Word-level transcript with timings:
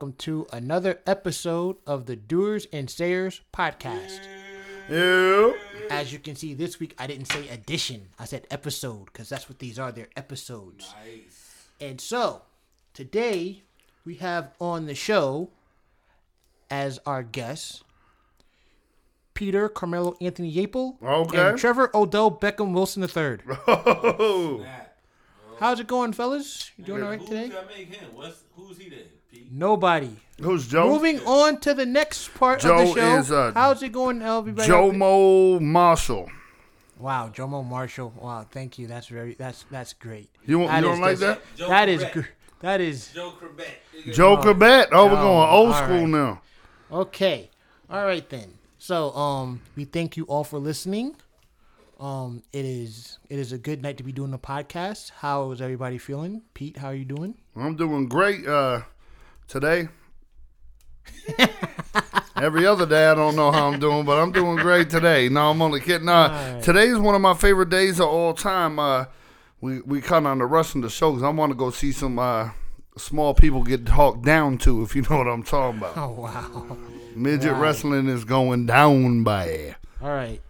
hello, 0.00 0.08
and 0.08 0.12
welcome 0.12 0.12
to 0.18 0.46
another 0.52 1.00
episode 1.06 1.76
of 1.86 2.06
the 2.06 2.16
Doers 2.16 2.66
and 2.72 2.90
Sayers 2.90 3.40
podcast. 3.52 4.20
Yeah. 4.90 5.52
As 5.90 6.12
you 6.12 6.18
can 6.18 6.34
see, 6.36 6.52
this 6.54 6.80
week 6.80 6.94
I 6.98 7.06
didn't 7.06 7.26
say 7.26 7.48
edition, 7.48 8.08
I 8.18 8.24
said 8.24 8.46
episode, 8.50 9.06
because 9.06 9.28
that's 9.28 9.48
what 9.48 9.58
these 9.60 9.78
are. 9.78 9.92
They're 9.92 10.08
episodes. 10.16 10.92
Nice. 11.04 11.68
And 11.80 12.00
so, 12.00 12.42
today 12.92 13.62
we 14.04 14.16
have 14.16 14.50
on 14.60 14.86
the 14.86 14.94
show 14.94 15.50
as 16.70 16.98
our 17.06 17.22
guests 17.22 17.84
Peter 19.34 19.68
Carmelo 19.68 20.16
Anthony 20.20 20.52
Yapel 20.52 21.00
Okay. 21.02 21.50
and 21.50 21.58
Trevor 21.58 21.90
Odell 21.94 22.30
Beckham 22.30 22.72
Wilson 22.72 23.02
III. 23.02 23.38
Oh. 23.66 24.64
How's 25.60 25.78
it 25.78 25.86
going, 25.86 26.12
fellas? 26.12 26.72
You 26.76 26.84
doing 26.84 27.02
all 27.04 27.10
right 27.10 27.20
Who's 27.20 27.28
today? 27.28 27.48
that 27.48 27.68
make 27.68 27.94
him? 27.94 28.08
What's 28.12 28.42
who's 28.56 28.76
he 28.76 28.88
then? 28.90 29.04
Pete? 29.34 29.52
Nobody. 29.52 30.10
Who's 30.40 30.66
Joe? 30.66 30.88
Moving 30.88 31.20
on 31.20 31.58
to 31.60 31.74
the 31.74 31.86
next 31.86 32.34
part 32.34 32.60
Joe 32.60 32.78
of 32.82 32.94
the 32.94 33.00
show. 33.00 33.18
is, 33.18 33.30
uh, 33.32 33.52
How's 33.54 33.82
it 33.82 33.90
going, 33.92 34.20
everybody? 34.22 34.68
Jomo 34.68 35.60
Marshall. 35.60 36.28
Wow, 36.98 37.28
Jomo 37.32 37.64
Marshall. 37.66 38.12
Wow, 38.16 38.46
thank 38.50 38.78
you. 38.78 38.86
That's 38.86 39.06
very. 39.08 39.34
That's 39.34 39.64
that's 39.70 39.92
great. 39.92 40.30
You, 40.46 40.60
want, 40.60 40.70
That 40.72 40.82
you 40.82 40.88
is 40.90 40.92
don't 40.94 41.00
like 41.02 41.18
good. 41.18 41.28
that? 41.28 41.42
Joe 41.56 41.68
that 41.68 41.88
is 41.88 42.00
Correct. 42.00 42.14
good. 42.14 42.28
That 42.60 42.80
is 42.80 43.12
Joe 43.12 43.32
Corbett. 43.38 43.80
Joe 44.12 44.36
Corbett. 44.38 44.88
Oh, 44.92 45.06
we're 45.06 45.12
Oh, 45.12 45.22
going 45.22 45.50
old 45.50 45.74
school 45.74 46.00
right. 46.00 46.08
now. 46.08 46.42
okay. 46.90 47.50
All 47.90 48.04
right 48.04 48.28
then. 48.30 48.54
So, 48.78 49.12
um, 49.14 49.60
we 49.76 49.84
thank 49.84 50.16
you 50.16 50.24
all 50.24 50.44
for 50.44 50.58
listening. 50.58 51.16
Um, 52.00 52.42
it 52.52 52.64
is 52.64 53.18
it 53.28 53.38
is 53.38 53.52
a 53.52 53.58
good 53.58 53.82
night 53.82 53.98
to 53.98 54.02
be 54.02 54.12
doing 54.12 54.30
the 54.30 54.38
podcast. 54.38 55.10
How 55.10 55.50
is 55.52 55.60
everybody 55.60 55.98
feeling? 55.98 56.42
Pete, 56.54 56.78
how 56.78 56.88
are 56.88 56.94
you 56.94 57.04
doing? 57.04 57.34
I'm 57.56 57.76
doing 57.76 58.08
great 58.08 58.46
uh, 58.46 58.82
today. 59.48 59.88
Every 62.36 62.66
other 62.66 62.84
day, 62.84 63.06
I 63.06 63.14
don't 63.14 63.36
know 63.36 63.52
how 63.52 63.68
I'm 63.70 63.78
doing, 63.78 64.04
but 64.04 64.18
I'm 64.20 64.32
doing 64.32 64.56
great 64.56 64.90
today. 64.90 65.28
No, 65.28 65.50
I'm 65.50 65.62
only 65.62 65.80
kidding. 65.80 66.08
Uh, 66.08 66.28
right. 66.54 66.62
Today's 66.62 66.98
one 66.98 67.14
of 67.14 67.20
my 67.20 67.32
favorite 67.34 67.70
days 67.70 68.00
of 68.00 68.08
all 68.08 68.34
time. 68.34 68.78
Uh, 68.78 69.04
we 69.60 69.80
we 69.82 70.00
kind 70.00 70.26
of 70.26 70.32
on 70.32 70.38
the 70.38 70.46
rush 70.46 70.72
the 70.72 70.90
show 70.90 71.12
because 71.12 71.22
I 71.22 71.28
want 71.30 71.50
to 71.52 71.56
go 71.56 71.70
see 71.70 71.92
some 71.92 72.18
uh, 72.18 72.50
small 72.98 73.34
people 73.34 73.62
get 73.62 73.86
talked 73.86 74.24
down 74.24 74.58
to, 74.58 74.82
if 74.82 74.96
you 74.96 75.02
know 75.08 75.18
what 75.18 75.28
I'm 75.28 75.44
talking 75.44 75.78
about. 75.78 75.96
Oh 75.96 76.10
wow. 76.10 76.76
Midget 77.14 77.52
Right. 77.52 77.60
wrestling 77.60 78.08
is 78.08 78.24
going 78.24 78.66
down 78.66 79.22
by. 79.22 79.76
All 80.02 80.08
right. 80.08 80.42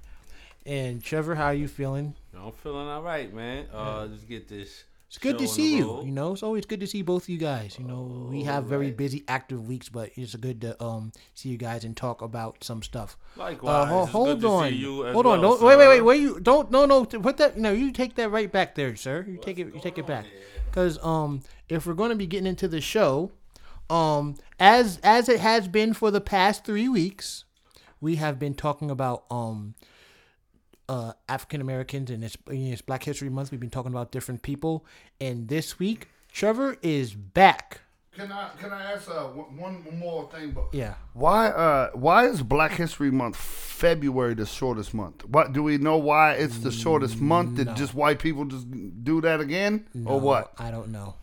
And 0.65 1.03
Trevor, 1.05 1.35
how 1.35 1.47
are 1.47 1.55
you 1.55 1.69
feeling? 1.69 2.15
I'm 2.35 2.53
feeling 2.53 2.89
all 2.89 3.03
right, 3.03 3.33
man. 3.33 3.67
Uh, 3.73 4.07
just 4.09 4.27
get 4.27 4.49
this. 4.49 4.85
It's 5.15 5.23
good 5.23 5.39
to 5.39 5.47
see 5.47 5.77
you. 5.77 6.03
You 6.05 6.11
know, 6.11 6.33
it's 6.33 6.43
always 6.43 6.67
good 6.67 6.81
to 6.81 6.89
see 6.89 7.03
both 7.03 7.23
of 7.25 7.29
you 7.29 7.39
guys. 7.39 7.77
You 7.79 7.85
know, 7.87 8.27
we 8.29 8.43
have 8.43 8.65
very 8.65 8.91
busy, 8.91 9.23
active 9.29 9.69
weeks, 9.69 9.89
but 9.89 10.11
it's 10.17 10.35
good 10.35 10.61
to 10.63 10.83
um 10.83 11.13
see 11.35 11.51
you 11.51 11.57
guys 11.57 11.85
and 11.85 11.97
talk 11.97 12.21
about 12.21 12.65
some 12.65 12.83
stuff. 12.83 13.17
Likewise. 13.37 13.73
Uh, 13.73 13.87
ho- 13.87 14.03
It's 14.03 14.13
hold 14.13 14.45
on, 14.45 14.71
see 14.71 14.77
you 14.77 15.07
as 15.07 15.13
hold 15.13 15.27
on. 15.27 15.41
Don't, 15.41 15.63
wait, 15.63 15.79
wait, 15.79 15.89
wait, 15.89 16.01
wait. 16.01 16.21
You 16.21 16.41
don't. 16.41 16.69
No, 16.73 16.85
no. 16.85 17.05
Put 17.05 17.37
that. 17.37 17.57
No, 17.57 17.71
you 17.73 17.93
take 17.93 18.17
that 18.17 18.31
right 18.31 18.51
back 18.51 18.75
there, 18.75 18.97
sir. 18.97 19.25
You 19.29 19.37
take 19.39 19.61
it. 19.61 19.73
You 19.73 19.81
take 19.81 19.99
it 19.99 20.07
back. 20.07 20.27
Because 20.67 20.99
um, 21.05 21.43
if 21.69 21.87
we're 21.87 21.95
going 21.95 22.11
to 22.11 22.17
be 22.17 22.27
getting 22.27 22.49
into 22.49 22.67
the 22.67 22.81
show, 22.81 23.31
um, 23.89 24.35
as 24.59 24.99
as 25.05 25.29
it 25.29 25.39
has 25.39 25.69
been 25.69 25.95
for 25.95 26.11
the 26.11 26.21
past 26.21 26.65
three 26.65 26.89
weeks, 26.89 27.45
we 28.01 28.17
have 28.17 28.41
been 28.41 28.55
talking 28.55 28.91
about 28.91 29.25
um 29.31 29.77
uh, 30.89 31.13
African 31.29 31.61
Americans 31.61 32.11
and 32.11 32.23
it's, 32.25 32.37
it's 32.49 32.83
Black 32.83 33.03
History 33.05 33.29
Month. 33.31 33.51
We've 33.51 33.61
been 33.61 33.71
talking 33.71 33.93
about 33.93 34.13
different 34.13 34.43
people, 34.43 34.85
and 35.21 35.49
this 35.49 35.79
week 35.79 36.09
Trevor 36.33 36.77
is 36.83 37.15
back. 37.15 37.81
Can 38.17 38.31
I 38.31 38.51
can 38.61 38.73
I 38.73 38.93
ask 38.93 39.11
uh, 39.11 39.25
one 39.25 39.85
one 39.85 39.99
more 39.99 40.31
thing? 40.31 40.53
But 40.53 40.67
Yeah. 40.73 40.95
why 41.15 41.49
uh 41.49 41.91
why 41.95 42.27
is 42.27 42.43
Black 42.43 42.73
History 42.73 43.11
Month 43.11 43.35
February 43.37 44.35
the 44.35 44.47
shortest 44.47 44.95
month? 44.95 45.25
What 45.29 45.53
do 45.53 45.65
we 45.65 45.79
know 45.79 45.97
why 45.97 46.35
it's 46.35 46.59
the 46.59 46.71
shortest 46.71 47.21
month? 47.21 47.57
Did 47.57 47.75
just 47.75 47.93
white 47.95 48.21
people 48.21 48.45
just 48.45 48.67
do 49.03 49.21
that 49.23 49.41
again 49.41 49.87
or 50.07 50.21
what? 50.21 50.53
I 50.59 50.71
don't 50.71 50.91
know. 50.93 51.17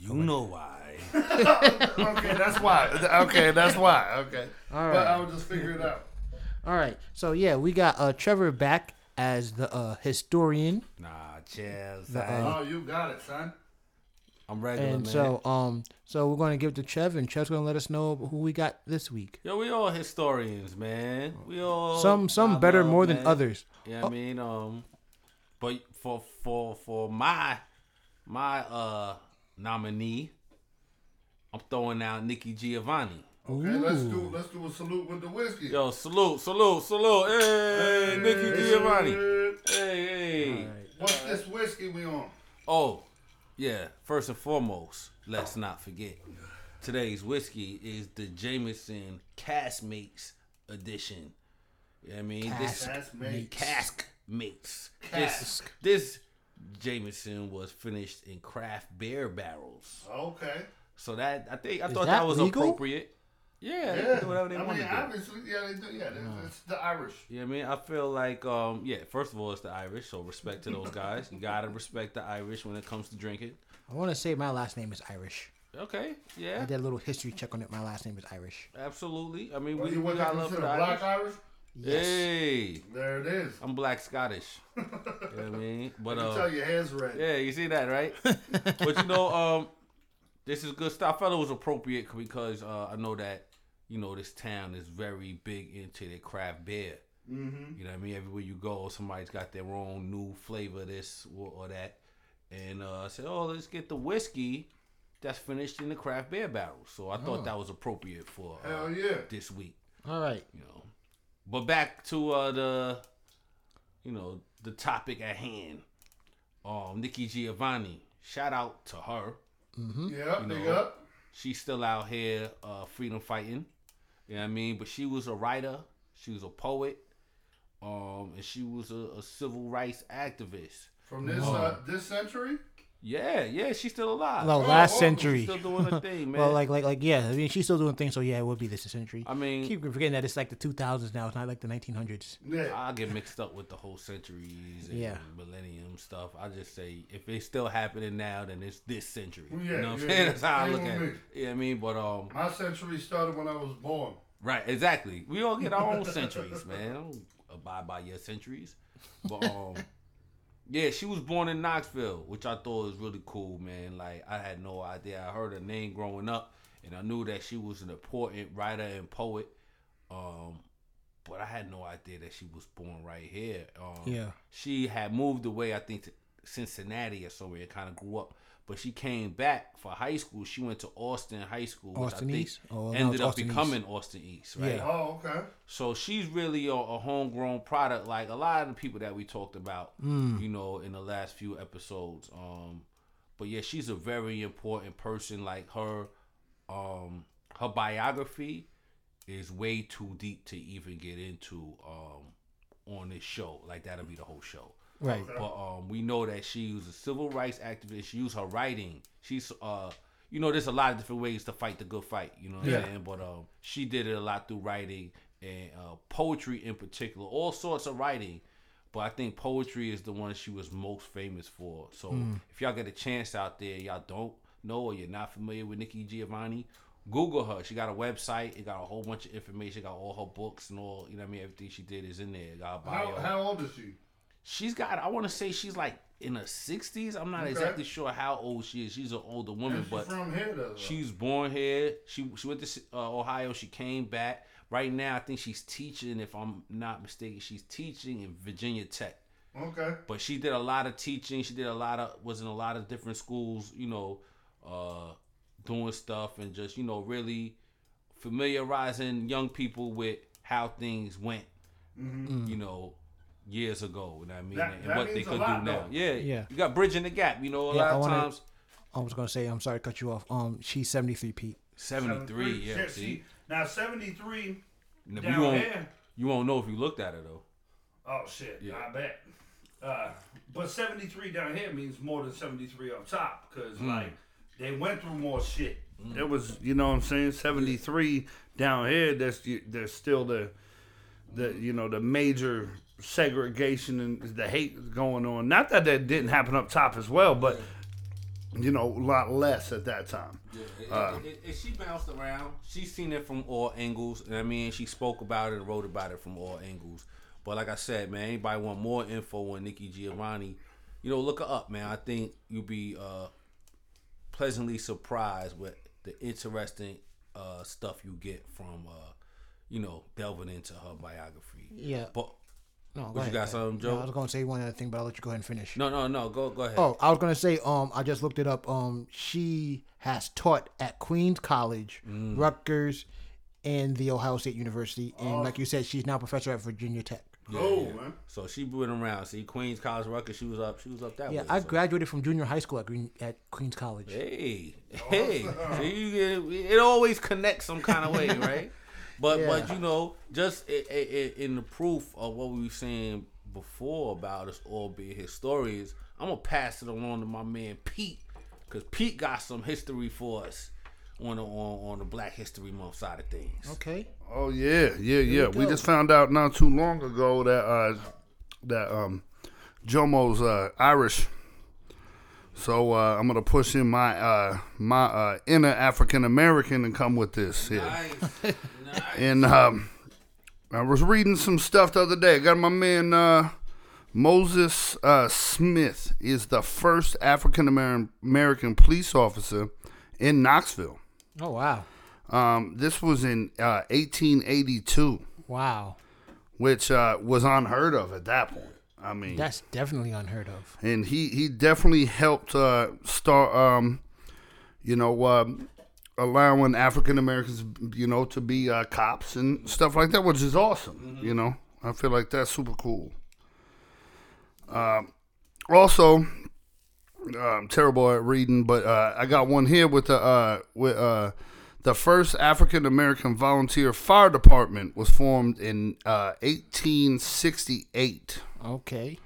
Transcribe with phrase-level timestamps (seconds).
[0.00, 0.68] You know why?
[1.14, 2.88] okay, that's why.
[3.22, 4.12] Okay, that's why.
[4.26, 5.06] Okay, All but.
[5.06, 6.06] I will just figure it out.
[6.66, 6.98] All right.
[7.14, 12.08] So yeah, we got uh, Trevor back as the uh, historian, Nah, cheers.
[12.08, 13.52] The, uh, Oh, you got it, son.
[14.48, 15.12] I'm regular, and man.
[15.12, 17.76] so um, so we're going to give it to Trev, and Trev's going to let
[17.76, 19.40] us know who we got this week.
[19.44, 21.34] Yo, we all historians, man.
[21.46, 23.64] We all Some some I better love, more than others.
[23.86, 24.84] Yeah, I mean, um,
[25.60, 27.58] but for for for my
[28.26, 29.14] my uh
[29.56, 30.32] nominee,
[31.54, 33.24] I'm throwing out Nikki Giovanni.
[33.48, 35.66] Okay, let's do let's do a salute with the whiskey.
[35.66, 37.40] Yo, salute, salute, salute.
[37.40, 39.10] Hey, Nikki Giovanni.
[39.68, 40.66] Hey, hey.
[40.98, 42.26] What's this whiskey we on?
[42.68, 43.02] Oh,
[43.56, 43.88] yeah.
[44.04, 46.16] First and foremost, let's not forget
[46.82, 50.34] today's whiskey is the Jameson Cask Mates
[50.68, 51.32] edition.
[52.04, 52.54] You know what I mean?
[52.60, 53.56] This Cask Mates.
[53.56, 54.90] cask mates.
[55.10, 55.72] Cask.
[55.82, 56.18] This, this
[56.78, 60.04] Jameson was finished in craft beer barrels.
[60.08, 60.62] Okay.
[60.94, 62.62] So that I think I Is thought that that, was legal?
[62.62, 63.08] appropriately.
[63.62, 64.04] Yeah, they Yeah.
[64.14, 64.98] can do whatever they I want mean, to do.
[65.00, 65.96] obviously, yeah, they do.
[65.96, 66.04] Yeah,
[66.44, 67.14] it's, it's the Irish.
[67.30, 67.64] You know I mean?
[67.64, 70.90] I feel like, um, yeah, first of all, it's the Irish, so respect to those
[70.90, 71.28] guys.
[71.32, 73.52] You gotta respect the Irish when it comes to drinking.
[73.90, 75.50] I want to say my last name is Irish.
[75.78, 76.60] Okay, yeah.
[76.62, 77.70] I did a little history check on it.
[77.70, 78.68] My last name is Irish.
[78.78, 79.54] absolutely.
[79.54, 81.22] I mean, Well, we, you we what got they love for consider the black Irish.
[81.22, 81.34] Irish?
[81.80, 82.04] Yes.
[82.04, 83.54] Hey, There it is.
[83.62, 84.58] I'm black Scottish.
[84.76, 84.88] you know
[85.28, 85.92] what I mean?
[85.98, 87.14] But I can uh, tell your hair's red.
[87.18, 88.14] yeah, you see that, right?
[88.78, 89.68] but you know, um,
[90.44, 91.16] this is good stuff.
[91.16, 93.46] I felt it was appropriate because uh, I know that
[93.92, 96.94] you know this town is very big into their craft beer.
[97.30, 97.78] Mm-hmm.
[97.78, 98.16] You know what I mean?
[98.16, 101.98] Everywhere you go, somebody's got their own new flavor, this or, or that.
[102.50, 104.70] And uh, I said, oh, let's get the whiskey
[105.20, 106.86] that's finished in the craft beer barrel.
[106.86, 109.18] So I thought that was appropriate for uh, Hell yeah.
[109.28, 109.76] this week.
[110.08, 110.44] All right.
[110.54, 110.82] You know,
[111.46, 112.98] but back to uh, the,
[114.04, 115.82] you know, the topic at hand.
[116.64, 118.00] Um, Nikki Giovanni.
[118.22, 119.34] Shout out to her.
[119.76, 120.72] Yeah, You big know.
[120.72, 121.06] up.
[121.32, 123.64] She's still out here uh, freedom fighting.
[124.28, 124.78] You know what I mean?
[124.78, 125.78] But she was a writer.
[126.14, 126.98] She was a poet.
[127.82, 130.88] Um, and she was a, a civil rights activist.
[131.08, 132.56] From this uh, this century?
[133.04, 134.46] Yeah, yeah, she's still alive.
[134.46, 135.42] No, Oh, last oh, century.
[135.42, 136.40] Still doing her thing, man.
[136.40, 137.26] Well, like, like, like, yeah.
[137.28, 139.24] I mean, she's still doing things, so yeah, it would be this century.
[139.26, 141.26] I mean, keep forgetting that it's like the 2000s now.
[141.26, 142.38] It's not like the 1900s.
[142.48, 142.70] Yeah.
[142.74, 145.16] I get mixed up with the whole centuries and Yeah.
[145.36, 146.30] millennium stuff.
[146.38, 149.46] I just say if it's still happening now, then it's this century.
[149.50, 150.10] Yeah, you know what I'm saying?
[150.10, 150.24] yeah.
[150.26, 151.06] That's how I look at me.
[151.08, 151.14] it.
[151.34, 151.78] You know I mean?
[151.78, 154.14] But um, My century started when I was born.
[154.40, 155.24] Right, exactly.
[155.28, 156.90] We all get our own centuries, man.
[156.90, 157.22] I don't
[157.52, 158.76] abide by your centuries.
[159.24, 159.74] But um
[160.72, 163.98] yeah, she was born in Knoxville, which I thought was really cool, man.
[163.98, 165.22] Like I had no idea.
[165.28, 166.54] I heard her name growing up
[166.84, 169.46] and I knew that she was an important writer and poet.
[170.10, 170.60] Um,
[171.24, 173.66] but I had no idea that she was born right here.
[173.80, 174.30] Um, Yeah.
[174.50, 176.10] she had moved away, I think, to
[176.44, 178.34] Cincinnati or somewhere, and kind of grew up.
[178.66, 180.44] But she came back for high school.
[180.44, 182.60] She went to Austin High School, Austin I think East?
[182.70, 183.48] Oh, no, it's ended up Austin East.
[183.56, 184.76] becoming Austin East, right?
[184.76, 184.84] Yeah.
[184.88, 185.40] Oh, okay.
[185.66, 189.24] So she's really a, a homegrown product, like a lot of the people that we
[189.24, 190.40] talked about, Mm.
[190.40, 192.30] you know, in the last few episodes.
[192.32, 192.82] Um,
[193.36, 195.44] but yeah, she's a very important person.
[195.44, 196.06] Like her,
[196.68, 197.24] um,
[197.58, 198.68] her biography
[199.26, 202.22] is way too deep to even get into um,
[202.86, 203.60] on this show.
[203.66, 204.72] Like that'll be the whole show.
[205.02, 205.26] Right.
[205.26, 208.04] But um, we know that she was a civil rights activist.
[208.04, 209.02] She used her writing.
[209.20, 209.90] She's uh,
[210.30, 212.32] you know, there's a lot of different ways to fight the good fight.
[212.40, 212.78] You know what Yeah.
[212.78, 213.02] I'm saying?
[213.04, 215.10] But um, she did it a lot through writing
[215.42, 218.40] and uh, poetry in particular, all sorts of writing.
[218.92, 221.88] But I think poetry is the one she was most famous for.
[221.92, 222.34] So Hmm.
[222.50, 224.32] if y'all get a chance out there, y'all don't
[224.64, 226.66] know or you're not familiar with Nikki Giovanni,
[227.10, 227.64] Google her.
[227.64, 228.56] She got a website.
[228.56, 229.82] It got a whole bunch of information.
[229.82, 231.06] Got all her books and all.
[231.10, 231.42] You know what I mean?
[231.42, 232.54] Everything she did is in there.
[232.60, 233.16] Got a bio.
[233.16, 233.94] How, how old is she?
[234.44, 234.98] She's got.
[234.98, 237.16] I want to say she's like in her sixties.
[237.16, 237.50] I'm not Okay.
[237.52, 238.92] exactly sure how old she is.
[238.92, 240.74] She's an older woman, And she but from here though.
[240.76, 241.94] she's born here.
[242.06, 243.52] She she went to uh, Ohio.
[243.52, 244.46] She came back.
[244.70, 246.18] Right now, I think she's teaching.
[246.18, 249.16] If I'm not mistaken, she's teaching in Virginia Tech.
[249.56, 249.94] okay.
[250.08, 251.42] But she did a lot of teaching.
[251.42, 253.72] She did a lot of was in a lot of different schools.
[253.76, 254.20] You know,
[254.66, 255.12] uh,
[255.64, 257.56] doing stuff and just you know really
[258.18, 261.44] familiarizing young people with how things went.
[261.94, 262.94] You know,
[263.48, 264.18] years ago.
[264.20, 264.56] You know what I mean?
[264.58, 265.78] That- and that what they means a could lot, do now.
[265.80, 265.86] though.
[265.90, 266.44] Yeah, Yeah.
[266.50, 267.42] You got bridging the gap.
[267.42, 268.40] You know, a Yeah, I lot of wanna- times.
[268.94, 270.24] I was gonna say, I'm sorry to cut you off.
[270.30, 271.56] Um, she's 73, Pete.
[271.76, 272.52] Seventy three.
[272.52, 272.74] Yeah.
[272.76, 274.62] Shit, See, Now seventy three
[275.06, 275.56] Now, down you won't.
[275.62, 275.88] here.
[276.16, 277.40] You won't know if you looked at it though.
[278.06, 278.60] Oh shit!
[278.62, 278.74] Yeah.
[278.76, 279.20] I bet.
[279.82, 280.10] Uh,
[280.52, 283.88] but seventy three down here means more than seventy three up top because Hmm.
[283.88, 284.12] like
[284.58, 285.78] they went through more shit.
[285.98, 289.14] There was, you know, what I'm saying seventy three down here.
[289.14, 290.50] There's there's still the
[291.34, 292.70] the you know the major
[293.02, 295.48] segregation and the hate going on.
[295.48, 297.60] Not that that didn't happen up top as well, but
[298.58, 300.38] you know a lot less at that time.
[300.52, 302.52] Yeah, it, it, it, she bounced around.
[302.66, 304.22] She's seen it from all angles.
[304.26, 307.04] and I mean, she spoke about it and wrote about it from all angles.
[307.44, 310.56] But like I said, man, anybody want more info on Nikki Giovanni,
[311.02, 311.86] you know, look her up, man.
[311.86, 313.28] I think you'll be uh,
[314.30, 315.74] pleasantly surprised with
[316.04, 316.98] the interesting
[317.34, 319.12] uh, stuff you get from, uh,
[319.68, 321.68] you know, delving into her biography.
[321.74, 322.06] Yeah.
[322.12, 322.32] But
[322.94, 323.78] No, go What you ahead, got, go something.
[323.80, 323.94] Joe?
[323.94, 325.44] No, I was gonna say one other thing, but I'll let you go ahead and
[325.44, 325.76] finish.
[325.76, 326.28] no, no, no.
[326.28, 326.78] Go, go ahead.
[326.78, 328.68] Oh, I was gonna say, um, I just looked it up.
[328.68, 332.36] Um, she has taught at Queens College, Mm.
[332.38, 333.04] Rutgers,
[333.64, 337.02] and the Ohio State University, and like you said, she's now a professor at Virginia
[337.02, 337.22] Tech.
[337.50, 337.92] Yeah, Oh, yeah.
[338.00, 338.12] man.
[338.28, 339.26] So she went around.
[339.26, 340.36] See, Queens College Rutgers.
[340.36, 340.80] She was up.
[340.80, 341.46] She was up that Yeah, way.
[341.48, 341.66] I so.
[341.66, 344.12] graduated from junior high school at Green at Queens College.
[344.12, 345.42] Hey, hey,
[345.76, 346.10] so you
[346.50, 348.72] get, it always connects some kind of way, right?
[349.22, 349.46] But Yeah.
[349.46, 353.24] but you know, just i i i in the proof of what we were saying
[353.54, 358.18] before about us all being historians, I'm gonna pass it along to my man Pete,
[358.68, 360.70] cause Pete got some history for us
[361.24, 363.70] on the on, on the Black History Month side of things.
[363.74, 364.08] Okay.
[364.28, 365.46] Oh yeah, yeah, yeah.
[365.46, 365.70] We go.
[365.70, 367.94] just found out not too long ago that uh
[368.64, 369.22] that um
[369.86, 371.28] Jomo's uh Irish.
[372.54, 377.16] So uh, I'm gonna push in my uh my uh inner African American and come
[377.16, 377.80] with this here.
[377.80, 378.54] Nice, nice.
[379.16, 379.88] And um
[380.70, 382.36] I was reading some stuff the other day.
[382.36, 383.50] I got my man uh
[384.14, 387.66] Moses uh, Smith is the first African
[388.22, 389.70] American police officer
[390.18, 390.98] in Knoxville.
[391.40, 391.84] Oh wow,
[392.28, 395.18] Um, this was in uh, 1882
[395.48, 395.96] wow,
[396.58, 398.66] which uh, was unheard of at that point.
[399.02, 400.76] I mean, that's definitely unheard of.
[400.82, 404.00] and he he definitely helped uh, start, um,
[404.82, 405.68] you know, um,
[406.16, 410.54] allowing African Americans, you know, to be uh, cops and stuff like that, which is
[410.54, 411.18] awesome.
[411.22, 413.12] You know, I feel like that's super cool.
[414.68, 415.12] Um,
[415.68, 416.26] also,
[417.34, 420.96] uh, I'm terrible at reading, but uh, I got one here with the uh, with
[420.96, 421.32] uh,
[421.82, 428.40] the first African American volunteer fire department was formed in uh, 1868.
[428.64, 429.18] Okay,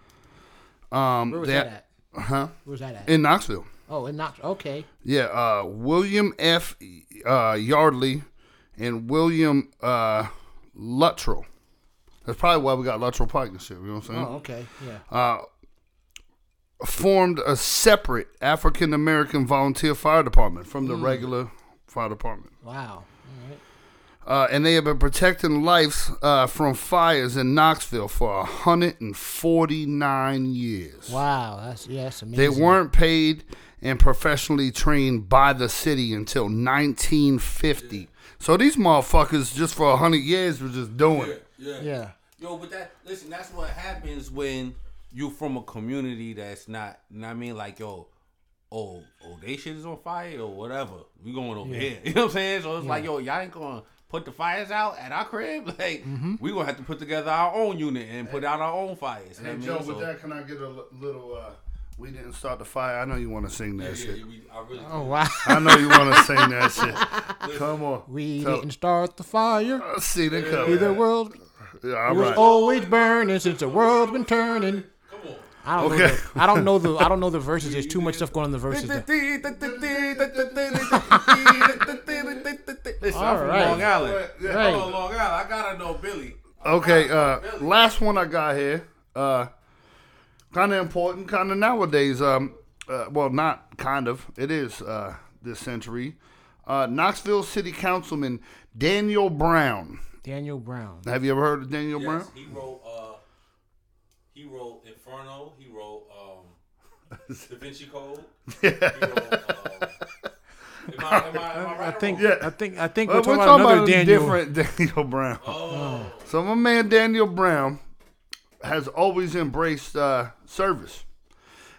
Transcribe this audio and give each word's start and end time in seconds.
Um, 0.92 1.30
where 1.30 1.40
was 1.40 1.48
they- 1.48 1.54
that 1.54 1.66
at? 1.66 2.22
Huh? 2.22 2.48
Where's 2.64 2.80
that 2.80 2.94
at? 2.94 3.08
In 3.08 3.22
Knoxville. 3.22 3.66
oh, 3.90 4.06
in 4.06 4.16
Knoxville. 4.16 4.50
Okay, 4.52 4.84
Yeah, 5.04 5.24
uh, 5.24 5.64
William 5.66 6.32
F. 6.38 6.76
Uh, 7.26 7.56
Yardley 7.58 8.22
and 8.78 9.10
William 9.10 9.70
uh, 9.82 10.28
Luttrell. 10.74 11.44
That's 12.24 12.38
probably 12.38 12.62
why 12.64 12.74
we 12.74 12.84
got 12.84 13.00
Luttrell 13.00 13.28
shit. 13.58 13.76
You 13.78 13.82
know 13.84 13.94
what 13.94 13.96
I'm 13.96 14.02
saying? 14.02 14.26
oh 14.26 14.34
okay, 14.36 14.66
yeah. 14.86 14.98
Uh, 15.10 15.42
formed 16.84 17.40
a 17.46 17.56
separate 17.56 18.28
African 18.40 18.92
American 18.92 19.46
volunteer 19.46 19.94
fire 19.94 20.22
department 20.22 20.66
from 20.66 20.86
the 20.86 20.94
regular 20.96 21.50
fire 21.86 22.08
department. 22.08 22.52
Wow. 22.62 23.04
All 24.26 24.40
right. 24.40 24.44
Uh, 24.44 24.48
and 24.50 24.66
they 24.66 24.74
have 24.74 24.84
been 24.84 24.98
protecting 24.98 25.62
lives 25.62 26.10
uh, 26.22 26.46
from 26.46 26.74
fires 26.74 27.36
in 27.36 27.54
Knoxville 27.54 28.08
for 28.08 28.38
149 28.38 30.54
years. 30.54 31.10
Wow, 31.10 31.60
that's 31.64 31.86
yeah, 31.86 32.04
that's 32.04 32.22
amazing. 32.22 32.38
They 32.38 32.48
weren't 32.60 32.92
paid, 32.92 33.44
and 33.80 34.00
professionally 34.00 34.70
trained 34.70 35.28
by 35.28 35.52
the 35.52 35.68
city 35.68 36.14
until 36.14 36.44
1950. 36.44 38.08
So 38.38 38.56
these 38.56 38.76
motherfuckers, 38.76 39.54
just 39.54 39.74
for 39.74 39.90
a 39.90 39.96
hundred 39.96 40.22
years, 40.22 40.60
were 40.60 40.68
just 40.68 40.96
doing 40.96 41.30
it. 41.30 41.46
Yeah. 41.58 41.80
Yeah. 41.80 42.10
Yo, 42.38 42.58
but 42.58 42.70
that 42.70 42.92
listen, 43.04 43.30
that's 43.30 43.50
what 43.52 43.70
happens 43.70 44.30
when 44.30 44.74
you're 45.12 45.30
from 45.30 45.56
a 45.56 45.62
community 45.62 46.34
that's 46.34 46.68
not. 46.68 46.98
You 47.10 47.20
know 47.20 47.28
what 47.28 47.32
I 47.32 47.36
mean? 47.36 47.56
Like 47.56 47.78
yo, 47.78 48.08
oh, 48.70 49.02
oh, 49.24 49.38
they 49.42 49.56
shit 49.56 49.76
is 49.76 49.86
on 49.86 49.96
fire 49.98 50.40
or 50.40 50.52
whatever. 50.52 50.92
We 51.24 51.32
going 51.32 51.56
over 51.56 51.74
here. 51.74 51.98
You 52.04 52.12
know 52.12 52.22
what 52.22 52.28
I'm 52.28 52.34
saying? 52.34 52.62
So 52.62 52.76
it's 52.76 52.86
like 52.86 53.04
yo, 53.04 53.18
y'all 53.18 53.40
ain't 53.40 53.52
gonna 53.52 53.82
put 54.08 54.24
the 54.24 54.32
fires 54.32 54.70
out 54.70 54.98
at 54.98 55.12
our 55.12 55.24
crib. 55.24 55.66
Like 55.78 56.04
we 56.40 56.50
gonna 56.52 56.64
have 56.66 56.76
to 56.76 56.82
put 56.82 56.98
together 56.98 57.30
our 57.30 57.54
own 57.54 57.78
unit 57.78 58.08
and 58.10 58.30
put 58.30 58.44
out 58.44 58.60
our 58.60 58.72
own 58.72 58.96
fires. 58.96 59.38
Hey 59.38 59.56
Joe, 59.60 59.78
mean? 59.78 59.86
with 59.88 59.96
So- 59.98 60.04
that, 60.04 60.20
can 60.20 60.32
I 60.32 60.42
get 60.42 60.60
a 60.60 60.68
little? 61.00 61.36
uh 61.36 61.50
We 61.98 62.10
didn't 62.10 62.34
start 62.34 62.58
the 62.58 62.64
fire. 62.64 62.98
I 63.00 63.04
know 63.04 63.16
you 63.16 63.30
want 63.30 63.48
to 63.48 63.54
sing 63.54 63.76
that 63.78 63.90
Yeah, 63.90 63.94
shit. 64.04 64.18
yeah, 64.18 64.24
we- 64.24 64.42
I 64.52 64.60
really 64.68 64.84
Oh 64.90 65.02
wow. 65.02 65.26
I 65.46 65.58
know 65.58 65.76
you 65.76 65.88
want 65.88 66.14
to 66.14 66.22
sing 66.24 66.36
that 66.36 66.72
shit. 67.50 67.58
Come 67.58 67.82
on. 67.82 68.02
We 68.08 68.42
So- 68.42 68.56
didn't 68.56 68.72
start 68.72 69.16
the 69.16 69.24
fire. 69.24 69.80
I 69.82 69.98
see 70.00 70.28
the 70.28 70.42
cover. 70.42 70.72
Either 70.72 70.92
world 70.92 71.34
Yeah, 71.82 71.94
all 72.08 72.14
was 72.14 72.28
right. 72.28 72.36
always 72.38 72.84
burning 72.86 73.38
since 73.38 73.60
the 73.60 73.68
world's 73.68 74.12
been 74.12 74.24
turning. 74.24 74.84
Come 75.10 75.20
on. 75.28 75.36
I 75.68 75.82
don't 75.82 75.92
Okay. 75.92 76.02
know. 76.02 76.08
The, 76.08 76.40
I 76.42 76.46
don't 76.46 76.64
know 76.64 76.78
the. 76.78 76.96
I 77.04 77.08
don't 77.08 77.18
know 77.20 77.30
the 77.30 77.40
verses. 77.40 77.72
There's 77.74 77.86
too 77.88 78.00
much 78.00 78.14
stuff 78.16 78.32
going 78.32 78.44
on 78.44 78.48
in 78.50 78.52
the 78.52 78.58
verses. 78.58 78.88
There. 83.00 83.08
Listen, 83.10 83.22
All 83.22 83.32
I'm 83.32 83.38
from 83.38 83.48
right. 83.48 83.66
Long 83.70 83.82
Island. 83.82 84.30
Yeah. 84.40 84.48
Right. 84.50 84.66
I'm 84.74 84.80
from 84.80 84.92
Long 84.92 85.10
Island. 85.12 85.20
I 85.22 85.48
gotta 85.48 85.78
know 85.78 85.94
Billy. 85.94 86.36
Okay, 86.64 87.08
uh, 87.10 87.40
last 87.60 88.00
one 88.00 88.18
I 88.18 88.24
got 88.24 88.56
here. 88.56 88.88
Uh, 89.14 89.46
kind 90.52 90.72
of 90.72 90.80
important, 90.80 91.28
kind 91.28 91.50
of 91.52 91.58
nowadays. 91.58 92.20
Um, 92.20 92.54
uh, 92.88 93.06
well, 93.10 93.30
not 93.30 93.76
kind 93.78 94.08
of. 94.08 94.26
It 94.36 94.50
is 94.50 94.82
uh, 94.82 95.14
this 95.42 95.58
century. 95.60 96.16
Uh, 96.66 96.86
Knoxville 96.90 97.44
City 97.44 97.70
Councilman 97.72 98.40
Daniel 98.76 99.30
Brown. 99.30 100.00
Daniel 100.24 100.58
Brown. 100.58 101.02
Have 101.04 101.24
you 101.24 101.30
ever 101.30 101.40
heard 101.40 101.62
of 101.62 101.70
Daniel 101.70 102.00
Yes, 102.00 102.08
Brown? 102.08 102.26
he 102.34 102.46
wrote. 102.52 102.80
Uh, 102.84 103.12
he 104.34 104.44
wrote 104.44 104.82
Inferno. 104.86 105.52
He 105.58 105.68
wrote 105.68 106.06
um, 106.10 107.18
Da 107.50 107.56
Vinci 107.58 107.86
Code. 107.86 108.24
He 108.60 108.68
wrote. 108.68 109.32
Um, 109.32 109.88
am 110.88 111.04
I, 111.04 111.16
am 111.28 111.38
I, 111.38 111.52
am 111.54 111.66
I 111.66 111.78
right 111.78 111.80
I 111.88 111.90
think. 111.98 112.20
Yeah. 112.20 112.36
I 112.42 112.50
think. 112.50 112.78
I 112.78 112.88
think 112.88 113.10
Uh, 113.10 113.14
we're 113.14 113.22
talking 113.22 113.42
about 113.42 113.60
another 113.60 113.82
a 113.82 113.86
Daniel. 113.86 114.20
different 114.20 114.76
Daniel 114.78 115.04
Brown. 115.04 115.38
Oh, 115.46 116.12
So 116.26 116.42
my 116.42 116.54
man 116.54 116.88
Daniel 116.88 117.26
Brown 117.26 117.80
has 118.62 118.88
always 118.88 119.34
embraced 119.36 119.96
uh, 119.96 120.30
service. 120.46 121.04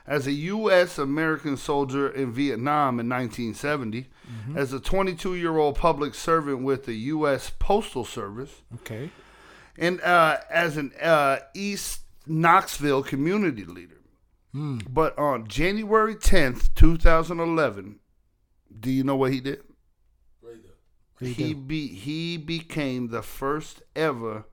As 0.06 0.26
a 0.26 0.32
U.S. 0.32 0.98
American 0.98 1.58
soldier 1.58 2.08
in 2.08 2.32
Vietnam 2.32 2.98
in 2.98 3.10
1970, 3.10 4.08
as 4.56 4.72
a 4.72 4.80
22 4.80 5.36
year 5.36 5.58
old 5.58 5.76
public 5.76 6.16
servant 6.16 6.64
with 6.64 6.86
the 6.86 6.94
U.S. 7.12 7.52
Postal 7.60 8.06
Service, 8.06 8.62
Okay. 8.76 9.10
and 9.78 10.00
uh, 10.02 10.38
as 10.50 10.78
an 10.78 10.94
uh, 11.02 11.40
East 11.54 12.02
Knoxville 12.26 13.04
community 13.04 13.66
leader. 13.66 13.96
But 14.54 15.16
on 15.20 15.48
January 15.48 16.16
10th, 16.16 16.70
2011, 16.74 18.00
do 18.80 18.92
you 18.92 19.04
know 19.04 19.16
what 19.16 19.32
he 19.32 19.40
did? 19.40 19.62
right 20.42 20.62
there. 20.62 20.74
What 21.14 21.20
do 21.20 21.28
you 21.28 21.34
he 21.34 21.54
be 21.54 21.88
he 21.88 22.38
became 22.38 23.10
the 23.10 23.22
first 23.22 23.82
ever 23.96 24.46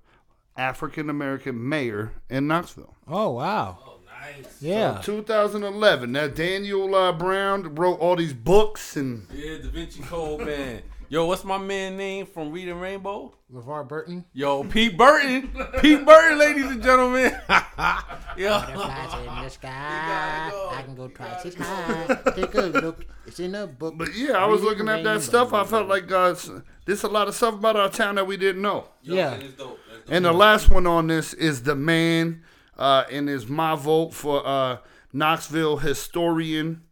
African 0.56 1.10
American 1.10 1.68
mayor 1.68 2.12
in 2.30 2.46
Knoxville. 2.46 2.94
Oh 3.08 3.30
wow. 3.30 3.78
Oh, 3.86 4.00
nice. 4.06 4.62
Yeah. 4.62 5.00
2011. 5.02 6.12
Now 6.12 6.28
Daniel 6.28 6.94
uh, 6.94 7.12
Brown 7.12 7.74
wrote 7.74 7.98
all 8.00 8.16
these 8.16 8.32
books 8.32 8.96
and 8.96 9.26
Yeah, 9.32 9.58
Da 9.58 9.68
Vinci 9.68 10.02
Code 10.02 10.46
man. 10.46 10.82
Yo, 11.10 11.26
what's 11.26 11.44
my 11.44 11.58
man 11.58 11.96
name 11.96 12.26
from 12.26 12.50
Reading 12.50 12.80
Rainbow? 12.80 13.34
LeVar 13.52 13.86
Burton. 13.86 14.24
Yo, 14.32 14.64
Pete 14.64 14.96
Burton. 14.96 15.48
Pete 15.80 16.04
Burton, 16.04 16.38
ladies 16.38 16.64
and 16.64 16.82
gentlemen. 16.82 17.30
Yo. 18.36 18.48
Butterflies 18.58 19.14
in 19.38 19.44
the 19.44 19.48
sky. 19.50 20.48
go. 20.50 20.70
I 20.72 20.82
can 20.82 20.94
go 20.96 21.08
twice 21.08 21.46
as 21.46 21.54
high. 21.54 22.06
Take 22.34 22.54
a 22.54 22.62
look. 22.62 23.06
It's 23.26 23.38
in 23.38 23.54
a 23.54 23.66
book. 23.66 23.94
but 23.96 24.14
yeah, 24.14 24.32
I 24.32 24.46
was 24.46 24.60
Reading 24.62 24.78
looking 24.78 24.88
at 24.88 25.04
that 25.04 25.10
Rainbow. 25.10 25.20
stuff. 25.20 25.52
I 25.52 25.64
felt 25.64 25.88
like 25.88 26.10
uh, 26.10 26.34
there's 26.86 27.04
a 27.04 27.08
lot 27.08 27.28
of 27.28 27.34
stuff 27.34 27.54
about 27.54 27.76
our 27.76 27.90
town 27.90 28.16
that 28.16 28.26
we 28.26 28.36
didn't 28.36 28.62
know. 28.62 28.88
Yo, 29.02 29.14
Yeah. 29.14 29.30
that 29.30 29.42
is 29.42 29.54
dope. 29.54 29.78
That's 29.86 30.00
dope. 30.06 30.14
And 30.14 30.24
the 30.24 30.32
last 30.32 30.70
one 30.70 30.86
on 30.86 31.06
this 31.06 31.32
is 31.34 31.62
the 31.62 31.76
man, 31.76 32.42
uh, 32.78 33.04
and 33.12 33.28
is 33.28 33.46
my 33.46 33.76
vote 33.76 34.14
for 34.14 34.44
uh, 34.44 34.78
Knoxville 35.12 35.76
historian 35.76 36.82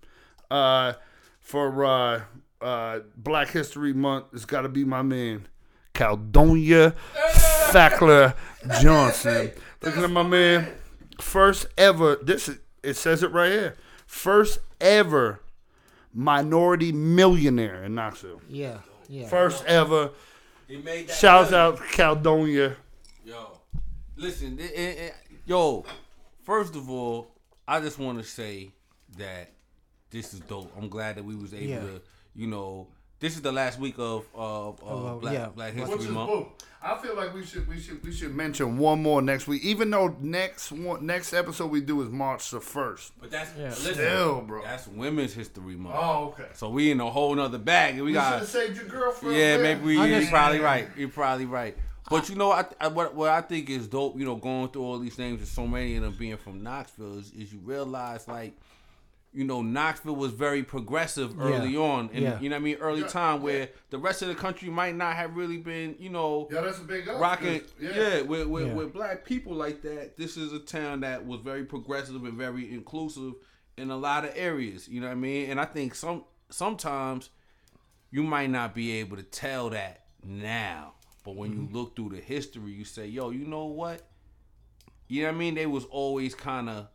uh, 0.50 0.92
for 1.40 2.23
uh, 2.62 3.00
Black 3.16 3.49
History 3.50 3.92
Month. 3.92 4.26
It's 4.33 4.45
got 4.45 4.62
to 4.62 4.69
be 4.69 4.85
my 4.85 5.02
man, 5.02 5.49
Caldonia 5.95 6.95
Fackler 7.71 8.35
Johnson. 8.81 9.52
Looking 9.83 10.04
at 10.04 10.11
my 10.11 10.23
man, 10.23 10.69
first 11.21 11.66
ever. 11.76 12.16
This 12.23 12.49
is, 12.49 12.59
it 12.83 12.95
says 12.95 13.23
it 13.23 13.33
right 13.33 13.50
here. 13.50 13.76
First 14.07 14.59
ever 14.81 15.40
minority 16.12 16.92
millionaire 16.92 17.85
in 17.85 17.95
Knoxville. 17.95 18.40
Yeah. 18.49 18.78
Yeah. 19.09 19.28
First 19.28 19.64
ever. 19.64 20.11
He 20.69 20.78
made 20.78 21.09
that 21.09 21.14
Shouts 21.16 21.50
million. 21.50 21.75
out 21.75 21.78
Caldonia. 21.92 22.76
Yo, 23.25 23.59
listen, 24.16 24.59
it, 24.59 24.71
it, 24.73 24.99
it- 24.99 25.14
yo. 25.47 25.85
First 26.45 26.75
of 26.75 26.90
all, 26.90 27.28
I 27.69 27.78
just 27.81 27.99
want 27.99 28.19
to 28.19 28.25
say 28.25 28.71
that 29.16 29.52
this 30.11 30.35
is 30.35 30.40
dope. 30.40 30.73
I'm 30.76 30.88
glad 30.88 31.16
that 31.16 31.25
we 31.25 31.37
was 31.37 31.54
able 31.54 31.66
Yeah. 31.66 31.81
to, 31.81 32.02
you 32.35 32.47
know, 32.47 32.89
this 33.21 33.37
is 33.37 33.43
the 33.43 33.53
last 33.53 33.79
week 33.79 33.95
of 33.99 34.27
of, 34.35 34.83
of 34.83 35.07
uh, 35.07 35.15
Black 35.17 35.35
yeah. 35.35 35.49
Black 35.55 35.75
History 35.75 35.99
is 35.99 36.09
Month. 36.09 36.31
boom. 36.31 36.47
I 36.85 36.99
feel 36.99 37.15
like 37.15 37.33
we 37.33 37.45
should 37.45 37.69
we 37.69 37.79
should 37.79 38.05
we 38.05 38.11
should 38.12 38.35
mention 38.35 38.77
one 38.77 39.01
more 39.01 39.23
next 39.23 39.47
week. 39.47 39.62
Even 39.62 39.91
though 39.91 40.17
next 40.21 40.73
one 40.73 41.07
next 41.07 41.33
episode 41.33 41.71
we 41.71 41.81
do 41.81 42.03
is 42.03 42.09
March 42.09 42.51
the 42.51 42.61
first. 42.61 43.12
But 43.21 43.31
that's 43.31 43.51
Yeah. 43.57 43.69
listen, 43.69 43.95
Still, 43.95 44.41
bro. 44.41 44.65
That's 44.65 44.89
Women's 44.89 45.33
History 45.33 45.77
Month. 45.77 45.95
Oh, 45.97 46.35
okay. 46.37 46.49
So 46.55 46.71
we 46.71 46.91
in 46.91 47.01
a 47.01 47.09
whole 47.09 47.33
nother 47.37 47.59
bag, 47.59 47.95
and 47.95 48.01
we 48.01 48.07
We 48.07 48.12
got 48.15 48.41
have 48.41 48.49
saved 48.49 48.77
your 48.77 48.87
girlfriend. 48.87 49.37
Yeah, 49.37 49.59
man. 49.59 49.62
maybe 49.62 49.97
we, 49.97 50.01
I 50.01 50.07
you're 50.07 50.29
probably 50.29 50.59
right. 50.59 50.89
You're 50.97 51.09
probably 51.09 51.47
right. 51.47 51.77
But 52.11 52.29
you 52.29 52.35
know, 52.35 52.51
I, 52.51 52.65
I, 52.81 52.89
what 52.89 53.15
what 53.15 53.31
I 53.31 53.41
think 53.43 53.71
is 53.71 53.87
dope, 53.87 54.19
you 54.19 54.25
know, 54.25 54.35
going 54.35 54.69
through 54.71 54.83
all 54.83 54.99
these 54.99 55.19
names 55.19 55.39
and 55.39 55.49
so 55.49 55.69
many 55.69 55.95
of 55.95 56.03
them 56.03 56.17
being 56.19 56.37
from 56.37 56.61
Knoxville 56.62 57.19
is, 57.21 57.31
is 57.31 57.53
you 57.53 57.61
realize 57.62 58.27
like, 58.27 58.55
you 59.33 59.45
know, 59.45 59.62
Knoxville 59.62 60.17
was 60.17 60.33
very 60.33 60.62
progressive 60.62 61.41
early 61.41 61.77
on, 61.77 62.11
and 62.12 62.23
Yeah. 62.23 62.41
you 62.41 62.51
know 62.51 62.57
what 62.57 62.61
I 62.61 62.65
mean, 62.65 62.77
early 62.77 63.01
Yeah, 63.01 63.07
time 63.09 63.43
where 63.43 63.71
the 63.91 63.99
rest 63.99 64.21
of 64.21 64.29
the 64.29 64.35
country 64.35 64.69
might 64.69 64.95
not 64.95 65.17
have 65.17 65.37
really 65.37 65.57
been, 65.57 65.97
you 65.99 66.11
know, 66.11 66.49
Yeah, 66.53 66.61
that's 66.61 66.79
a 66.79 66.83
big 66.85 67.09
up. 67.09 67.19
rocking. 67.21 67.61
'cause- 67.61 67.73
Yeah, 67.81 68.21
with, 68.23 68.47
with, 68.47 68.67
Yeah. 68.67 68.75
with 68.75 68.93
black 68.93 69.25
people 69.25 69.55
like 69.55 69.81
that, 69.83 70.17
this 70.19 70.37
is 70.37 70.53
a 70.53 70.59
town 70.59 71.01
that 71.01 71.27
was 71.27 71.41
very 71.41 71.65
progressive 71.65 72.23
and 72.25 72.35
very 72.35 72.71
inclusive 72.71 73.35
in 73.79 73.91
a 73.91 73.97
lot 73.97 74.25
of 74.25 74.33
areas. 74.35 74.87
You 74.87 75.01
know 75.01 75.07
what 75.07 75.12
I 75.12 75.17
mean? 75.17 75.51
And 75.51 75.59
I 75.59 75.65
think 75.65 75.95
some 75.95 76.25
sometimes 76.51 77.31
you 78.11 78.23
might 78.23 78.51
not 78.51 78.75
be 78.75 78.93
able 78.93 79.17
to 79.17 79.23
tell 79.23 79.71
that 79.71 80.05
now, 80.23 80.93
but 81.25 81.37
when 81.37 81.53
you 81.53 81.61
mm-hmm. 81.61 81.75
look 81.75 81.97
through 81.97 82.11
the 82.11 82.21
history, 82.21 82.73
you 82.73 82.85
say, 82.85 83.07
"Yo, 83.07 83.31
you 83.31 83.47
know 83.47 83.65
what? 83.65 84.03
You 85.09 85.23
know 85.23 85.29
what 85.29 85.37
I 85.37 85.39
mean? 85.39 85.55
They 85.55 85.67
was 85.67 85.87
always 85.87 86.35
kind 86.35 86.69
of, 86.69 86.89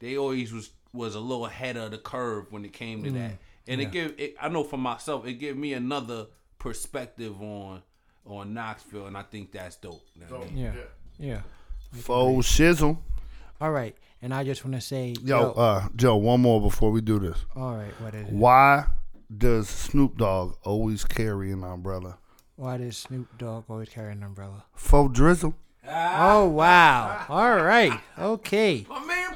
they 0.00 0.16
always 0.16 0.50
was 0.52 0.70
was 0.94 1.14
a 1.14 1.20
little 1.20 1.44
ahead 1.44 1.76
of 1.76 1.90
the 1.90 1.98
curve 1.98 2.50
when 2.50 2.64
it 2.64 2.72
came 2.72 3.02
to 3.04 3.10
that." 3.10 3.32
And 3.66 3.80
it 3.80 3.92
give, 3.92 4.14
it, 4.18 4.36
I 4.40 4.48
know 4.48 4.62
for 4.62 4.76
myself, 4.76 5.26
it 5.26 5.34
gave 5.34 5.56
me 5.56 5.72
another 5.74 6.26
perspective 6.58 7.40
on 7.42 7.82
on 8.26 8.54
Knoxville, 8.54 9.06
and 9.06 9.16
I 9.16 9.22
think 9.22 9.52
that's 9.52 9.76
dope. 9.76 10.02
You 10.14 10.22
know 10.22 10.38
what 10.38 10.48
I 10.48 10.50
mean? 10.50 10.64
Yeah. 10.64 10.72
Yeah. 11.18 11.40
Faux 11.92 12.46
shizzle. 12.46 12.98
All 13.60 13.70
right. 13.70 13.94
And 14.22 14.32
I 14.32 14.42
just 14.42 14.64
want 14.64 14.74
to 14.74 14.80
say, 14.80 15.14
Yo, 15.22 15.50
uh, 15.52 15.88
Joe, 15.94 16.16
one 16.16 16.40
more 16.40 16.60
before 16.60 16.90
we 16.90 17.02
do 17.02 17.18
this. 17.18 17.36
all 17.54 17.74
right. 17.76 17.92
What 18.00 18.14
is 18.14 18.28
it? 18.28 18.32
Why 18.32 18.86
does 19.36 19.68
Snoop 19.68 20.16
Dogg 20.16 20.56
always 20.64 21.04
carry 21.04 21.52
an 21.52 21.62
umbrella? 21.62 22.18
Why 22.56 22.78
does 22.78 22.96
Snoop 22.96 23.36
Dogg 23.36 23.64
always 23.68 23.88
carry 23.90 24.12
an 24.12 24.22
umbrella? 24.22 24.64
Faux 24.74 25.14
drizzle. 25.14 25.54
Oh 25.86 26.46
wow! 26.48 27.26
All 27.28 27.56
right, 27.56 28.00
okay. 28.18 28.86
My 28.88 29.04
man, 29.04 29.34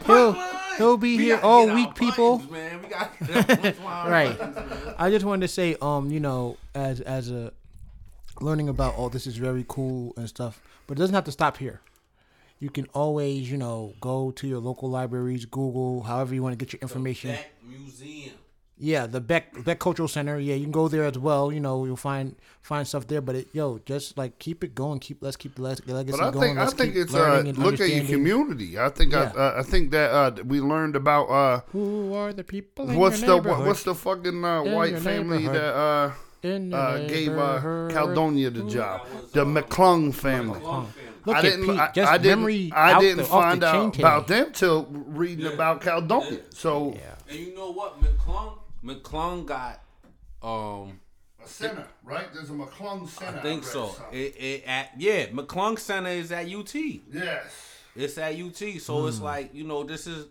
He'll- 0.78 0.86
he'll 0.88 0.96
be 0.96 1.16
We 1.16 1.24
here 1.24 1.40
all 1.42 1.66
get 1.66 1.70
our 1.70 1.74
week, 1.76 1.94
people. 1.94 2.38
buttons, 2.38 2.50
Man, 2.52 2.82
we 2.82 2.88
got 2.88 3.78
Right. 4.08 4.94
I 4.98 5.10
just 5.10 5.24
wanted 5.24 5.42
to 5.42 5.48
say, 5.48 5.76
um, 5.82 6.10
you 6.10 6.20
know, 6.20 6.56
as 6.74 7.00
as 7.02 7.30
a 7.30 7.52
learning 8.40 8.68
about 8.68 8.94
all 8.96 9.08
this 9.10 9.26
is 9.26 9.36
very 9.36 9.64
cool 9.68 10.14
and 10.16 10.28
stuff, 10.28 10.60
but 10.86 10.96
it 10.96 11.00
doesn't 11.00 11.14
have 11.14 11.24
to 11.24 11.32
stop 11.32 11.56
here. 11.58 11.80
You 12.60 12.70
can 12.70 12.86
always, 12.94 13.50
you 13.50 13.56
know, 13.56 13.94
go 14.00 14.30
to 14.32 14.46
your 14.48 14.58
local 14.60 14.88
libraries, 14.90 15.44
Google, 15.44 16.02
however 16.02 16.34
you 16.34 16.42
want 16.42 16.58
to 16.58 16.64
get 16.64 16.72
your 16.72 16.80
information. 16.80 17.30
That 17.32 17.50
museum. 17.68 18.32
Yeah, 18.80 19.06
the 19.06 19.20
Beck 19.20 19.64
Beck 19.64 19.80
Cultural 19.80 20.06
Center. 20.08 20.38
Yeah, 20.38 20.54
you 20.54 20.62
can 20.62 20.70
go 20.72 20.86
there 20.88 21.04
as 21.04 21.18
well. 21.18 21.50
You 21.50 21.58
know, 21.60 21.84
you'll 21.84 21.96
find 21.96 22.36
find 22.62 22.86
stuff 22.86 23.06
there. 23.08 23.20
But 23.20 23.34
it, 23.34 23.48
yo, 23.52 23.78
just 23.84 24.16
like 24.16 24.38
keep 24.38 24.62
it 24.62 24.74
going. 24.74 25.00
Keep 25.00 25.20
let's 25.22 25.36
keep 25.36 25.56
the 25.56 25.62
leg- 25.62 25.80
legacy 25.88 26.16
But 26.16 26.26
I 26.28 26.30
going. 26.30 26.42
think 26.46 26.58
I 26.58 26.62
let's 26.62 26.74
think 26.74 26.92
keep 26.94 27.02
it's 27.02 27.14
uh, 27.14 27.18
learning 27.18 27.48
and 27.48 27.58
look 27.58 27.80
at 27.80 27.88
your 27.90 28.04
community. 28.04 28.78
I 28.78 28.88
think 28.90 29.12
Yeah. 29.12 29.32
I 29.34 29.38
uh, 29.40 29.54
I 29.58 29.62
think 29.62 29.90
that 29.90 30.10
uh, 30.10 30.30
we 30.44 30.60
learned 30.60 30.94
about 30.94 31.24
uh, 31.28 31.60
Who 31.72 32.14
are 32.14 32.32
the 32.32 32.44
people? 32.44 32.88
In 32.90 32.96
what's 32.96 33.20
your 33.20 33.40
the 33.40 33.52
what's 33.54 33.82
the 33.82 33.94
fucking 33.96 34.44
uh, 34.44 34.62
white 34.62 34.98
family 35.00 35.46
that 35.48 35.74
uh, 35.74 36.12
in 36.42 36.72
uh, 36.72 36.98
gave 37.08 37.30
uh, 37.30 37.58
neighborhood? 37.58 37.92
Caldonia 37.92 38.50
the 38.54 38.62
job? 38.70 39.06
The 39.32 39.44
McClung 39.44 40.14
family. 40.14 40.60
Look 41.26 41.34
I 41.36 41.38
at 41.40 41.42
didn't. 41.42 41.66
Pete, 41.66 41.80
I, 41.80 41.90
just 41.92 42.12
I 42.12 42.16
didn't. 42.18 42.72
I 42.72 43.00
didn't 43.00 43.16
the, 43.18 43.22
off 43.24 43.28
find 43.28 43.60
the 43.62 43.66
out 43.66 43.92
today. 43.92 44.02
about 44.02 44.28
them 44.28 44.52
till 44.52 44.86
reading 44.86 45.46
about 45.52 45.82
Caldonia. 45.82 46.40
So 46.54 46.94
Yeah. 46.94 47.14
And 47.28 47.38
you 47.38 47.54
know 47.54 47.70
what, 47.72 48.00
McClung, 48.00 48.57
McClung 48.84 49.46
got, 49.46 49.80
um, 50.42 51.00
a 51.42 51.46
center, 51.48 51.86
right? 52.04 52.32
There's 52.32 52.50
a 52.50 52.54
McClung 52.54 53.08
center. 53.08 53.38
I 53.38 53.42
think 53.42 53.64
so. 53.64 53.94
It, 54.12 54.36
it 54.38 54.64
at 54.66 54.90
yeah, 54.98 55.26
McClung 55.26 55.78
Center 55.78 56.10
is 56.10 56.32
at 56.32 56.46
UT. 56.50 56.74
yes. 56.74 57.74
It's 57.96 58.16
at 58.18 58.34
UT, 58.38 58.80
so 58.80 59.02
Hmm. 59.02 59.08
it's 59.08 59.20
like 59.20 59.54
you 59.54 59.64
know 59.64 59.82
this 59.84 60.06
is. 60.06 60.26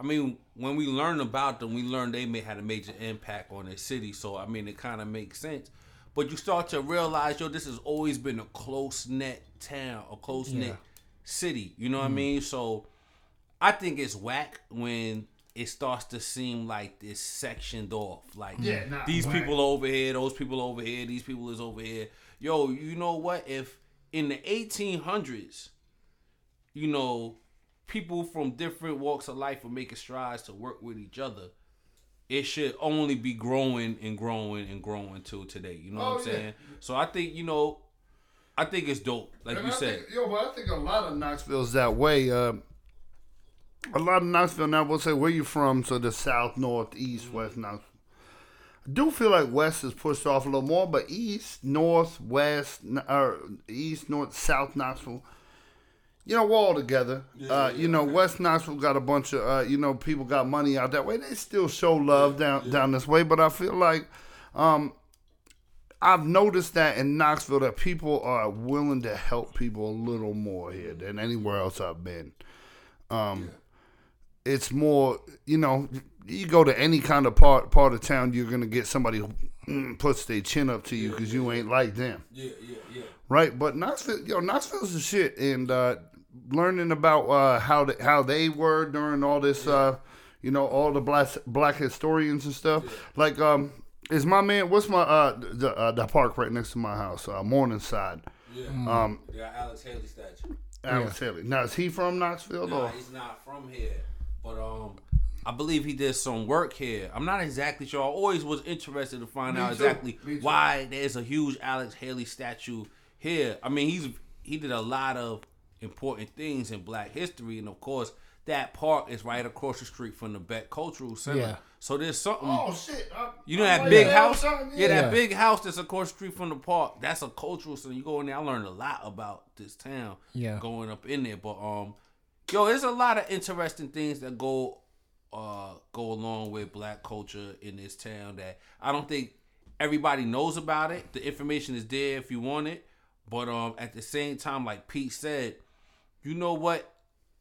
I 0.00 0.04
mean, 0.04 0.38
when 0.54 0.76
we 0.76 0.86
learn 0.86 1.20
about 1.20 1.58
them, 1.60 1.74
we 1.74 1.82
learn 1.82 2.12
they 2.12 2.24
may 2.26 2.40
had 2.40 2.56
a 2.58 2.62
major 2.62 2.92
impact 3.00 3.50
on 3.52 3.66
the 3.66 3.76
city. 3.76 4.12
So 4.12 4.36
I 4.36 4.46
mean, 4.46 4.68
it 4.68 4.76
kind 4.78 5.00
of 5.00 5.08
makes 5.08 5.40
sense. 5.40 5.70
But 6.14 6.30
you 6.30 6.36
start 6.36 6.68
to 6.70 6.80
realize, 6.80 7.38
yo, 7.40 7.48
this 7.48 7.66
has 7.66 7.78
always 7.84 8.18
been 8.18 8.38
a 8.40 8.44
close 8.52 9.06
knit 9.08 9.42
town, 9.60 10.04
a 10.12 10.16
close 10.16 10.50
knit 10.50 10.68
Yeah. 10.68 10.72
Hmm. 10.72 10.78
city. 11.24 11.74
You 11.78 11.88
know 11.88 11.98
what 11.98 12.04
I 12.06 12.08
mean? 12.08 12.40
So 12.42 12.86
I 13.60 13.72
think 13.72 13.98
it's 13.98 14.14
whack 14.14 14.60
when 14.70 15.26
it 15.58 15.68
starts 15.68 16.04
to 16.06 16.20
seem 16.20 16.66
like 16.66 16.94
it's 17.02 17.20
sectioned 17.20 17.92
off. 17.92 18.24
Like 18.36 18.56
Yeah, 18.60 18.84
nah, 18.88 19.04
these 19.06 19.26
whack. 19.26 19.36
people 19.42 19.60
over 19.60 19.86
here, 19.86 20.12
those 20.12 20.32
people 20.32 20.60
over 20.60 20.82
here, 20.82 21.04
these 21.06 21.22
people 21.22 21.50
is 21.50 21.60
over 21.60 21.80
here. 21.80 22.08
Yo, 22.38 22.70
you 22.70 22.94
know 22.94 23.14
what? 23.16 23.48
If 23.48 23.76
in 24.12 24.28
the 24.28 24.36
1800s, 24.38 25.70
you 26.74 26.86
know, 26.86 27.38
people 27.86 28.22
from 28.22 28.52
different 28.52 28.98
walks 28.98 29.28
of 29.28 29.36
life 29.36 29.64
are 29.64 29.68
making 29.68 29.96
strides 29.96 30.42
to 30.42 30.52
work 30.52 30.80
with 30.82 30.98
each 30.98 31.18
other, 31.18 31.48
it 32.28 32.42
should 32.44 32.74
only 32.80 33.14
be 33.14 33.32
growing 33.34 33.98
and 34.02 34.16
growing 34.16 34.68
and 34.68 34.82
growing 34.82 35.22
till 35.22 35.44
today. 35.44 35.74
You 35.82 35.92
know 35.92 36.00
Oh, 36.00 36.14
what 36.14 36.20
I'm 36.22 36.26
yeah. 36.28 36.32
saying? 36.38 36.54
So 36.80 36.94
I 36.94 37.06
think, 37.06 37.34
you 37.34 37.42
know, 37.44 37.80
I 38.56 38.64
think 38.64 38.88
it's 38.88 39.00
dope, 39.00 39.34
like 39.44 39.56
And 39.56 39.66
you 39.66 39.72
I 39.72 39.76
said. 39.76 39.98
think, 40.00 40.14
yo, 40.14 40.28
but 40.28 40.48
I 40.50 40.54
think 40.54 40.68
a 40.70 40.74
lot 40.76 41.04
of 41.10 41.16
Knoxville's 41.16 41.72
that 41.72 41.94
way. 41.94 42.30
Uh, 42.30 42.54
a 43.94 43.98
lot 43.98 44.22
of 44.22 44.28
Knoxville 44.28 44.66
now 44.66 44.82
will 44.84 44.98
say, 44.98 45.12
"Where 45.12 45.30
you 45.30 45.44
from?" 45.44 45.84
So 45.84 45.98
the 45.98 46.12
south, 46.12 46.56
north, 46.56 46.94
east, 46.96 47.32
west 47.32 47.56
Knoxville. 47.56 47.84
I 48.86 48.90
do 48.90 49.10
feel 49.10 49.30
like 49.30 49.52
west 49.52 49.84
is 49.84 49.94
pushed 49.94 50.26
off 50.26 50.44
a 50.46 50.48
little 50.48 50.62
more, 50.62 50.86
but 50.86 51.04
east, 51.08 51.62
north, 51.62 52.20
west, 52.20 52.80
or 53.08 53.38
east, 53.68 54.08
north, 54.08 54.34
south 54.34 54.74
Knoxville. 54.76 55.22
You 56.24 56.36
know, 56.36 56.44
we're 56.44 56.56
all 56.56 56.74
together. 56.74 57.22
uh, 57.48 57.72
you 57.74 57.88
know, 57.88 58.04
West 58.04 58.38
Knoxville 58.38 58.74
got 58.76 58.96
a 58.96 59.00
bunch 59.00 59.32
of, 59.32 59.40
uh, 59.40 59.66
you 59.66 59.78
know, 59.78 59.94
people 59.94 60.26
got 60.26 60.46
money 60.46 60.76
out 60.76 60.92
that 60.92 61.06
way. 61.06 61.16
They 61.16 61.34
still 61.34 61.68
show 61.68 61.94
love 61.94 62.38
down 62.38 62.68
down 62.68 62.92
this 62.92 63.08
way, 63.08 63.22
but 63.22 63.40
I 63.40 63.48
feel 63.48 63.72
like 63.72 64.06
um, 64.54 64.92
I've 66.02 66.26
noticed 66.26 66.74
that 66.74 66.98
in 66.98 67.16
Knoxville 67.16 67.60
that 67.60 67.76
people 67.76 68.20
are 68.20 68.50
willing 68.50 69.02
to 69.02 69.16
help 69.16 69.54
people 69.54 69.88
a 69.88 69.96
little 70.10 70.34
more 70.34 70.70
here 70.70 70.92
than 70.92 71.18
anywhere 71.18 71.58
else 71.58 71.80
I've 71.80 72.04
been. 72.04 72.32
Um, 73.10 73.50
It's 74.48 74.70
more, 74.72 75.20
you 75.46 75.58
know, 75.58 75.88
you 76.26 76.46
go 76.46 76.64
to 76.64 76.78
any 76.78 77.00
kind 77.00 77.26
of 77.26 77.36
part 77.36 77.70
part 77.70 77.92
of 77.92 78.00
town, 78.00 78.32
you're 78.32 78.50
gonna 78.50 78.66
get 78.66 78.86
somebody 78.86 79.18
who 79.18 79.28
mm, 79.66 79.98
puts 79.98 80.24
their 80.24 80.40
chin 80.40 80.70
up 80.70 80.84
to 80.84 80.96
you 80.96 81.10
because 81.10 81.32
you 81.32 81.50
ain't 81.52 81.68
like 81.68 81.94
them, 81.94 82.24
Yeah, 82.32 82.50
yeah, 82.66 82.76
yeah. 82.94 83.02
right? 83.28 83.56
But 83.58 83.76
Knoxville, 83.76 84.26
yo, 84.26 84.40
Knoxville's 84.40 84.94
the 84.94 85.00
shit, 85.00 85.36
and 85.38 85.70
uh, 85.70 85.96
learning 86.50 86.92
about 86.92 87.26
uh, 87.28 87.58
how 87.60 87.84
they, 87.84 88.02
how 88.02 88.22
they 88.22 88.48
were 88.48 88.86
during 88.90 89.22
all 89.24 89.40
this, 89.40 89.66
uh, 89.66 89.96
you 90.42 90.50
know, 90.50 90.66
all 90.66 90.92
the 90.92 91.00
black 91.00 91.28
black 91.46 91.76
historians 91.76 92.44
and 92.46 92.54
stuff. 92.54 92.84
Like, 93.16 93.38
um, 93.40 93.72
is 94.10 94.24
my 94.24 94.40
man? 94.40 94.70
What's 94.70 94.88
my 94.88 95.02
uh 95.02 95.38
the 95.38 95.74
uh, 95.76 95.92
the 95.92 96.06
park 96.06 96.38
right 96.38 96.50
next 96.52 96.72
to 96.72 96.78
my 96.78 96.96
house, 96.96 97.28
uh, 97.28 97.42
Morningside. 97.42 98.20
Yeah. 98.54 98.64
Um, 98.88 99.20
They 99.30 99.38
got 99.38 99.54
Alex 99.54 99.82
Haley 99.82 100.06
statue. 100.06 100.54
Alex 100.84 101.18
Haley. 101.18 101.42
Now 101.42 101.62
is 101.64 101.74
he 101.74 101.88
from 101.90 102.18
Knoxville 102.18 102.66
Nah, 102.68 102.84
or? 102.86 102.88
he's 102.90 103.12
not 103.12 103.44
from 103.44 103.68
here, 103.68 103.92
but 104.54 104.62
um, 104.62 104.96
I 105.46 105.50
believe 105.52 105.84
he 105.84 105.92
did 105.92 106.14
some 106.14 106.46
work 106.46 106.72
here. 106.72 107.10
I'm 107.14 107.24
not 107.24 107.40
exactly 107.42 107.86
sure. 107.86 108.02
I 108.02 108.06
always 108.06 108.44
was 108.44 108.62
interested 108.64 109.20
to 109.20 109.26
find 109.26 109.56
Me 109.56 109.62
out 109.62 109.68
too. 109.76 109.84
exactly 109.84 110.18
Me 110.24 110.36
too. 110.36 110.42
why 110.42 110.86
there's 110.90 111.16
a 111.16 111.22
huge 111.22 111.56
Alex 111.60 111.94
Haley 111.94 112.24
statue 112.24 112.84
here. 113.18 113.58
I 113.62 113.68
mean, 113.68 113.88
he's 113.88 114.08
he 114.42 114.56
did 114.56 114.70
a 114.70 114.80
lot 114.80 115.16
of 115.16 115.42
important 115.80 116.30
things 116.30 116.70
in 116.70 116.82
Black 116.82 117.12
history, 117.12 117.58
and 117.58 117.68
of 117.68 117.80
course, 117.80 118.12
that 118.46 118.72
park 118.74 119.06
is 119.10 119.24
right 119.24 119.44
across 119.44 119.78
the 119.80 119.84
street 119.84 120.14
from 120.14 120.32
the 120.32 120.38
Beck 120.38 120.70
Cultural 120.70 121.14
Center. 121.16 121.38
Yeah. 121.38 121.56
So 121.80 121.96
there's 121.96 122.18
something. 122.18 122.48
Oh 122.50 122.74
shit! 122.74 123.08
I, 123.14 123.30
You 123.46 123.58
know 123.58 123.64
I 123.64 123.78
that 123.78 123.88
big 123.90 124.06
that 124.08 124.16
house? 124.16 124.44
outside, 124.44 124.72
Yeah, 124.74 124.88
that 124.88 125.12
big 125.12 125.32
house 125.32 125.60
that's 125.60 125.78
across 125.78 126.10
the 126.10 126.16
street 126.16 126.34
from 126.36 126.48
the 126.48 126.56
park. 126.56 127.00
That's 127.00 127.22
a 127.22 127.28
cultural 127.28 127.76
center. 127.76 127.94
You 127.94 128.02
go 128.02 128.18
in 128.20 128.26
there, 128.26 128.36
I 128.36 128.40
learned 128.40 128.66
a 128.66 128.70
lot 128.70 129.00
about 129.04 129.44
this 129.56 129.76
town. 129.76 130.16
Yeah. 130.34 130.58
Going 130.60 130.90
up 130.90 131.06
in 131.06 131.22
there. 131.22 131.36
But 131.36 131.56
um 131.60 131.94
yo, 132.52 132.66
there's 132.66 132.84
a 132.84 132.90
lot 132.90 133.18
of 133.18 133.30
interesting 133.30 133.88
things 133.88 134.20
that 134.20 134.38
go 134.38 134.78
uh 135.32 135.74
go 135.92 136.12
along 136.12 136.50
with 136.50 136.72
black 136.72 137.02
culture 137.02 137.54
in 137.60 137.76
this 137.76 137.94
town 137.94 138.36
that 138.36 138.58
I 138.80 138.92
don't 138.92 139.06
think 139.06 139.34
everybody 139.78 140.24
knows 140.24 140.56
about 140.56 140.90
it. 140.90 141.12
The 141.12 141.26
information 141.26 141.74
is 141.74 141.86
there 141.86 142.16
if 142.18 142.30
you 142.30 142.40
want 142.40 142.68
it. 142.68 142.86
But 143.28 143.48
um 143.48 143.74
at 143.78 143.92
the 143.92 144.02
same 144.02 144.36
time, 144.36 144.64
like 144.64 144.88
Pete 144.88 145.12
said, 145.12 145.56
you 146.22 146.34
know 146.34 146.54
what? 146.54 146.94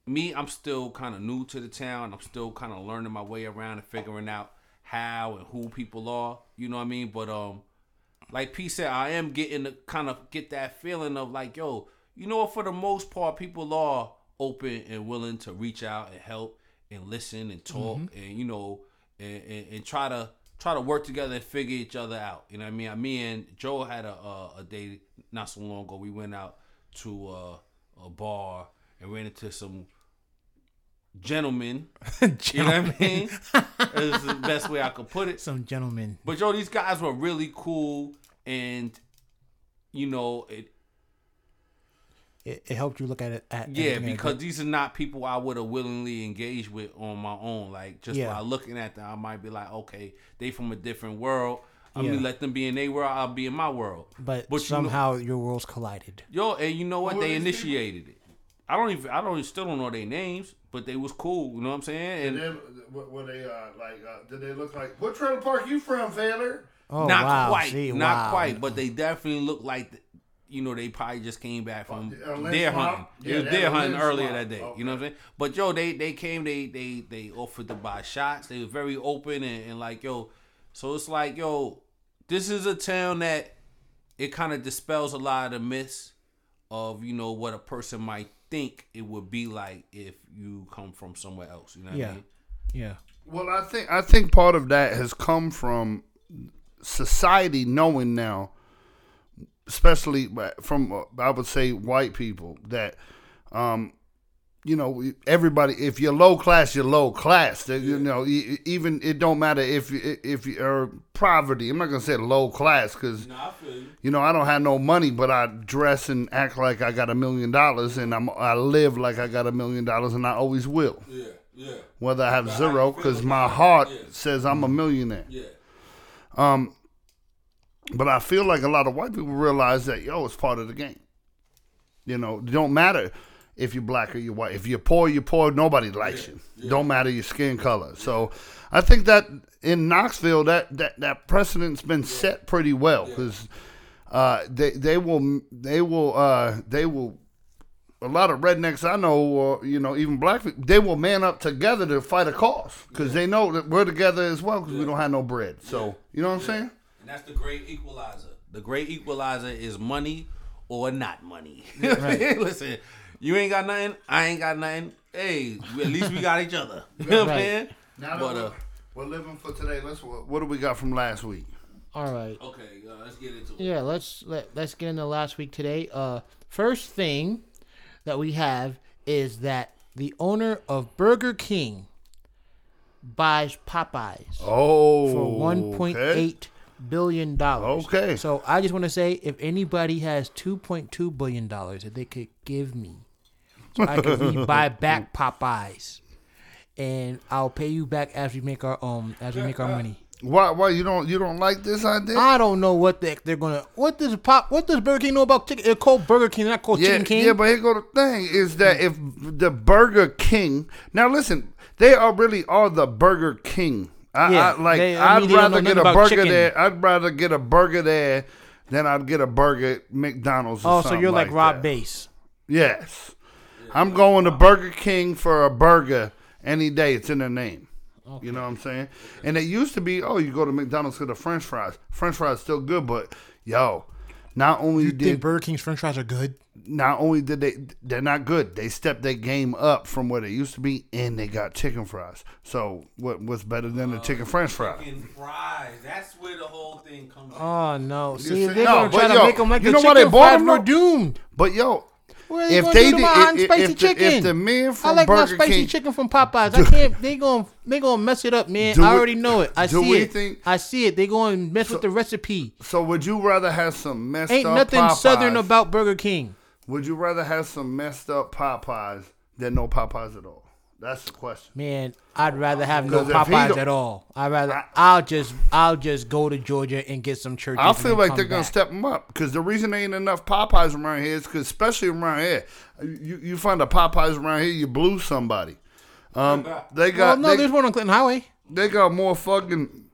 Me, 0.05 0.33
I'm 0.33 0.47
still 0.47 0.89
kind 0.91 1.15
of 1.15 1.21
new 1.21 1.45
to 1.47 1.59
the 1.59 1.67
town. 1.67 2.13
I'm 2.13 2.21
still 2.21 2.51
kind 2.51 2.71
of 2.71 2.85
learning 2.85 3.11
my 3.11 3.21
way 3.21 3.45
around 3.45 3.73
and 3.73 3.85
figuring 3.85 4.29
out 4.29 4.51
how 4.83 5.37
and 5.37 5.47
who 5.47 5.69
people 5.69 6.07
are. 6.07 6.39
You 6.55 6.69
know 6.69 6.77
what 6.77 6.83
I 6.83 6.87
mean? 6.87 7.09
But 7.09 7.29
um, 7.29 7.61
like 8.31 8.53
P 8.53 8.69
said, 8.69 8.87
I 8.87 9.09
am 9.09 9.31
getting 9.31 9.65
to 9.65 9.73
kind 9.85 10.09
of 10.09 10.29
get 10.31 10.49
that 10.51 10.81
feeling 10.81 11.17
of 11.17 11.31
like, 11.31 11.57
yo, 11.57 11.89
you 12.15 12.25
know 12.25 12.37
what? 12.37 12.53
For 12.53 12.63
the 12.63 12.71
most 12.71 13.11
part, 13.11 13.35
people 13.35 13.73
are 13.73 14.11
open 14.39 14.83
and 14.89 15.07
willing 15.07 15.37
to 15.39 15.51
reach 15.51 15.83
out 15.83 16.11
and 16.11 16.21
help 16.21 16.59
and 16.91 17.07
listen 17.07 17.51
and 17.51 17.63
talk 17.65 17.99
and 18.15 18.37
you 18.37 18.45
know 18.45 18.81
and, 19.19 19.43
and, 19.43 19.65
and 19.71 19.85
try 19.85 20.07
to 20.07 20.29
try 20.59 20.73
to 20.73 20.81
work 20.81 21.03
together 21.03 21.35
and 21.35 21.43
figure 21.43 21.75
each 21.75 21.95
other 21.95 22.17
out. 22.17 22.45
You 22.49 22.57
know 22.57 22.65
what 22.65 22.73
I 22.73 22.75
mean? 22.75 23.01
Me 23.01 23.23
and 23.23 23.45
Joe 23.57 23.83
had 23.83 24.05
a 24.05 24.13
a, 24.13 24.53
a 24.59 24.63
day 24.63 24.99
not 25.31 25.49
so 25.49 25.61
long 25.61 25.85
ago. 25.85 25.97
We 25.97 26.09
went 26.09 26.33
out 26.33 26.57
to 26.95 27.29
uh, 27.29 28.05
a 28.05 28.09
bar 28.09 28.67
and 28.99 29.11
ran 29.11 29.25
into 29.25 29.51
some 29.51 29.87
gentlemen. 31.19 31.87
You 32.53 32.63
know 32.63 32.81
what 32.81 32.95
I 32.95 32.99
mean? 32.99 33.29
That's 33.77 34.23
the 34.23 34.39
best 34.41 34.69
way 34.69 34.81
I 34.81 34.89
could 34.89 35.09
put 35.09 35.27
it. 35.27 35.39
Some 35.39 35.65
gentlemen. 35.65 36.17
But 36.25 36.39
yo, 36.39 36.51
these 36.51 36.69
guys 36.69 36.99
were 37.01 37.13
really 37.13 37.51
cool, 37.53 38.13
and 38.45 38.91
you 39.91 40.07
know, 40.07 40.47
it 40.49 40.71
It, 42.47 42.63
it 42.67 42.75
helped 42.75 42.99
you 42.99 43.07
look 43.07 43.21
at 43.21 43.31
it 43.31 43.45
at 43.51 43.75
yeah, 43.75 43.91
everything 43.91 44.03
at 44.05 44.13
a 44.13 44.15
because 44.15 44.37
these 44.37 44.59
are 44.61 44.65
not 44.65 44.93
people 44.93 45.25
I 45.25 45.35
would 45.37 45.57
have 45.57 45.65
willingly 45.65 46.23
engaged 46.23 46.69
with 46.69 46.91
on 46.97 47.17
my 47.17 47.33
own. 47.39 47.71
Like 47.71 48.01
just 48.01 48.17
Yeah. 48.17 48.33
by 48.33 48.39
looking 48.39 48.77
at 48.77 48.95
them, 48.95 49.05
I 49.05 49.15
might 49.15 49.43
be 49.43 49.49
like, 49.49 49.71
okay, 49.71 50.13
they 50.37 50.51
from 50.51 50.71
a 50.71 50.75
different 50.75 51.19
world. 51.19 51.59
I 51.95 52.01
Yeah. 52.01 52.11
mean, 52.11 52.23
let 52.23 52.39
them 52.39 52.53
be 52.53 52.67
in 52.67 52.75
their 52.75 52.91
world. 52.91 53.11
I'll 53.11 53.27
be 53.33 53.47
in 53.47 53.53
my 53.53 53.69
world. 53.69 54.05
but, 54.19 54.47
but 54.49 54.55
you 54.55 54.59
know- 54.59 54.83
somehow 54.83 55.15
your 55.15 55.37
worlds 55.39 55.65
collided. 55.65 56.23
Yo, 56.31 56.53
and 56.55 56.73
you 56.75 56.85
know 56.85 57.01
what? 57.01 57.15
Who 57.15 57.21
They 57.21 57.29
these 57.37 57.41
initiated 57.41 58.07
it. 58.09 58.17
I 58.69 58.75
don't 58.75 58.91
even. 58.91 59.09
I 59.11 59.21
don't. 59.21 59.43
Still 59.43 59.65
don't 59.65 59.77
know 59.79 59.89
their 59.89 60.05
names, 60.05 60.53
but 60.71 60.85
they 60.85 60.95
was 60.95 61.11
cool. 61.13 61.53
You 61.55 61.61
know 61.61 61.69
what 61.69 61.75
I'm 61.75 61.81
saying? 61.83 62.27
And 62.27 62.37
They, 62.37 62.47
what, 62.91 63.11
what 63.11 63.27
they 63.27 63.43
uh, 63.45 63.49
like? 63.79 64.01
Uh, 64.07 64.29
did 64.29 64.41
they 64.41 64.53
look 64.53 64.75
like? 64.75 65.01
What 65.01 65.15
trailer 65.15 65.41
park 65.41 65.67
you 65.67 65.79
from, 65.79 66.11
Taylor? 66.13 66.65
Oh 66.89 67.05
not 67.05 67.25
wow! 67.25 67.49
quite, 67.49 67.71
See, 67.71 67.91
not 67.91 68.15
wow. 68.25 68.29
quite, 68.31 68.61
but 68.61 68.75
they 68.77 68.87
definitely 68.89 69.41
look 69.41 69.61
like, 69.63 69.91
th- 69.91 70.01
you 70.49 70.61
know, 70.61 70.73
they 70.75 70.89
probably 70.89 71.19
just 71.19 71.41
came 71.41 71.63
back 71.63 71.87
from 71.87 72.15
Uh, 72.25 72.49
deer 72.51 72.71
hunting. 72.71 73.05
Yeah, 73.21 73.35
it 73.35 73.43
was 73.45 73.53
deer 73.53 73.69
hunting 73.69 73.91
Lynch 73.91 74.03
earlier 74.03 74.27
Swamp. 74.29 74.49
that 74.49 74.55
day. 74.55 74.61
Okay. 74.61 74.79
You 74.79 74.85
know 74.85 74.91
what 74.91 74.97
I'm 74.97 75.01
saying? 75.09 75.15
But 75.37 75.55
yo, 75.57 75.71
they 75.73 75.93
they 75.93 76.13
came, 76.13 76.43
they 76.43 76.67
they 76.67 77.01
they 77.01 77.31
offered 77.31 77.67
to 77.67 77.75
buy 77.75 78.01
shots. 78.01 78.47
They 78.47 78.59
were 78.59 78.65
very 78.65 78.95
open 78.97 79.43
and, 79.43 79.71
and 79.71 79.79
like 79.79 80.03
yo, 80.03 80.29
so 80.73 80.95
it's 80.95 81.09
like 81.09 81.37
yo, 81.37 81.81
this 82.27 82.49
is 82.49 82.65
a 82.65 82.75
town 82.75 83.19
that 83.19 83.55
it 84.17 84.29
kind 84.29 84.53
of 84.53 84.63
dispels 84.63 85.13
a 85.13 85.17
lot 85.17 85.47
of 85.47 85.51
the 85.53 85.59
myths 85.59 86.13
of 86.71 87.03
you 87.03 87.13
know 87.13 87.31
what 87.31 87.53
a 87.53 87.59
person 87.59 88.01
might 88.01 88.29
think 88.49 88.87
it 88.93 89.01
would 89.05 89.29
be 89.29 89.45
like 89.47 89.83
if 89.91 90.15
you 90.33 90.65
come 90.71 90.91
from 90.93 91.15
somewhere 91.15 91.49
else. 91.49 91.75
You 91.75 91.83
know 91.83 91.89
what 91.91 91.99
Yeah. 91.99 92.09
I 92.09 92.13
mean? 92.13 92.23
Yeah. 92.73 92.93
Well, 93.25 93.49
I 93.49 93.61
think 93.65 93.91
I 93.91 94.01
think 94.01 94.31
part 94.31 94.55
of 94.55 94.69
that 94.69 94.93
has 94.93 95.13
come 95.13 95.51
from 95.51 96.03
society 96.81 97.65
knowing 97.65 98.15
now, 98.15 98.51
especially 99.67 100.29
from 100.61 100.91
uh, 100.91 101.01
I 101.19 101.29
would 101.29 101.45
say 101.47 101.71
white 101.73 102.13
people 102.13 102.57
that, 102.67 102.95
um, 103.51 103.93
you 104.63 104.75
know, 104.75 105.01
everybody. 105.25 105.73
If 105.75 105.99
you're 105.99 106.11
low 106.13 106.35
class, 106.37 106.75
you're 106.75 106.83
low 106.83 107.11
class. 107.11 107.69
You 107.69 107.97
know, 107.99 108.25
even 108.25 108.99
it 109.01 109.17
don't 109.19 109.39
matter 109.39 109.61
if 109.61 109.91
you 109.91 110.17
if 110.23 110.45
you're 110.45 110.89
poverty. 111.13 111.69
I'm 111.69 111.77
not 111.77 111.85
gonna 111.85 112.01
say 112.01 112.17
low 112.17 112.49
class 112.49 112.93
because 112.93 113.27
Nah, 113.27 113.47
I 113.49 113.51
feel 113.53 113.83
you. 114.01 114.11
know 114.11 114.21
I 114.21 114.33
don't 114.33 114.45
have 114.45 114.61
no 114.61 114.77
money, 114.77 115.09
but 115.09 115.31
I 115.31 115.47
dress 115.47 116.09
and 116.09 116.27
act 116.33 116.57
like 116.57 116.81
I 116.81 116.91
got 116.91 117.09
a 117.09 117.15
million 117.15 117.51
dollars, 117.51 117.97
and 117.97 118.13
I'm 118.13 118.29
I 118.31 118.55
live 118.55 118.97
like 118.97 119.19
I 119.19 119.27
got 119.27 119.47
a 119.47 119.51
million 119.53 119.85
dollars, 119.85 120.13
and 120.13 120.27
I 120.27 120.31
always 120.31 120.67
will, 120.67 121.01
Yeah, 121.07 121.25
yeah, 121.55 121.73
whether 121.99 122.23
I 122.25 122.31
have 122.31 122.49
zero, 122.51 122.91
because 122.91 123.23
my 123.23 123.47
heart 123.47 123.87
yeah. 123.89 123.99
says 124.11 124.45
I'm 124.45 124.63
a 124.65 124.67
millionaire. 124.67 125.25
yeah. 125.29 125.43
But 127.93 128.07
I 128.07 128.19
feel 128.19 128.45
like 128.45 128.63
a 128.63 128.69
lot 128.69 128.87
of 128.87 128.95
white 128.95 129.11
people 129.13 129.27
realize 129.27 129.85
that 129.85 130.03
yo, 130.03 130.25
it's 130.25 130.35
part 130.35 130.59
of 130.59 130.67
the 130.67 130.73
game. 130.73 130.99
You 132.05 132.17
know, 132.17 132.39
it 132.39 132.51
don't 132.51 132.73
matter 132.73 133.11
if 133.55 133.73
you're 133.73 133.81
black 133.81 134.15
or 134.15 134.19
you're 134.19 134.33
white. 134.33 134.53
If 134.53 134.67
you're 134.67 134.79
poor, 134.79 135.09
you're 135.09 135.21
poor. 135.21 135.51
Nobody 135.51 135.91
likes 135.91 136.27
you. 136.27 136.39
Don't 136.69 136.87
matter 136.87 137.09
your 137.09 137.23
skin 137.23 137.57
color. 137.57 137.95
So 137.95 138.31
I 138.71 138.81
think 138.81 139.05
that 139.05 139.25
in 139.61 139.87
Knoxville, 139.87 140.45
that 140.45 140.75
that 140.77 140.99
that 140.99 141.27
precedent's 141.27 141.81
been 141.81 142.03
set 142.03 142.47
pretty 142.47 142.73
well 142.73 143.05
because 143.05 143.47
uh, 144.11 144.43
they 144.49 144.71
they 144.71 144.97
will 144.97 145.41
they 145.51 145.81
will 145.81 146.15
uh, 146.15 146.61
they 146.67 146.85
will. 146.85 147.17
A 147.99 148.07
lot 148.07 148.29
of 148.29 148.41
rednecks 148.41 148.87
I 148.87 148.95
know, 148.95 149.17
or 149.17 149.65
you 149.65 149.79
know, 149.79 149.97
even 149.97 150.17
black 150.17 150.43
people, 150.43 150.63
they 150.63 150.77
will 150.77 150.97
man 150.97 151.23
up 151.23 151.39
together 151.39 151.83
to 151.87 151.99
fight 151.99 152.27
a 152.27 152.31
cause 152.31 152.85
because 152.89 153.11
they 153.11 153.25
know 153.25 153.51
that 153.53 153.69
we're 153.69 153.85
together 153.85 154.21
as 154.21 154.39
well 154.39 154.61
because 154.61 154.77
we 154.77 154.85
don't 154.85 154.97
have 154.97 155.09
no 155.09 155.23
bread. 155.23 155.63
So 155.63 155.95
you 156.13 156.21
know 156.21 156.29
what 156.29 156.35
I'm 156.35 156.41
saying? 156.41 156.71
And 157.07 157.15
that's 157.15 157.25
the 157.25 157.33
great 157.33 157.69
equalizer. 157.69 158.27
The 158.51 158.59
great 158.59 158.89
equalizer 158.89 159.47
is 159.47 159.79
money 159.79 160.27
or 160.67 160.91
not 160.91 161.23
money. 161.23 161.63
Listen, 161.79 162.79
you 163.21 163.37
ain't 163.37 163.49
got 163.49 163.65
nothing, 163.65 163.95
I 164.09 164.25
ain't 164.25 164.41
got 164.41 164.57
nothing. 164.57 164.91
Hey, 165.13 165.57
at 165.79 165.87
least 165.87 166.11
we 166.11 166.19
got 166.19 166.41
each 166.41 166.53
other. 166.53 166.83
You 166.99 167.05
know 167.09 167.19
what 167.23 167.29
I'm 167.29 167.39
saying? 167.39 167.67
Now 167.97 168.19
But, 168.19 168.35
uh, 168.35 168.51
we're 168.93 169.05
living 169.05 169.37
for 169.37 169.53
today, 169.53 169.79
let's 169.81 170.03
what, 170.03 170.27
what 170.27 170.39
do 170.41 170.47
we 170.47 170.57
got 170.57 170.75
from 170.77 170.91
last 170.91 171.23
week? 171.23 171.45
All 171.93 172.11
right. 172.11 172.37
okay, 172.41 172.81
uh, 172.85 173.05
let's 173.05 173.15
get 173.15 173.33
into 173.33 173.53
it. 173.53 173.61
Yeah, 173.61 173.79
let's 173.79 174.25
let 174.27 174.53
let's 174.53 174.75
get 174.75 174.89
into 174.89 175.05
last 175.05 175.37
week 175.37 175.51
today. 175.53 175.87
Uh, 175.93 176.19
first 176.49 176.89
thing 176.89 177.43
that 178.03 178.19
we 178.19 178.33
have 178.33 178.79
is 179.05 179.39
that 179.39 179.71
the 179.95 180.13
owner 180.19 180.59
of 180.67 180.97
Burger 180.97 181.33
King 181.33 181.87
buys 183.01 183.57
Popeyes 183.65 184.41
Oh, 184.41 185.13
for 185.13 185.39
one 185.39 185.73
point 185.73 185.97
eight 185.97 186.49
billion 186.89 187.35
dollars. 187.35 187.85
Okay. 187.85 188.15
So 188.15 188.43
I 188.45 188.61
just 188.61 188.73
want 188.73 188.83
to 188.83 188.89
say, 188.89 189.13
if 189.23 189.35
anybody 189.39 189.99
has 189.99 190.29
two 190.29 190.57
point 190.57 190.91
two 190.91 191.11
billion 191.11 191.47
dollars 191.47 191.83
that 191.83 191.95
they 191.95 192.05
could 192.05 192.27
give 192.45 192.75
me, 192.75 192.97
so 193.75 193.83
I 193.83 194.01
could 194.01 194.47
buy 194.47 194.69
back 194.69 195.13
Popeyes, 195.13 196.01
and 196.77 197.19
I'll 197.29 197.49
pay 197.49 197.67
you 197.67 197.85
back 197.85 198.11
as 198.15 198.33
we 198.33 198.41
make 198.41 198.63
our 198.63 198.83
um 198.83 199.15
as 199.21 199.35
we 199.35 199.41
make 199.41 199.59
our 199.59 199.67
money. 199.67 199.97
Why? 200.21 200.49
Why 200.49 200.69
you 200.69 200.83
don't 200.83 201.07
you 201.07 201.19
don't 201.19 201.37
like 201.37 201.61
this 201.61 201.85
idea? 201.85 202.17
I 202.17 202.39
don't 202.39 202.59
know 202.59 202.73
what 202.73 203.01
the, 203.01 203.17
they're 203.23 203.35
gonna. 203.35 203.63
What 203.75 203.99
does 203.99 204.15
pop? 204.15 204.49
What 204.49 204.65
does 204.65 204.79
Burger 204.79 204.99
King 204.99 205.13
know 205.13 205.21
about 205.21 205.47
chicken? 205.47 205.65
It's 205.67 205.79
called 205.79 206.07
Burger 206.07 206.29
King, 206.29 206.45
not 206.45 206.63
called 206.63 206.79
yeah, 206.79 206.89
Chicken 206.89 207.05
King. 207.05 207.25
yeah, 207.25 207.33
but 207.33 207.49
here 207.49 207.59
go 207.59 207.75
the 207.75 207.85
thing 207.93 208.27
is 208.31 208.57
that 208.57 208.81
if 208.81 208.97
the 208.97 209.51
Burger 209.51 210.07
King 210.07 210.67
now 210.91 211.07
listen, 211.07 211.53
they 211.77 211.93
are 211.93 212.13
really 212.13 212.45
are 212.45 212.69
the 212.69 212.87
Burger 212.87 213.35
King. 213.35 213.91
I, 214.17 214.31
Yeah, 214.31 214.53
I 214.57 214.61
like. 214.61 214.77
they- 214.79 214.97
I 214.97 215.15
I'd 215.15 215.19
mean, 215.21 215.29
they 215.29 215.35
don't 215.35 215.43
rather 215.51 215.61
get 215.61 215.77
a 215.77 215.83
burger 215.83 216.09
chicken. 216.09 216.27
there. 216.29 216.57
I'd 216.57 216.81
rather 216.81 217.11
get 217.11 217.31
a 217.31 217.39
burger 217.39 217.81
there 217.81 218.25
than 218.69 218.87
I'd 218.87 219.05
get 219.05 219.21
a 219.21 219.27
burger 219.27 219.73
at 219.75 219.93
McDonald's. 219.93 220.65
Or 220.65 220.79
oh, 220.79 220.81
so 220.81 220.93
you're 220.95 221.11
like, 221.11 221.31
Rob 221.31 221.55
that. 221.57 221.61
Base. 221.61 222.09
Yes, 222.47 223.15
I'm 223.73 223.93
going 223.93 224.25
to 224.25 224.31
Burger 224.31 224.69
King 224.69 225.15
for 225.15 225.45
a 225.45 225.49
burger 225.49 226.11
any 226.43 226.69
day. 226.69 226.95
It's 226.95 227.09
in 227.09 227.19
their 227.19 227.29
name. 227.29 227.67
You 228.21 228.31
know 228.31 228.41
what 228.41 228.47
I'm 228.47 228.57
saying? 228.57 228.87
And 229.25 229.37
it 229.37 229.41
used 229.43 229.73
to 229.73 229.81
be, 229.81 230.01
oh, 230.01 230.17
you 230.17 230.31
go 230.31 230.45
to 230.45 230.51
McDonald's 230.53 230.97
for 230.97 231.05
the 231.05 231.13
French 231.13 231.43
fries. 231.43 231.77
French 231.91 232.15
fries 232.15 232.39
still 232.39 232.61
good, 232.61 232.87
but 232.87 233.13
yo, 233.43 233.83
not 234.37 234.61
only 234.61 234.85
You 234.85 234.91
did 234.93 235.05
think 235.05 235.19
Burger 235.19 235.39
King's 235.39 235.61
French 235.61 235.79
fries 235.79 235.97
are 235.97 236.03
good? 236.03 236.35
not 236.65 236.99
only 236.99 237.21
did 237.21 237.39
they 237.39 237.53
they're 237.81 238.01
not 238.01 238.25
good, 238.25 238.55
they 238.55 238.67
stepped 238.67 239.01
their 239.01 239.13
game 239.13 239.55
up 239.55 239.87
from 239.87 240.09
where 240.09 240.19
they 240.21 240.29
used 240.29 240.53
to 240.55 240.59
be, 240.59 240.85
and 240.91 241.17
they 241.17 241.27
got 241.27 241.53
chicken 241.53 241.85
fries. 241.85 242.23
So 242.43 242.83
what 242.97 243.21
what's 243.21 243.43
better 243.43 243.69
than 243.69 243.91
the 243.91 243.99
chicken 243.99 244.25
French 244.25 244.51
fry? 244.51 244.77
Chicken 244.77 245.03
fries. 245.15 245.73
That's 245.83 246.13
where 246.15 246.37
the 246.37 246.45
whole 246.45 246.79
thing 246.79 247.09
comes. 247.09 247.33
Oh 247.37 247.77
no! 247.77 248.17
See, 248.17 248.29
see- 248.29 248.45
they're 248.47 248.55
no, 248.65 248.89
gonna 248.89 248.91
try 248.91 249.07
to 249.07 249.13
yo, 249.13 249.23
make 249.25 249.37
them 249.37 249.49
like 249.49 249.61
you 249.63 249.71
the 249.71 249.77
know 249.77 249.81
why 249.81 249.93
they 249.93 250.01
chicken 250.01 250.11
bought 250.11 250.29
fries, 250.29 250.39
them, 250.39 250.47
we're 250.47 250.57
doomed. 250.59 251.19
But 251.35 251.53
yo, 251.53 251.85
What 252.27 252.51
if 252.51 252.63
gonna 252.63 252.73
they 252.73 252.83
do 252.85 252.91
to 252.91 252.95
did, 252.97 253.01
my 253.01 253.07
hot 253.07 253.29
and 253.29 253.39
if, 253.39 253.45
spicy 253.45 253.63
if, 253.63 253.69
the, 253.69 253.75
chicken? 253.75 254.03
if 254.03 254.23
the 254.23 254.33
man 254.33 254.69
I 254.69 254.73
from 254.73 254.95
like 254.95 255.07
my 255.07 255.25
spicy 255.25 255.51
King, 255.51 255.67
chicken 255.67 255.93
from 255.93 256.09
Popeyes. 256.17 256.53
I 256.55 256.63
can't. 256.69 257.01
They 257.01 257.15
going 257.15 257.45
they 257.65 257.79
gonna 257.79 258.01
mess 258.01 258.25
it 258.25 258.33
up, 258.33 258.49
man. 258.49 258.79
I 258.79 258.91
we- 258.93 258.97
already 258.97 259.15
know 259.15 259.41
it. 259.41 259.51
I 259.55 259.67
see 259.67 259.93
it. 259.93 260.11
think- 260.13 260.39
I 260.45 260.57
see 260.57 260.85
it. 260.85 260.95
They 260.95 261.07
to 261.07 261.37
mess 261.37 261.69
with 261.69 261.81
the 261.81 261.89
recipe. 261.89 262.53
so 262.61 262.83
would 262.83 263.05
you 263.05 263.19
rather 263.21 263.51
have 263.51 263.75
some 263.75 264.11
messed 264.11 264.31
Ain't 264.31 264.45
up 264.45 264.55
nothing 264.55 264.81
Popeyes? 264.81 264.95
southern 264.97 265.37
about 265.37 265.71
Burger 265.71 265.95
King. 265.95 266.35
Would 266.67 266.85
you 266.85 266.95
rather 266.95 267.23
have 267.23 267.47
some 267.47 267.75
messed 267.75 268.09
up 268.09 268.33
Popeyes 268.35 269.05
than 269.37 269.55
no 269.55 269.67
Popeyes 269.67 270.17
at 270.17 270.25
all? 270.25 270.43
That's 270.79 271.03
the 271.05 271.11
question. 271.11 271.51
Man, 271.55 271.95
I'd 272.15 272.37
rather 272.37 272.63
have 272.63 272.89
no 272.89 273.03
Popeyes 273.03 273.57
at 273.57 273.67
all. 273.67 274.05
I'd 274.15 274.31
rather. 274.31 274.53
I- 274.53 274.65
I'll 274.75 275.01
just. 275.01 275.33
I'll 275.51 275.75
just 275.75 276.07
go 276.07 276.29
to 276.29 276.37
Georgia 276.37 276.87
and 276.87 277.01
get 277.03 277.17
some 277.17 277.35
churches. 277.35 277.65
I 277.65 277.73
feel 277.73 277.95
like 277.95 278.15
they're 278.15 278.25
gonna 278.25 278.43
step 278.43 278.67
them 278.67 278.85
up 278.85 279.07
because 279.07 279.31
the 279.31 279.41
reason 279.41 279.71
there 279.71 279.79
ain't 279.79 279.95
enough 279.95 280.25
Popeyes 280.25 280.75
around 280.75 281.03
here 281.03 281.15
is 281.15 281.23
because, 281.23 281.41
especially 281.41 281.87
around 281.87 282.19
here, 282.19 282.45
you 282.83 283.17
you 283.23 283.37
find 283.37 283.61
a 283.61 283.65
Popeyes 283.65 284.17
around 284.23 284.41
here, 284.43 284.51
you 284.51 284.67
blew 284.67 284.99
somebody. 284.99 285.57
Um, 286.13 286.43
they 286.73 286.89
Well, 286.89 286.97
got 286.97 287.19
no, 287.19 287.29
they, 287.29 287.37
there's 287.37 287.51
one 287.51 287.65
on 287.65 287.71
Clinton 287.71 287.93
Highway. 287.93 288.25
they 288.49 288.67
got 288.69 288.93
more 288.93 289.15
fucking 289.15 289.85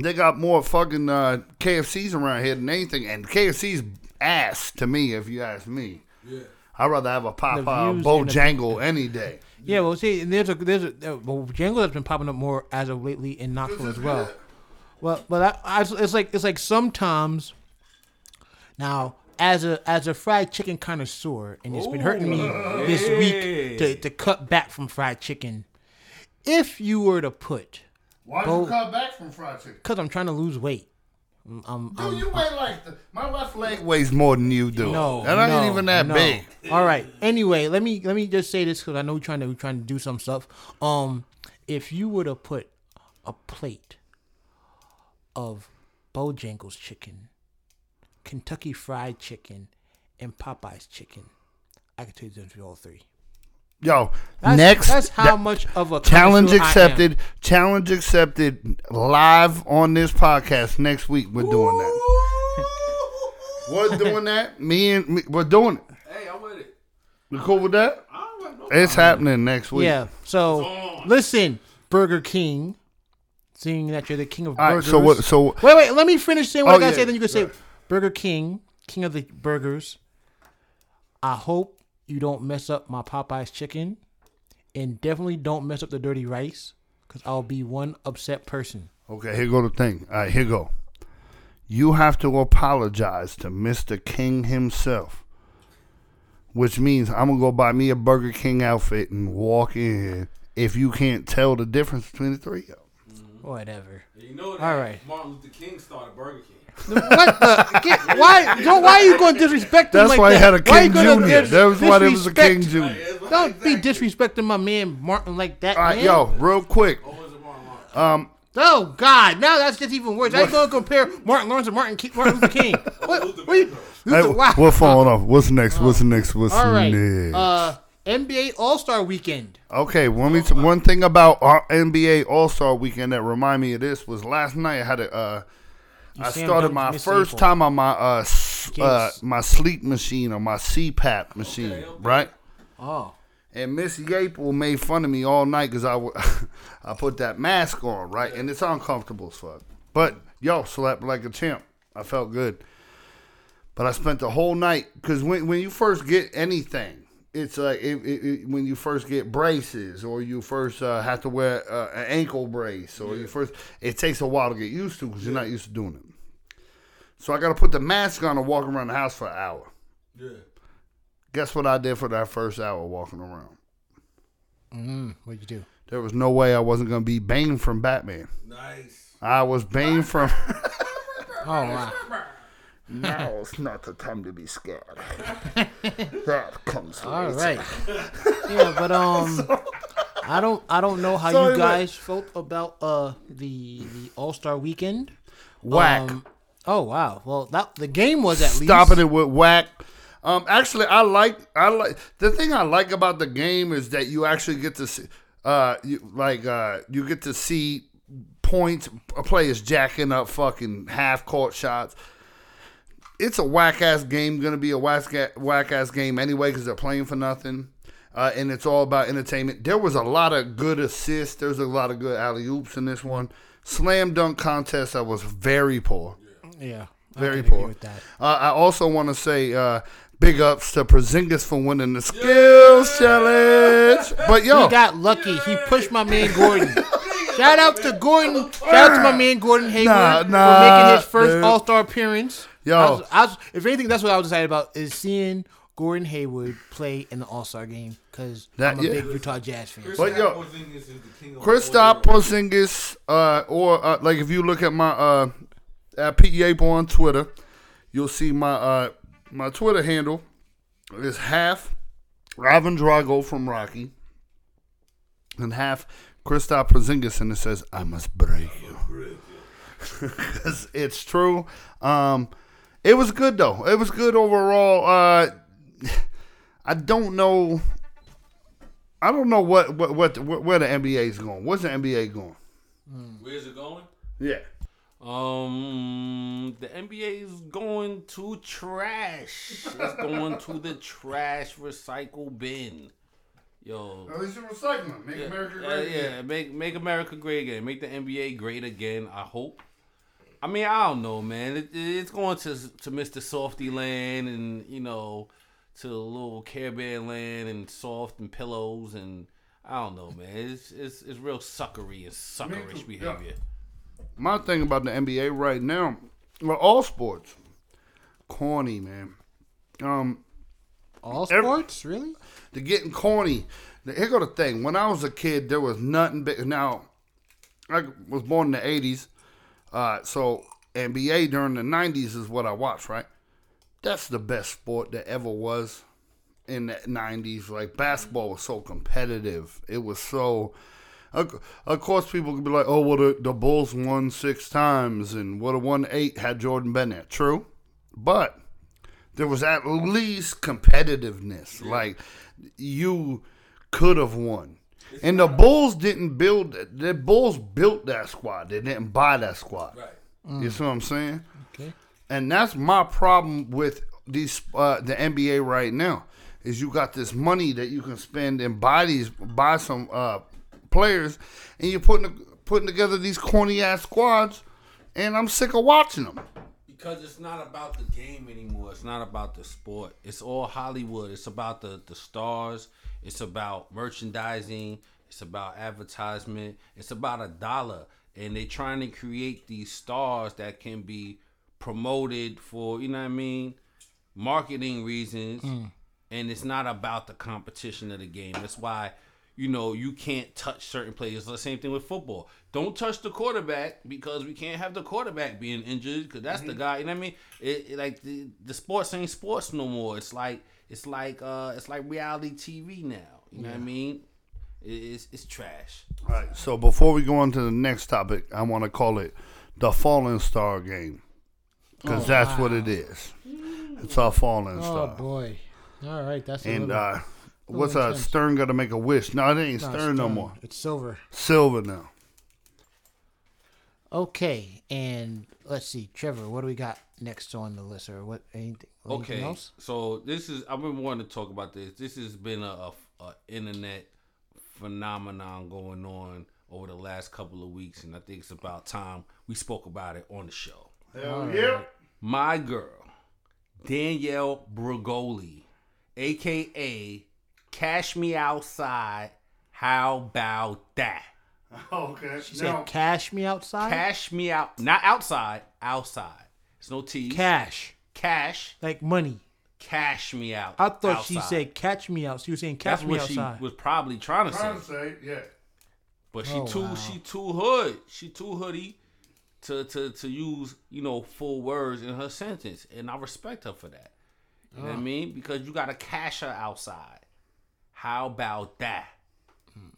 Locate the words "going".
109.18-109.34, 214.40-214.52, 281.18-281.44, 282.12-282.36, 283.54-283.84, 287.50-288.04, 289.96-290.38, 302.10-302.36, 445.48-445.84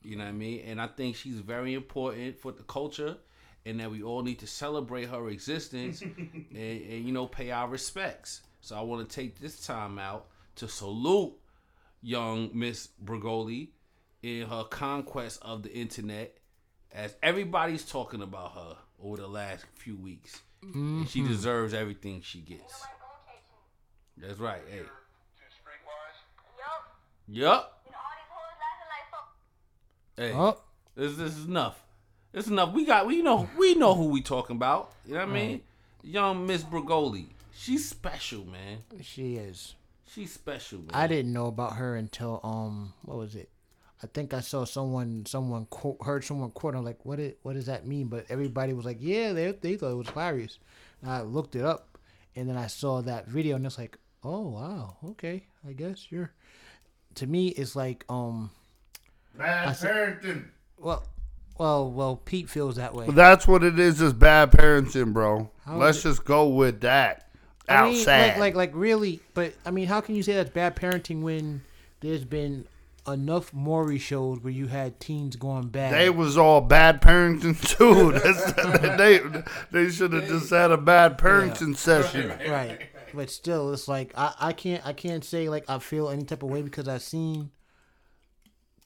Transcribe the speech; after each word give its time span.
You 0.05 0.15
know 0.15 0.23
what 0.23 0.31
I 0.31 0.33
mean? 0.33 0.63
And 0.65 0.81
I 0.81 0.87
think 0.87 1.17
she's 1.17 1.41
very 1.41 1.75
important 1.75 2.39
for 2.39 2.53
the 2.53 2.63
culture 2.63 3.17
and 3.65 3.81
that 3.81 3.91
we 3.91 4.01
all 4.01 4.23
need 4.23 4.39
to 4.39 4.47
celebrate 4.47 5.07
her 5.07 5.29
existence 5.29 6.03
and, 6.03 6.47
and 6.55 7.05
you 7.05 7.11
know 7.11 7.27
pay 7.27 7.51
our 7.51 7.67
respects. 7.67 8.43
So 8.61 8.77
I 8.77 8.83
want 8.83 9.11
to 9.11 9.13
take 9.13 9.41
this 9.41 9.67
time 9.67 9.99
out 9.99 10.29
to 10.55 10.69
salute 10.69 11.33
young 12.01 12.51
Miss 12.55 12.91
Bregoli 13.05 13.71
in 14.23 14.47
her 14.47 14.63
conquest 14.63 15.41
of 15.43 15.65
the 15.65 15.75
internet, 15.75 16.39
as 16.93 17.17
everybody's 17.25 17.85
talking 17.85 18.23
about 18.23 18.53
her 18.53 18.77
over 19.03 19.17
the 19.17 19.27
last 19.27 19.65
few 19.75 19.97
weeks. 19.97 20.43
And 20.63 21.09
she 21.09 21.23
mm-hmm. 21.23 21.29
deserves 21.29 21.75
everything 21.75 22.21
she 22.23 22.39
gets. 22.39 22.85
That's 24.17 24.39
right. 24.39 24.63
Hey. 24.71 24.83
Yup. 27.27 27.27
Yup. 27.27 27.76
Hey. 30.17 30.33
oh, 30.33 30.59
This, 30.95 31.17
this 31.17 31.37
is 31.37 31.47
enough. 31.47 31.79
Is 32.33 32.49
enough. 32.49 32.73
We 32.73 32.85
got 32.85 33.07
we 33.07 33.23
know 33.23 33.49
we 33.59 33.75
know 33.75 33.95
who 33.95 34.07
we 34.09 34.21
talking 34.21 34.57
about. 34.57 34.93
You 35.07 35.15
know 35.15 35.21
what 35.21 35.29
I 35.29 35.33
mean? 35.33 35.63
Young 36.03 36.47
Miss 36.47 36.63
Bregoli. 36.63 37.27
She's 37.55 37.89
special, 37.89 38.45
man. 38.45 38.79
she 39.03 39.37
is. 39.37 39.75
She's 40.07 40.33
special, 40.33 40.79
man. 40.81 40.91
I 40.93 41.07
didn't 41.07 41.33
know 41.33 41.47
about 41.47 41.77
her 41.77 41.97
until 41.97 42.41
um, 42.45 42.93
what 43.03 43.17
was 43.17 43.35
it? 43.35 43.49
I 44.03 44.07
think 44.07 44.35
I 44.35 44.41
saw 44.41 44.65
someone 44.65 45.25
someone 45.27 45.65
quote 45.67 46.03
heard 46.03 46.25
someone 46.25 46.51
quote. 46.51 46.75
I'm 46.75 46.85
like, 46.85 47.05
what 47.07 47.19
it 47.19 47.39
what 47.43 47.55
does 47.55 47.67
that 47.67 47.87
mean? 47.87 48.09
But 48.09 48.27
everybody 48.29 48.75
was 48.75 48.85
like, 48.85 48.99
yeah, 49.01 49.33
they 49.33 49.53
they 49.53 49.77
thought 49.77 49.93
it 49.93 49.97
was 49.97 50.09
hilarious. 50.11 50.59
And 51.01 51.11
I 51.11 51.23
looked 51.23 51.57
it 51.57 51.65
up, 51.65 51.99
and 52.35 52.49
then 52.49 52.57
I 52.59 52.67
saw 52.67 53.01
that 53.03 53.27
video, 53.27 53.57
and 53.57 53.65
it's 53.65 53.79
like, 53.79 53.97
oh 54.23 54.49
wow, 54.49 54.97
okay, 55.11 55.47
I 55.67 55.73
guess 55.73 56.07
you're. 56.11 56.33
To 57.15 57.27
me, 57.27 57.49
it's 57.49 57.75
like 57.75 58.05
um, 58.11 58.51
Bad 59.39 59.73
said- 59.77 60.21
parenting. 60.23 60.45
well, 60.79 61.05
well, 61.59 61.91
well, 61.91 62.17
Pete 62.17 62.51
feels 62.51 62.77
that 62.77 62.95
way. 62.95 63.07
That's 63.09 63.47
what 63.49 63.63
it 63.65 63.79
is. 63.79 64.01
Is 64.01 64.13
bad 64.13 64.51
parenting, 64.51 65.13
bro. 65.13 65.51
How 65.65 65.79
Let's 65.79 66.03
just 66.03 66.25
go 66.25 66.49
with 66.49 66.81
that. 66.83 67.29
I 67.69 67.85
mean, 67.89 67.99
Outside. 67.99 68.27
like, 68.29 68.39
like, 68.39 68.55
like, 68.55 68.71
really. 68.75 69.21
But 69.35 69.55
I 69.65 69.71
mean, 69.71 69.87
how 69.87 70.01
can 70.01 70.15
you 70.15 70.23
say 70.23 70.35
that's 70.35 70.51
bad 70.51 70.77
parenting 70.77 71.23
when 71.23 71.63
there's 72.01 72.25
been 72.25 72.67
enough 73.09 73.53
Maury 73.55 73.99
shows 73.99 74.41
where 74.41 74.53
you 74.53 74.67
had 74.67 75.01
teens 75.01 75.37
going 75.37 75.69
bad? 75.69 75.95
They 75.95 76.11
was 76.11 76.37
all 76.37 76.61
bad 76.61 77.01
parenting 77.01 77.59
too. 77.77 78.13
That's, 78.21 78.97
they 78.99 79.21
they 79.73 79.91
should 79.91 80.13
have 80.13 80.27
just 80.29 80.51
had 80.51 80.71
a 80.71 80.77
bad 80.77 81.17
parenting 81.19 81.77
session. 81.77 82.29
right 82.51 82.83
but 83.15 83.31
still 83.31 83.73
it's 83.73 83.89
like 83.89 84.13
I, 84.17 84.35
I 84.39 84.53
can't 84.53 84.85
i 84.87 84.93
can't 84.93 85.25
say 85.25 85.49
like 85.49 85.65
i 85.71 85.79
feel 85.79 86.11
any 86.11 86.25
type 86.25 86.43
of 86.43 86.51
way 86.51 86.61
because 86.61 86.87
i've 86.89 87.03
seen 87.03 87.51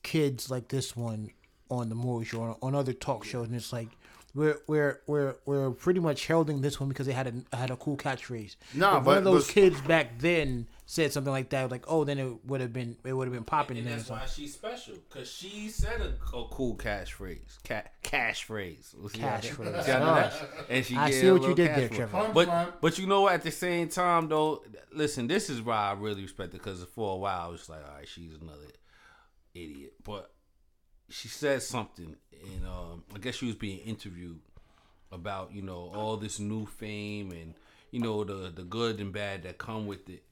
kids 0.03 0.51
like 0.51 0.69
this 0.69 0.97
one 0.97 1.31
on 1.71 1.89
the 1.89 1.95
Maury 1.95 2.25
show 2.25 2.41
or 2.41 2.57
on 2.63 2.75
other 2.75 2.93
talk 2.93 3.25
shows 3.25 3.47
and 3.47 3.55
it's 3.55 3.73
like 3.73 3.89
we're 4.35 4.61
we're 4.69 5.01
we're 5.09 5.35
we're 5.45 5.71
pretty 5.73 5.99
much 5.99 6.27
heralding 6.27 6.61
this 6.61 6.79
one 6.79 6.89
because 6.89 7.07
they 7.07 7.13
had 7.13 7.45
a 7.53 7.57
had 7.57 7.71
a 7.71 7.77
cool 7.77 7.97
catchphrase. 7.97 8.55
Nah, 8.75 8.99
if 8.99 9.05
but- 9.05 9.07
one 9.07 9.19
of 9.19 9.25
those 9.25 9.47
but- 9.47 9.55
kids 9.55 9.81
back 9.81 10.19
then 10.21 10.69
said 10.87 11.13
something 11.13 11.33
like 11.33 11.51
that, 11.51 11.69
like 11.71 11.85
oh, 11.89 12.05
then 12.05 12.19
it 12.19 12.45
would 12.47 12.61
have 12.61 12.73
been 12.73 12.97
it 13.05 13.13
would 13.13 13.27
have 13.27 13.35
been 13.35 13.43
popping. 13.43 13.79
And 13.79 13.87
then 13.89 13.97
that's 13.97 14.09
why 14.11 14.27
she's 14.27 14.55
special, 14.55 14.95
cause 15.09 15.29
she 15.29 15.69
said 15.69 16.01
a, 16.01 16.37
a 16.37 16.45
cool 16.49 16.77
catchphrase, 16.77 17.59
Ca- 17.67 17.83
cash 18.03 18.45
phrase, 18.45 18.95
Cash 19.13 19.49
phrase. 19.49 19.85
See 19.85 19.91
how 19.91 19.97
I 19.97 20.01
know 20.01 20.15
that? 20.15 20.43
And 20.69 20.87
she 20.87 20.97
I 20.97 21.11
see 21.11 21.31
what 21.33 21.43
you 21.43 21.55
did 21.55 21.69
cash 21.69 21.77
there, 21.79 21.89
phrase. 21.89 22.11
Trevor. 22.11 22.31
But 22.33 22.81
but 22.81 22.99
you 22.99 23.07
know? 23.09 23.29
At 23.29 23.43
the 23.43 23.51
same 23.51 23.89
time, 23.89 24.29
though, 24.29 24.63
listen, 24.93 25.27
this 25.27 25.51
is 25.51 25.61
why 25.61 25.77
I 25.77 25.93
really 25.95 26.23
respect 26.23 26.55
it 26.55 26.63
cause 26.63 26.85
for 26.95 27.15
a 27.15 27.17
while 27.17 27.47
I 27.47 27.51
was 27.51 27.69
like, 27.69 27.85
all 27.85 27.97
right, 27.97 28.07
she's 28.09 28.33
another 28.41 28.59
idiot, 29.55 29.95
but 30.05 30.33
she 31.09 31.29
said 31.29 31.63
something, 31.63 32.17
and 32.33 32.67
um, 32.67 33.05
I 33.15 33.19
guess 33.19 33.37
she 33.37 33.47
was 33.47 33.57
being 33.57 33.81
interviewed 33.81 34.41
about 35.13 35.53
you 35.53 35.63
know 35.63 35.91
all 35.95 36.17
this 36.17 36.39
new 36.39 36.67
fame 36.67 37.33
and 37.33 37.55
you 37.91 38.01
know 38.01 38.25
the 38.25 38.51
the 38.51 38.63
good 38.63 39.01
and 39.01 39.13
bad 39.13 39.43
that 39.43 39.59
come 39.59 39.87
with 39.87 40.09
it. 40.09 40.23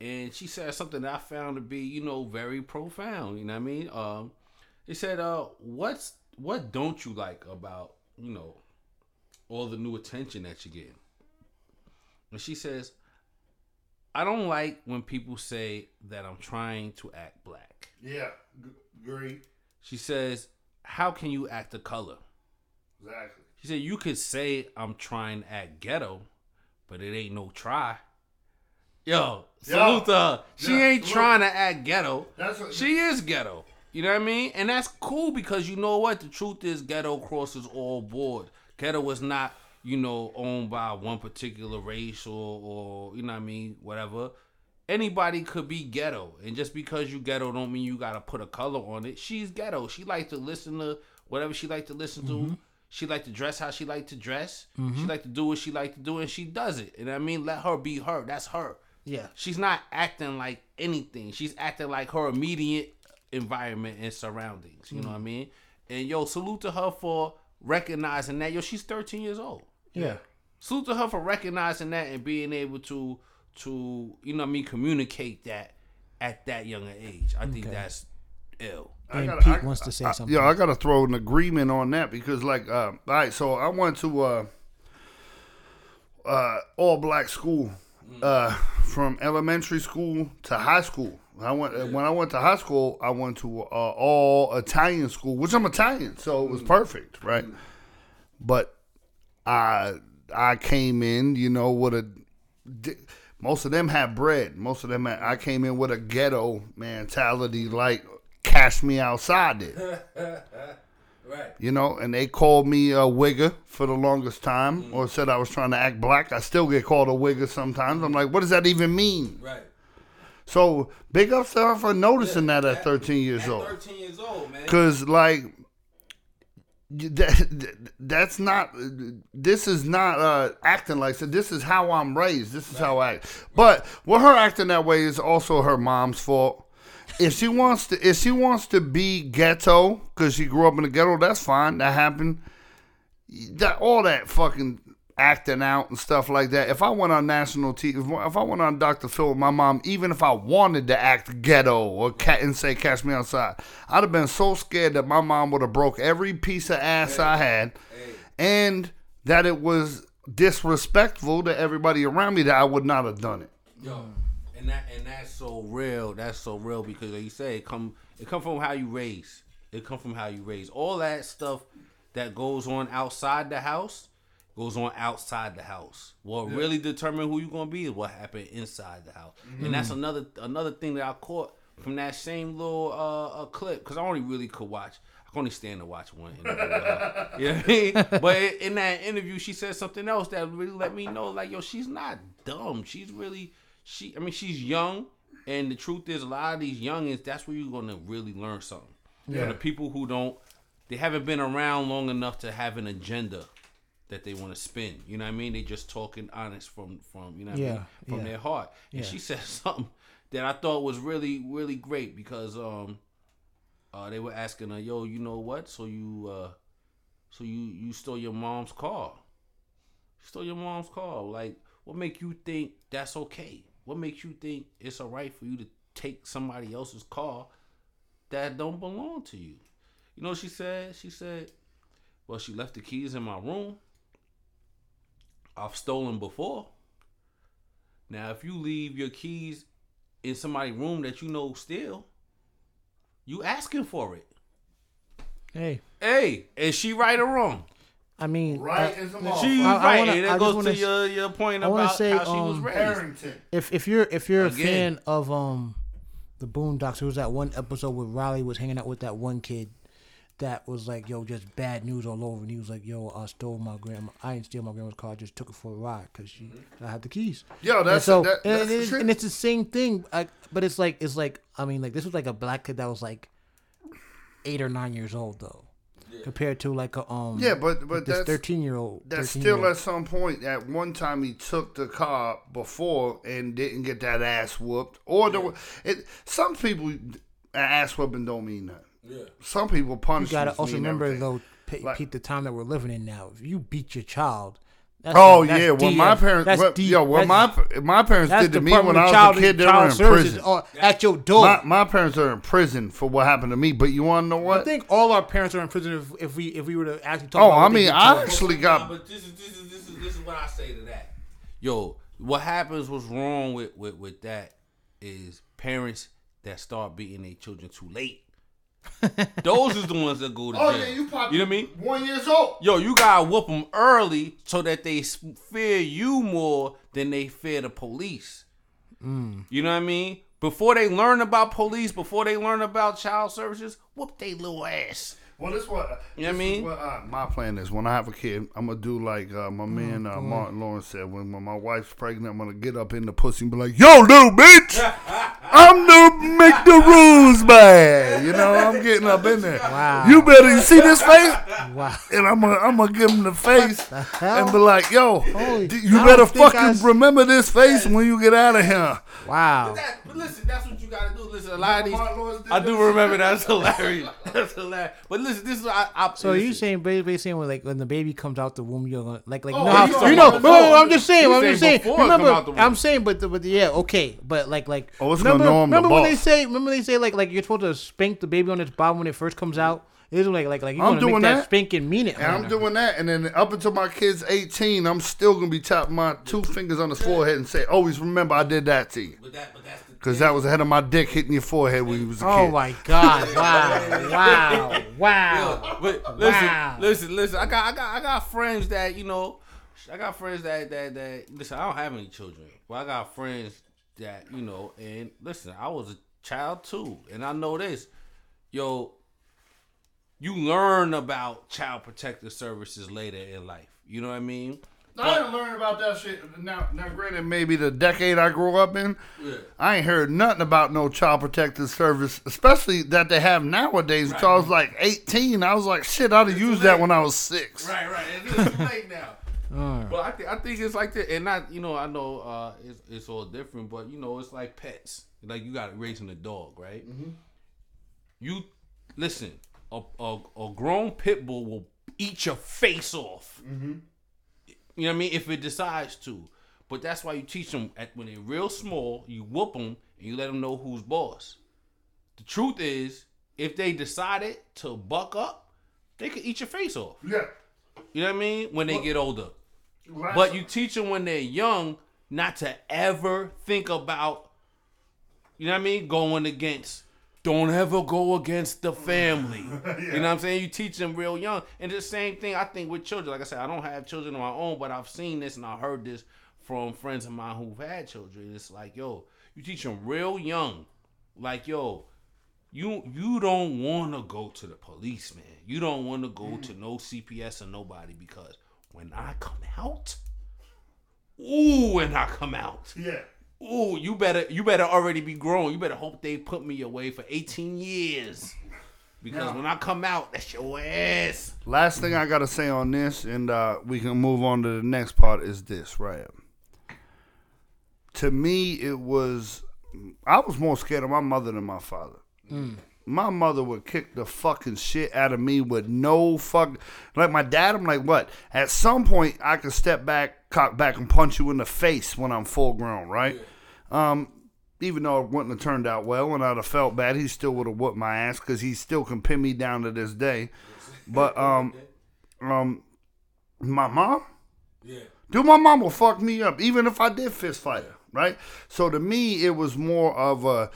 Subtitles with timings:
[0.00, 3.38] And she said something that I found to be you know very profound.
[3.38, 3.90] You know what I mean?
[3.92, 4.32] Um,
[4.86, 8.56] it said, "Uh, what's what don't you like about you know
[9.48, 10.98] all the new attention that you're getting?"
[12.32, 12.92] And she says,
[14.14, 18.30] "I don't like when people say that I'm trying to act black." Yeah,
[18.62, 18.70] g-
[19.02, 19.40] agree.
[19.80, 20.48] She says,
[20.82, 22.16] "How can you act the color?"
[23.02, 23.44] Exactly.
[23.56, 26.20] She said, "You could say I'm trying to act ghetto,
[26.88, 27.98] but it ain't no try."
[29.04, 30.42] Yo, salute her.
[30.56, 31.12] She Yeah, ain't look.
[31.12, 32.26] trying to act ghetto.
[32.36, 33.64] What- she is ghetto.
[33.92, 34.50] You know what I mean?
[34.54, 36.20] And that's cool because you know what?
[36.20, 38.50] The truth is, ghetto crosses all board.
[38.78, 42.60] Ghetto is not, you know, owned by one particular race or,
[43.12, 44.30] or you know what I mean, whatever.
[44.88, 48.46] Anybody could be ghetto, and just because you ghetto don't mean you gotta put a
[48.46, 49.18] color on it.
[49.18, 49.88] She's ghetto.
[49.88, 52.32] She like to listen to whatever she like to listen to.
[52.32, 52.54] Mm-hmm.
[52.90, 54.66] She like to dress how she like to dress.
[54.76, 55.06] She mm-hmm.
[55.06, 56.94] like to do what she like to do, and she does it.
[56.98, 58.24] And I mean, let her be her.
[58.26, 58.76] That's her.
[59.04, 59.28] Yeah.
[59.34, 61.32] She's not acting like anything.
[61.32, 62.94] She's acting like her immediate
[63.32, 64.92] environment and surroundings.
[64.92, 65.24] You know what I mm-hmm.
[65.24, 65.50] mean?
[65.88, 68.52] And yo, salute to her for recognizing that.
[68.52, 69.62] Yo, she's 13 years old.
[69.92, 70.18] Yeah.
[70.60, 73.18] Salute to her for recognizing that and being able to
[73.56, 75.74] to you know what I mean communicate that
[76.20, 77.34] at that younger age.
[77.38, 77.74] I think Okay.
[77.74, 78.06] that's
[78.58, 78.90] ill.
[79.10, 80.34] And gotta- Pete I- wants to say I- something.
[80.34, 83.68] Yeah, I gotta throw an agreement on that because, like, uh, all right, so I
[83.68, 84.46] went to uh,
[86.24, 87.70] uh, all black school
[88.22, 88.50] uh,
[88.84, 91.18] from elementary school to high school.
[91.40, 92.98] I went uh, when I went to high school.
[93.02, 97.44] I went to uh, all Italian school, which I'm Italian, so it was perfect, right?
[98.40, 98.74] But
[99.44, 99.94] I
[100.34, 102.08] I came in, you know, with a
[102.80, 102.96] di-
[103.44, 104.56] most of them had bread.
[104.56, 108.02] Most of them, had, I came in with a ghetto mentality, like
[108.42, 110.46] cash me outside there.
[111.26, 111.52] Right.
[111.58, 114.92] You know, and they called me a wigger for the longest time, mm.
[114.92, 116.32] or said I was trying to act black.
[116.32, 118.02] I still get called a wigger sometimes.
[118.04, 119.38] I'm like, what does that even mean?
[119.40, 119.62] Right.
[120.44, 123.66] So big ups to her for noticing that at 13 years At old.
[123.66, 124.66] 13 years old, man.
[124.66, 125.44] Cause like
[126.98, 128.70] that, that's not
[129.32, 132.52] this is not uh acting like so this is how I'm raised.
[132.52, 133.46] This is how I act.
[133.54, 136.66] But what her acting that way is also her mom's fault.
[137.20, 140.82] If she wants to if she wants to be ghetto cuz she grew up in
[140.82, 141.78] the ghetto, that's fine.
[141.78, 142.40] That happened.
[143.52, 144.80] That all that fucking
[145.16, 146.68] acting out and stuff like that.
[146.68, 149.08] If I went on national TV, if, I went on Dr.
[149.08, 152.74] Phil with my mom, even if I wanted to act ghetto or cat and say
[152.74, 153.56] "catch me outside,"
[153.88, 157.18] I'd have been so scared that my mom would have broke every piece of ass
[157.18, 157.72] I had,
[158.38, 158.90] and
[159.24, 163.50] that it was disrespectful to everybody around me that I would not have done it.
[163.82, 164.06] Yo,
[164.56, 166.12] and that and that's so real.
[166.12, 169.42] That's so real because like you say, it come it come from how you raise.
[169.70, 170.70] It come from how you raise.
[170.70, 171.64] All that stuff
[172.14, 174.08] that goes on outside the house
[174.56, 176.14] goes on outside the house.
[176.22, 179.34] What really determine who you're gonna be is what happened inside the house.
[179.62, 183.80] And that's another another thing that I caught from that same little uh, uh clip
[183.80, 184.94] because I only really could watch.
[185.26, 186.54] I can only stand to watch one interview.
[187.38, 188.20] you know what I mean?
[188.20, 191.60] But in that interview, she said something else that really let me know, like, yo,
[191.60, 192.84] she's not dumb.
[192.84, 193.52] She's really,
[193.82, 194.14] she.
[194.16, 195.06] I mean, she's young,
[195.48, 198.60] and the truth is, a lot of these youngins, that's where you're gonna really learn
[198.60, 198.88] something.
[199.26, 200.36] For the people who don't,
[200.88, 203.46] they haven't been around long enough to have an agenda
[204.08, 205.02] that they want to spin.
[205.06, 205.52] You know what I mean?
[205.52, 207.86] They just talking honest from from you know what I mean?
[208.08, 208.24] from yeah.
[208.24, 208.70] their heart.
[208.94, 209.10] And Yeah.
[209.10, 209.88] she said something
[210.30, 212.98] that I thought was really really great because um
[213.92, 215.68] uh they were asking her, "Yo, you know what?
[215.68, 216.50] So you uh
[217.30, 219.12] so you you stole your mom's car.
[220.20, 221.22] You stole your mom's car.
[221.22, 223.64] Like what make you think that's okay?
[223.84, 227.46] What makes you think it's all right for you to take somebody else's car
[228.30, 229.56] that don't belong to you?"
[230.16, 230.94] You know what she said?
[230.96, 231.52] She said,
[232.26, 233.78] "Well, she left the keys in my room.
[235.56, 236.66] I've stolen before.
[238.10, 239.64] Now, if you leave your keys
[240.22, 242.06] in somebody's room that you know steal,
[243.24, 244.26] you asking for it.
[245.52, 247.64] Hey, Hey, is she right or wrong?
[248.18, 249.98] I mean, Right as a She's I- I right.
[249.98, 252.10] wanna- and that just goes wanna to s- your, your point I wanna about say,
[252.10, 252.78] how she was um, raised.
[252.78, 253.42] Harrington.
[253.50, 255.74] if if you're if you're a fan of um
[256.38, 259.40] the Boondocks, there was that one episode where Riley was hanging out with that one
[259.40, 259.70] kid
[260.38, 263.26] that was like, yo, just bad news all over, and he was like, yo, I
[263.26, 264.10] stole my grandma.
[264.22, 265.12] I didn't steal my grandma's car.
[265.12, 267.44] I just took it for a ride because she I had the keys.
[267.62, 270.04] Yo, And that's so that, and, that's it- and it's the same thing.
[270.12, 272.78] I, but it's like it's like I mean like this was like a black kid
[272.78, 273.28] that was like
[274.44, 275.64] eight or nine years old though,
[276.22, 279.02] compared to like a um Yeah, but but this thirteen year old.
[279.06, 280.42] That's still at some point.
[280.44, 284.98] At one time, he took the car before and didn't get that ass whooped.
[285.06, 285.54] Or the
[285.84, 286.06] it.
[286.24, 286.92] Some people
[287.54, 288.80] ass whooping don't mean nothing.
[289.06, 289.24] Yeah.
[289.40, 292.90] Some people You gotta also remember though, P- Like- Pete, the time that we're living
[292.90, 293.30] in now.
[293.34, 294.58] If you beat your child,
[295.02, 297.46] that's Oh like- that's yeah, well my uh, parents, That's well, D- yo, what my
[297.46, 299.96] that's- my parents did to me when I was Child- a kid, they were in
[299.96, 300.40] prison.
[300.44, 301.44] Uh, at your door.
[301.44, 303.72] My, my parents are in prison for what happened to me.
[303.72, 304.60] But you want to know what?
[304.60, 307.04] I think all our parents are in prison if, if we if we were to
[307.04, 307.42] actually talk.
[307.42, 308.88] Oh, about I mean, I actually got.
[308.88, 311.12] but this is this is this is this is what I say to that.
[311.60, 312.88] Yo, what happens?
[312.88, 314.52] What's wrong with with with that
[315.02, 316.08] is parents
[316.44, 318.23] that start beating their children too late.
[319.42, 320.80] Those is the ones that go to Oh jail.
[320.80, 321.66] yeah, you probably You know what I mean?
[321.78, 322.56] One years old.
[322.62, 327.60] Yo, you gotta whoop them early so that they fear you more than they fear
[327.60, 328.44] the police.
[329.04, 329.44] Mm.
[329.50, 330.18] You know what I mean?
[330.40, 335.16] Before they learn about police, before they learn about child services, whoop they little ass.
[335.38, 336.64] Well, this what You know what I mean?
[336.64, 339.50] what, uh, my plan is when I have a kid, I'm gonna do like uh,
[339.50, 341.10] Mm, my man uh, Martin Lawrence said.
[341.10, 343.78] When, when my wife's pregnant, I'm gonna get up in the pussy and be like,
[343.78, 344.78] "Yo, little bitch,
[345.52, 349.58] I'm the make the rules man." You know, I'm getting up in there.
[349.58, 350.06] Wow.
[350.06, 351.34] You better you see this face.
[351.74, 351.96] Wow.
[352.12, 353.90] and I'm gonna I'm gonna give him the face
[354.22, 357.50] and be like, "Yo, Holy- d- I you don't better fucking I s- remember this
[357.50, 359.72] face when you get out of here." Wow.
[359.74, 361.24] That, but listen, that's what you gotta do.
[361.24, 361.94] Listen, a lot of these.
[361.94, 364.08] Martin Lawrence did I do that remember that's hilarious.
[364.32, 364.92] That's hilarious.
[365.08, 365.88] But listen, this is I.
[365.94, 368.62] I So listen, you saying basically saying when like when the baby comes out the
[368.62, 370.28] womb, you're gonna like like Oh, you know how you know.
[370.28, 370.76] about No, before.
[370.76, 371.32] I'm just saying.
[371.32, 371.80] I'm just saying saying.
[371.80, 372.60] before it come Remember, out the womb.
[372.60, 374.92] I'm saying, but the, but yeah, okay, but like like.
[375.00, 377.14] Oh, it's gonna remember, know I'm the remember when they say remember they say like
[377.14, 379.88] like you're supposed to spank the baby on its bottom when it first comes out.
[380.10, 381.44] It's like like like you I'm want to make doing that, that.
[381.46, 382.16] spanking mean it.
[382.18, 385.58] And I'm doing that, and then up until my kid's 18, I'm still gonna be
[385.58, 389.00] tapping my two fingers on his forehead and say, "Always remember, I did that to
[389.00, 390.10] you." But that, but that's the.
[390.10, 392.24] Because that was the head of my dick hitting your forehead when you was a
[392.24, 392.30] kid.
[392.30, 392.52] Oh kid.
[392.52, 393.28] my god!
[394.10, 394.10] Wow!
[394.10, 394.82] Wow!
[394.98, 395.78] Wow!
[395.80, 396.76] But listen, Wow.
[396.80, 397.38] listen, listen.
[397.38, 399.40] I got, I got, I got friends that you know.
[399.92, 401.24] I got friends that that that.
[401.30, 403.60] Listen, I don't have any children, but I got friends
[403.98, 404.72] that you know.
[404.78, 407.86] And listen, I was a child too, and I know this.
[408.50, 408.92] Yo,
[410.20, 413.68] you learn about child protective services later in life.
[413.86, 414.60] You know what I mean?
[414.96, 416.20] I didn't learn about that shit.
[416.38, 418.96] Now, now, granted, maybe the decade I grew up in,
[419.58, 424.12] I ain't heard nothing about no child protective service, especially that they have nowadays.
[424.12, 427.00] Until I was like 18, I was like, shit, I'd have used that when I
[427.00, 427.68] was six.
[427.68, 428.06] Right, right.
[428.24, 429.16] It's late now.
[429.90, 432.52] But I think I think it's like that, and not you know I know uh,
[432.64, 435.04] it's it's all different, but you know it's like pets.
[435.22, 436.84] Like you got raising a dog, right?
[438.18, 438.42] You
[438.96, 439.32] listen,
[439.70, 441.68] a, a a grown pit bull will
[441.98, 443.40] eat your face off.
[444.76, 445.10] You know what I mean?
[445.12, 446.28] If it decides to,
[446.68, 449.04] but that's why you teach them at when they're real small.
[449.06, 451.36] You whoop them and you let them know who's boss.
[452.16, 453.04] The truth is,
[453.36, 455.52] if they decided to buck up,
[455.98, 456.96] they could eat your face off.
[457.06, 457.26] Yeah.
[457.92, 458.48] You know what I mean?
[458.48, 459.28] When they get older.
[459.88, 461.76] But you teach them when they're young
[462.10, 464.30] not to ever think about,
[465.36, 466.84] you know what I mean, going against.
[467.24, 469.44] Don't ever go against the family.
[469.80, 470.42] You know what I'm saying?
[470.42, 471.42] You teach them real young.
[471.58, 473.10] And the same thing I think with children.
[473.10, 475.46] Like I said, I don't have children of my own, but I've seen this and
[475.46, 476.04] I heard this
[476.42, 478.32] from friends of mine who've had children.
[478.34, 480.66] It's like, yo, you teach them real young.
[481.16, 481.86] Like, yo,
[482.52, 485.24] you you don't want to go to the police, man.
[485.46, 486.42] You don't want to go mm.
[486.42, 488.36] to no CPS or nobody because
[488.72, 489.96] when I come out,
[491.18, 493.00] ooh, when I come out, Yeah.
[493.44, 495.52] Ooh, you better you better already be grown.
[495.52, 498.34] You better hope they put me away for 18 years.
[499.02, 501.34] Because when I come out, that's your ass.
[501.44, 504.62] Last thing I gotta say on this, and uh, we can move on to the
[504.62, 506.06] next part, is this, right?
[507.94, 509.44] To me, it was
[510.06, 511.98] I was more scared of my mother than my father.
[512.86, 516.58] My mother would kick the fucking shit out of me with no fuck.
[516.96, 518.08] Like my dad, I'm like, what?
[518.32, 521.96] At some point, I could step back, cock back, and punch you in the face
[521.96, 523.20] when I'm full grown, right?
[523.74, 524.08] Um,
[524.60, 527.32] even though it wouldn't have turned out well and I'd have felt bad, he still
[527.32, 530.30] would have whooped my ass because he still can pin me down to this day.
[530.86, 531.52] But um,
[532.20, 532.62] um,
[533.40, 534.02] my mom,
[534.62, 534.78] Yeah.
[535.10, 538.16] dude, my mom will fuck me up even if I did fist fight her, right?
[538.48, 540.50] So to me, it was more of a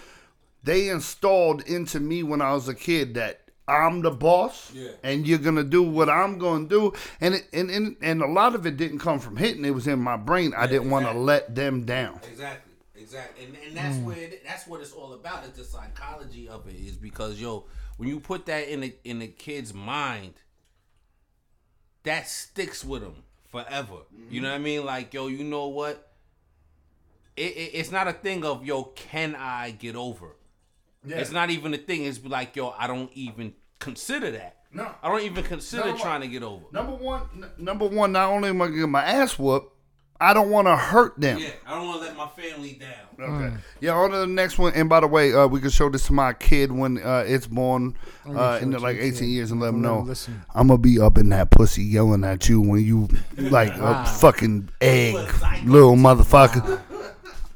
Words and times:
they 0.63 0.89
installed 0.89 1.63
into 1.63 1.99
me 2.01 2.23
when 2.23 2.41
I 2.41 2.53
was 2.53 2.69
a 2.69 2.75
kid 2.75 3.15
that 3.15 3.41
I'm 3.67 4.01
the 4.03 4.11
boss, 4.11 4.73
Yeah. 4.73 4.91
and 5.03 5.27
you're 5.27 5.39
gonna 5.39 5.63
do 5.65 5.83
what 5.83 6.09
I'm 6.09 6.39
gonna 6.39 6.67
do, 6.67 6.93
and 7.21 7.35
it, 7.35 7.49
and, 7.53 7.71
and 7.71 7.97
and 8.01 8.23
a 8.23 8.27
lot 8.27 8.55
of 8.55 8.65
it 8.65 8.77
didn't 8.79 8.99
come 9.01 9.19
from 9.19 9.37
hitting; 9.37 9.65
it 9.65 9.75
was 9.75 9.87
in 9.87 9.99
my 10.01 10.17
brain. 10.17 10.55
I 10.57 10.67
didn't 10.67 10.89
want 10.91 11.05
to 11.07 11.13
let 11.13 11.55
them 11.55 11.85
down. 11.85 12.21
Exactly, 12.31 12.68
exactly, 13.01 13.45
and 13.45 13.57
and 13.67 13.77
that's 13.77 13.97
mm. 13.97 14.05
where 14.05 14.17
it, 14.17 14.45
that's 14.47 14.67
what 14.67 14.81
it's 14.81 14.93
all 14.93 15.13
about. 15.13 15.45
It's 15.45 15.59
the 15.59 15.65
psychology 15.65 16.49
of 16.49 16.69
it 16.69 16.75
is 16.75 16.97
because 16.97 17.41
yo, 17.41 17.65
when 17.97 18.09
you 18.09 18.21
put 18.21 18.47
that 18.47 18.69
in 18.69 18.81
the 18.81 18.95
in 19.05 19.19
the 19.19 19.29
kid's 19.29 19.73
mind, 19.73 20.35
that 22.05 22.29
sticks 22.29 22.85
with 22.85 23.03
them 23.03 23.23
forever. 23.51 23.97
You 24.31 24.41
know 24.41 24.49
mm-hmm. 24.49 24.53
what 24.53 24.55
I 24.55 24.59
mean? 24.59 24.85
Like 24.85 25.15
yo, 25.15 25.29
you 25.29 25.45
know 25.45 25.69
what? 25.69 26.13
It, 27.37 27.57
it 27.57 27.71
it's 27.75 27.91
not 27.91 28.09
a 28.09 28.13
thing 28.13 28.45
of 28.45 28.65
yo, 28.65 28.85
can 28.85 29.35
I 29.35 29.71
get 29.71 29.97
over? 29.97 30.37
Yeah. 31.05 31.19
It's 31.19 31.33
not 31.33 31.51
even 31.51 31.73
a 31.75 31.79
thing. 31.79 32.05
It's 32.05 32.25
like 32.25 32.57
yo, 32.57 32.75
I 32.79 32.87
don't 32.87 33.11
even 33.15 33.55
consider 33.79 34.31
that. 34.33 34.57
No. 34.73 34.91
I 35.03 35.09
don't 35.09 35.23
even 35.23 35.45
consider 35.45 35.87
No, 35.87 35.97
trying 35.97 36.21
to 36.21 36.29
get 36.29 36.43
over. 36.43 36.65
Number 36.73 36.93
one, 36.93 37.23
n- 37.35 37.51
number 37.57 37.87
one. 37.87 38.13
Not 38.13 38.31
only 38.31 38.51
am 38.51 38.61
I 38.61 38.67
gonna 38.67 38.79
get 38.79 38.89
my 38.89 39.05
ass 39.05 39.39
whooped, 39.39 39.75
I 40.21 40.35
don't 40.35 40.51
want 40.51 40.67
to 40.67 40.77
hurt 40.77 41.19
them. 41.21 41.39
Yeah, 41.39 41.51
I 41.67 41.77
don't 41.77 41.87
want 41.87 42.03
to 42.03 42.09
let 42.09 42.17
my 42.17 42.27
family 42.29 42.73
down. 42.81 42.91
Okay. 43.21 43.57
Yeah, 43.81 43.93
on 43.93 44.11
to 44.11 44.17
the 44.19 44.27
next 44.27 44.59
one. 44.59 44.73
And 44.75 44.89
by 44.89 45.01
the 45.01 45.07
way, 45.07 45.33
uh, 45.33 45.47
we 45.47 45.61
can 45.61 45.71
show 45.71 45.89
this 45.89 46.07
to 46.07 46.13
my 46.13 46.33
kid 46.33 46.73
when 46.73 46.99
uh, 47.03 47.25
it's 47.27 47.47
born 47.47 47.97
uh, 48.27 48.59
in 48.61 48.71
the, 48.71 48.79
like 48.81 48.97
18 48.97 49.29
years 49.29 49.51
and 49.51 49.61
let 49.61 49.69
him 49.69 49.83
know. 49.83 50.01
listen. 50.01 50.43
I'm 50.55 50.69
going 50.69 50.79
to 50.79 50.83
be 50.83 51.01
up 51.01 51.19
in 51.19 51.29
that 51.31 51.51
pussy 51.51 51.85
yelling 51.85 52.25
at 52.25 52.49
you 52.49 52.61
when 52.61 52.85
you 52.85 53.09
like 53.37 53.73
a 53.77 54.05
fucking 54.07 54.71
egg, 54.81 55.15
little 55.65 55.97
motherfucker. 55.97 56.81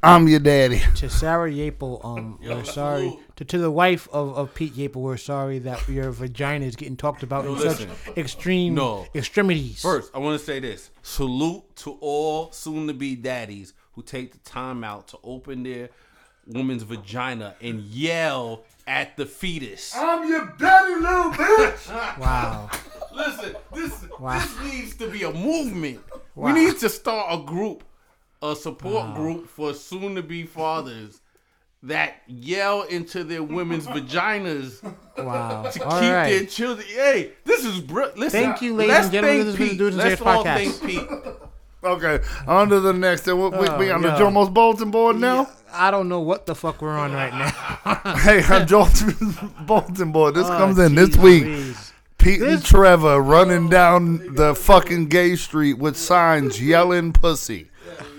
I'm 0.01 0.27
your 0.27 0.41
daddy. 0.41 0.81
to 0.95 1.09
Sarah 1.09 1.49
Yapel, 1.49 2.03
um, 2.03 2.37
we're 2.41 2.65
sorry. 2.65 3.17
Salute. 3.35 3.37
To, 3.37 3.45
to 3.45 3.57
the 3.57 3.71
wife 3.71 4.07
of, 4.11 4.37
of 4.37 4.53
Pete 4.53 4.73
Yapel, 4.75 4.95
we're 4.95 5.17
sorry 5.17 5.59
that 5.59 5.87
your 5.87 6.11
vagina 6.11 6.65
is 6.65 6.75
getting 6.75 6.97
talked 6.97 7.23
about 7.23 7.45
in 7.45 7.55
listen. 7.57 7.89
such 8.05 8.17
extreme 8.17 8.75
No. 8.75 9.05
extremities. 9.15 9.81
First, 9.81 10.11
I 10.13 10.19
want 10.19 10.39
to 10.39 10.45
say 10.45 10.59
this. 10.59 10.89
Salute 11.01 11.75
to 11.77 11.97
all 12.01 12.51
soon 12.51 12.87
to 12.87 12.93
be 12.93 13.15
daddies 13.15 13.73
who 13.93 14.01
take 14.01 14.31
the 14.33 14.39
time 14.49 14.83
out 14.83 15.07
to 15.09 15.17
open 15.23 15.63
their 15.63 15.89
woman's 16.47 16.83
vagina 16.83 17.55
and 17.61 17.81
yell 17.81 18.63
at 18.85 19.15
the 19.17 19.25
fetus. 19.25 19.93
I'm 19.95 20.27
your 20.29 20.53
daddy, 20.59 20.95
little 20.95 21.31
bitch. 21.31 22.17
Wow. 22.19 22.69
Listen, 23.15 23.55
this 23.73 24.05
Wow. 24.19 24.39
this 24.39 24.71
needs 24.73 24.95
to 24.97 25.07
be 25.09 25.23
a 25.23 25.31
movement. 25.31 25.99
Wow. 26.35 26.47
We 26.53 26.53
need 26.65 26.77
to 26.79 26.89
start 26.89 27.27
a 27.39 27.43
group, 27.45 27.83
a 28.41 28.55
support 28.55 29.13
group 29.15 29.47
for 29.47 29.73
soon 29.73 30.15
to 30.15 30.23
be 30.23 30.45
fathers 30.45 31.21
that 31.83 32.15
yell 32.27 32.83
into 32.83 33.23
their 33.23 33.43
women's 33.43 33.85
vaginas 33.87 34.81
Wow. 35.17 35.63
to 35.63 35.83
All 35.83 35.99
keep 35.99 36.11
right. 36.11 36.29
their 36.29 36.45
children. 36.45 36.87
Hey, 36.87 37.31
this 37.45 37.65
is 37.65 37.79
br- 37.81 38.03
listen. 38.15 38.29
Thank 38.41 38.61
you, 38.61 38.73
ladies 38.75 38.89
let's 38.93 39.03
and 39.05 39.13
gentlemen. 39.13 39.37
thank 39.45 39.45
This 39.45 39.57
has 39.57 39.57
been 39.57 39.69
Pete. 39.69 39.77
Dudes 39.77 39.95
Let's 39.97 40.09
J's 40.19 40.21
all 40.27 40.43
podcast. 40.43 40.79
thank 40.79 40.81
Pete. 40.81 41.37
okay, 41.83 42.19
on 42.47 42.69
to 42.69 42.79
the 42.79 42.93
next. 42.93 43.27
And 43.27 43.37
we, 43.37 43.49
we, 43.49 43.57
we 43.77 43.91
Oh, 43.91 43.95
on 43.95 44.01
the 44.01 44.09
yo. 44.09 44.17
Jomo's 44.17 44.49
Bulletin 44.49 44.91
board 44.91 45.17
now? 45.17 45.49
I 45.73 45.91
don't 45.91 46.07
know 46.07 46.19
what 46.21 46.45
the 46.45 46.55
fuck 46.55 46.81
we're 46.81 46.97
on 46.97 47.11
right 47.13 47.33
now. 47.33 48.15
hey, 48.17 48.43
on 48.43 48.65
Jomo's 48.67 49.37
Bulletin 49.65 50.11
board. 50.11 50.35
This 50.35 50.45
Oh, 50.47 50.57
comes 50.57 50.79
in 50.79 50.95
this 50.95 51.15
week. 51.17 51.43
Louise. 51.43 51.93
Pete 52.17 52.41
and 52.41 52.63
Trevor 52.63 53.21
running 53.21 53.67
down 53.67 54.35
the 54.35 54.55
fucking 54.55 55.07
gay 55.07 55.35
street 55.35 55.73
with 55.77 55.97
signs 55.97 56.61
yelling 56.61 57.11
pussy. 57.11 57.69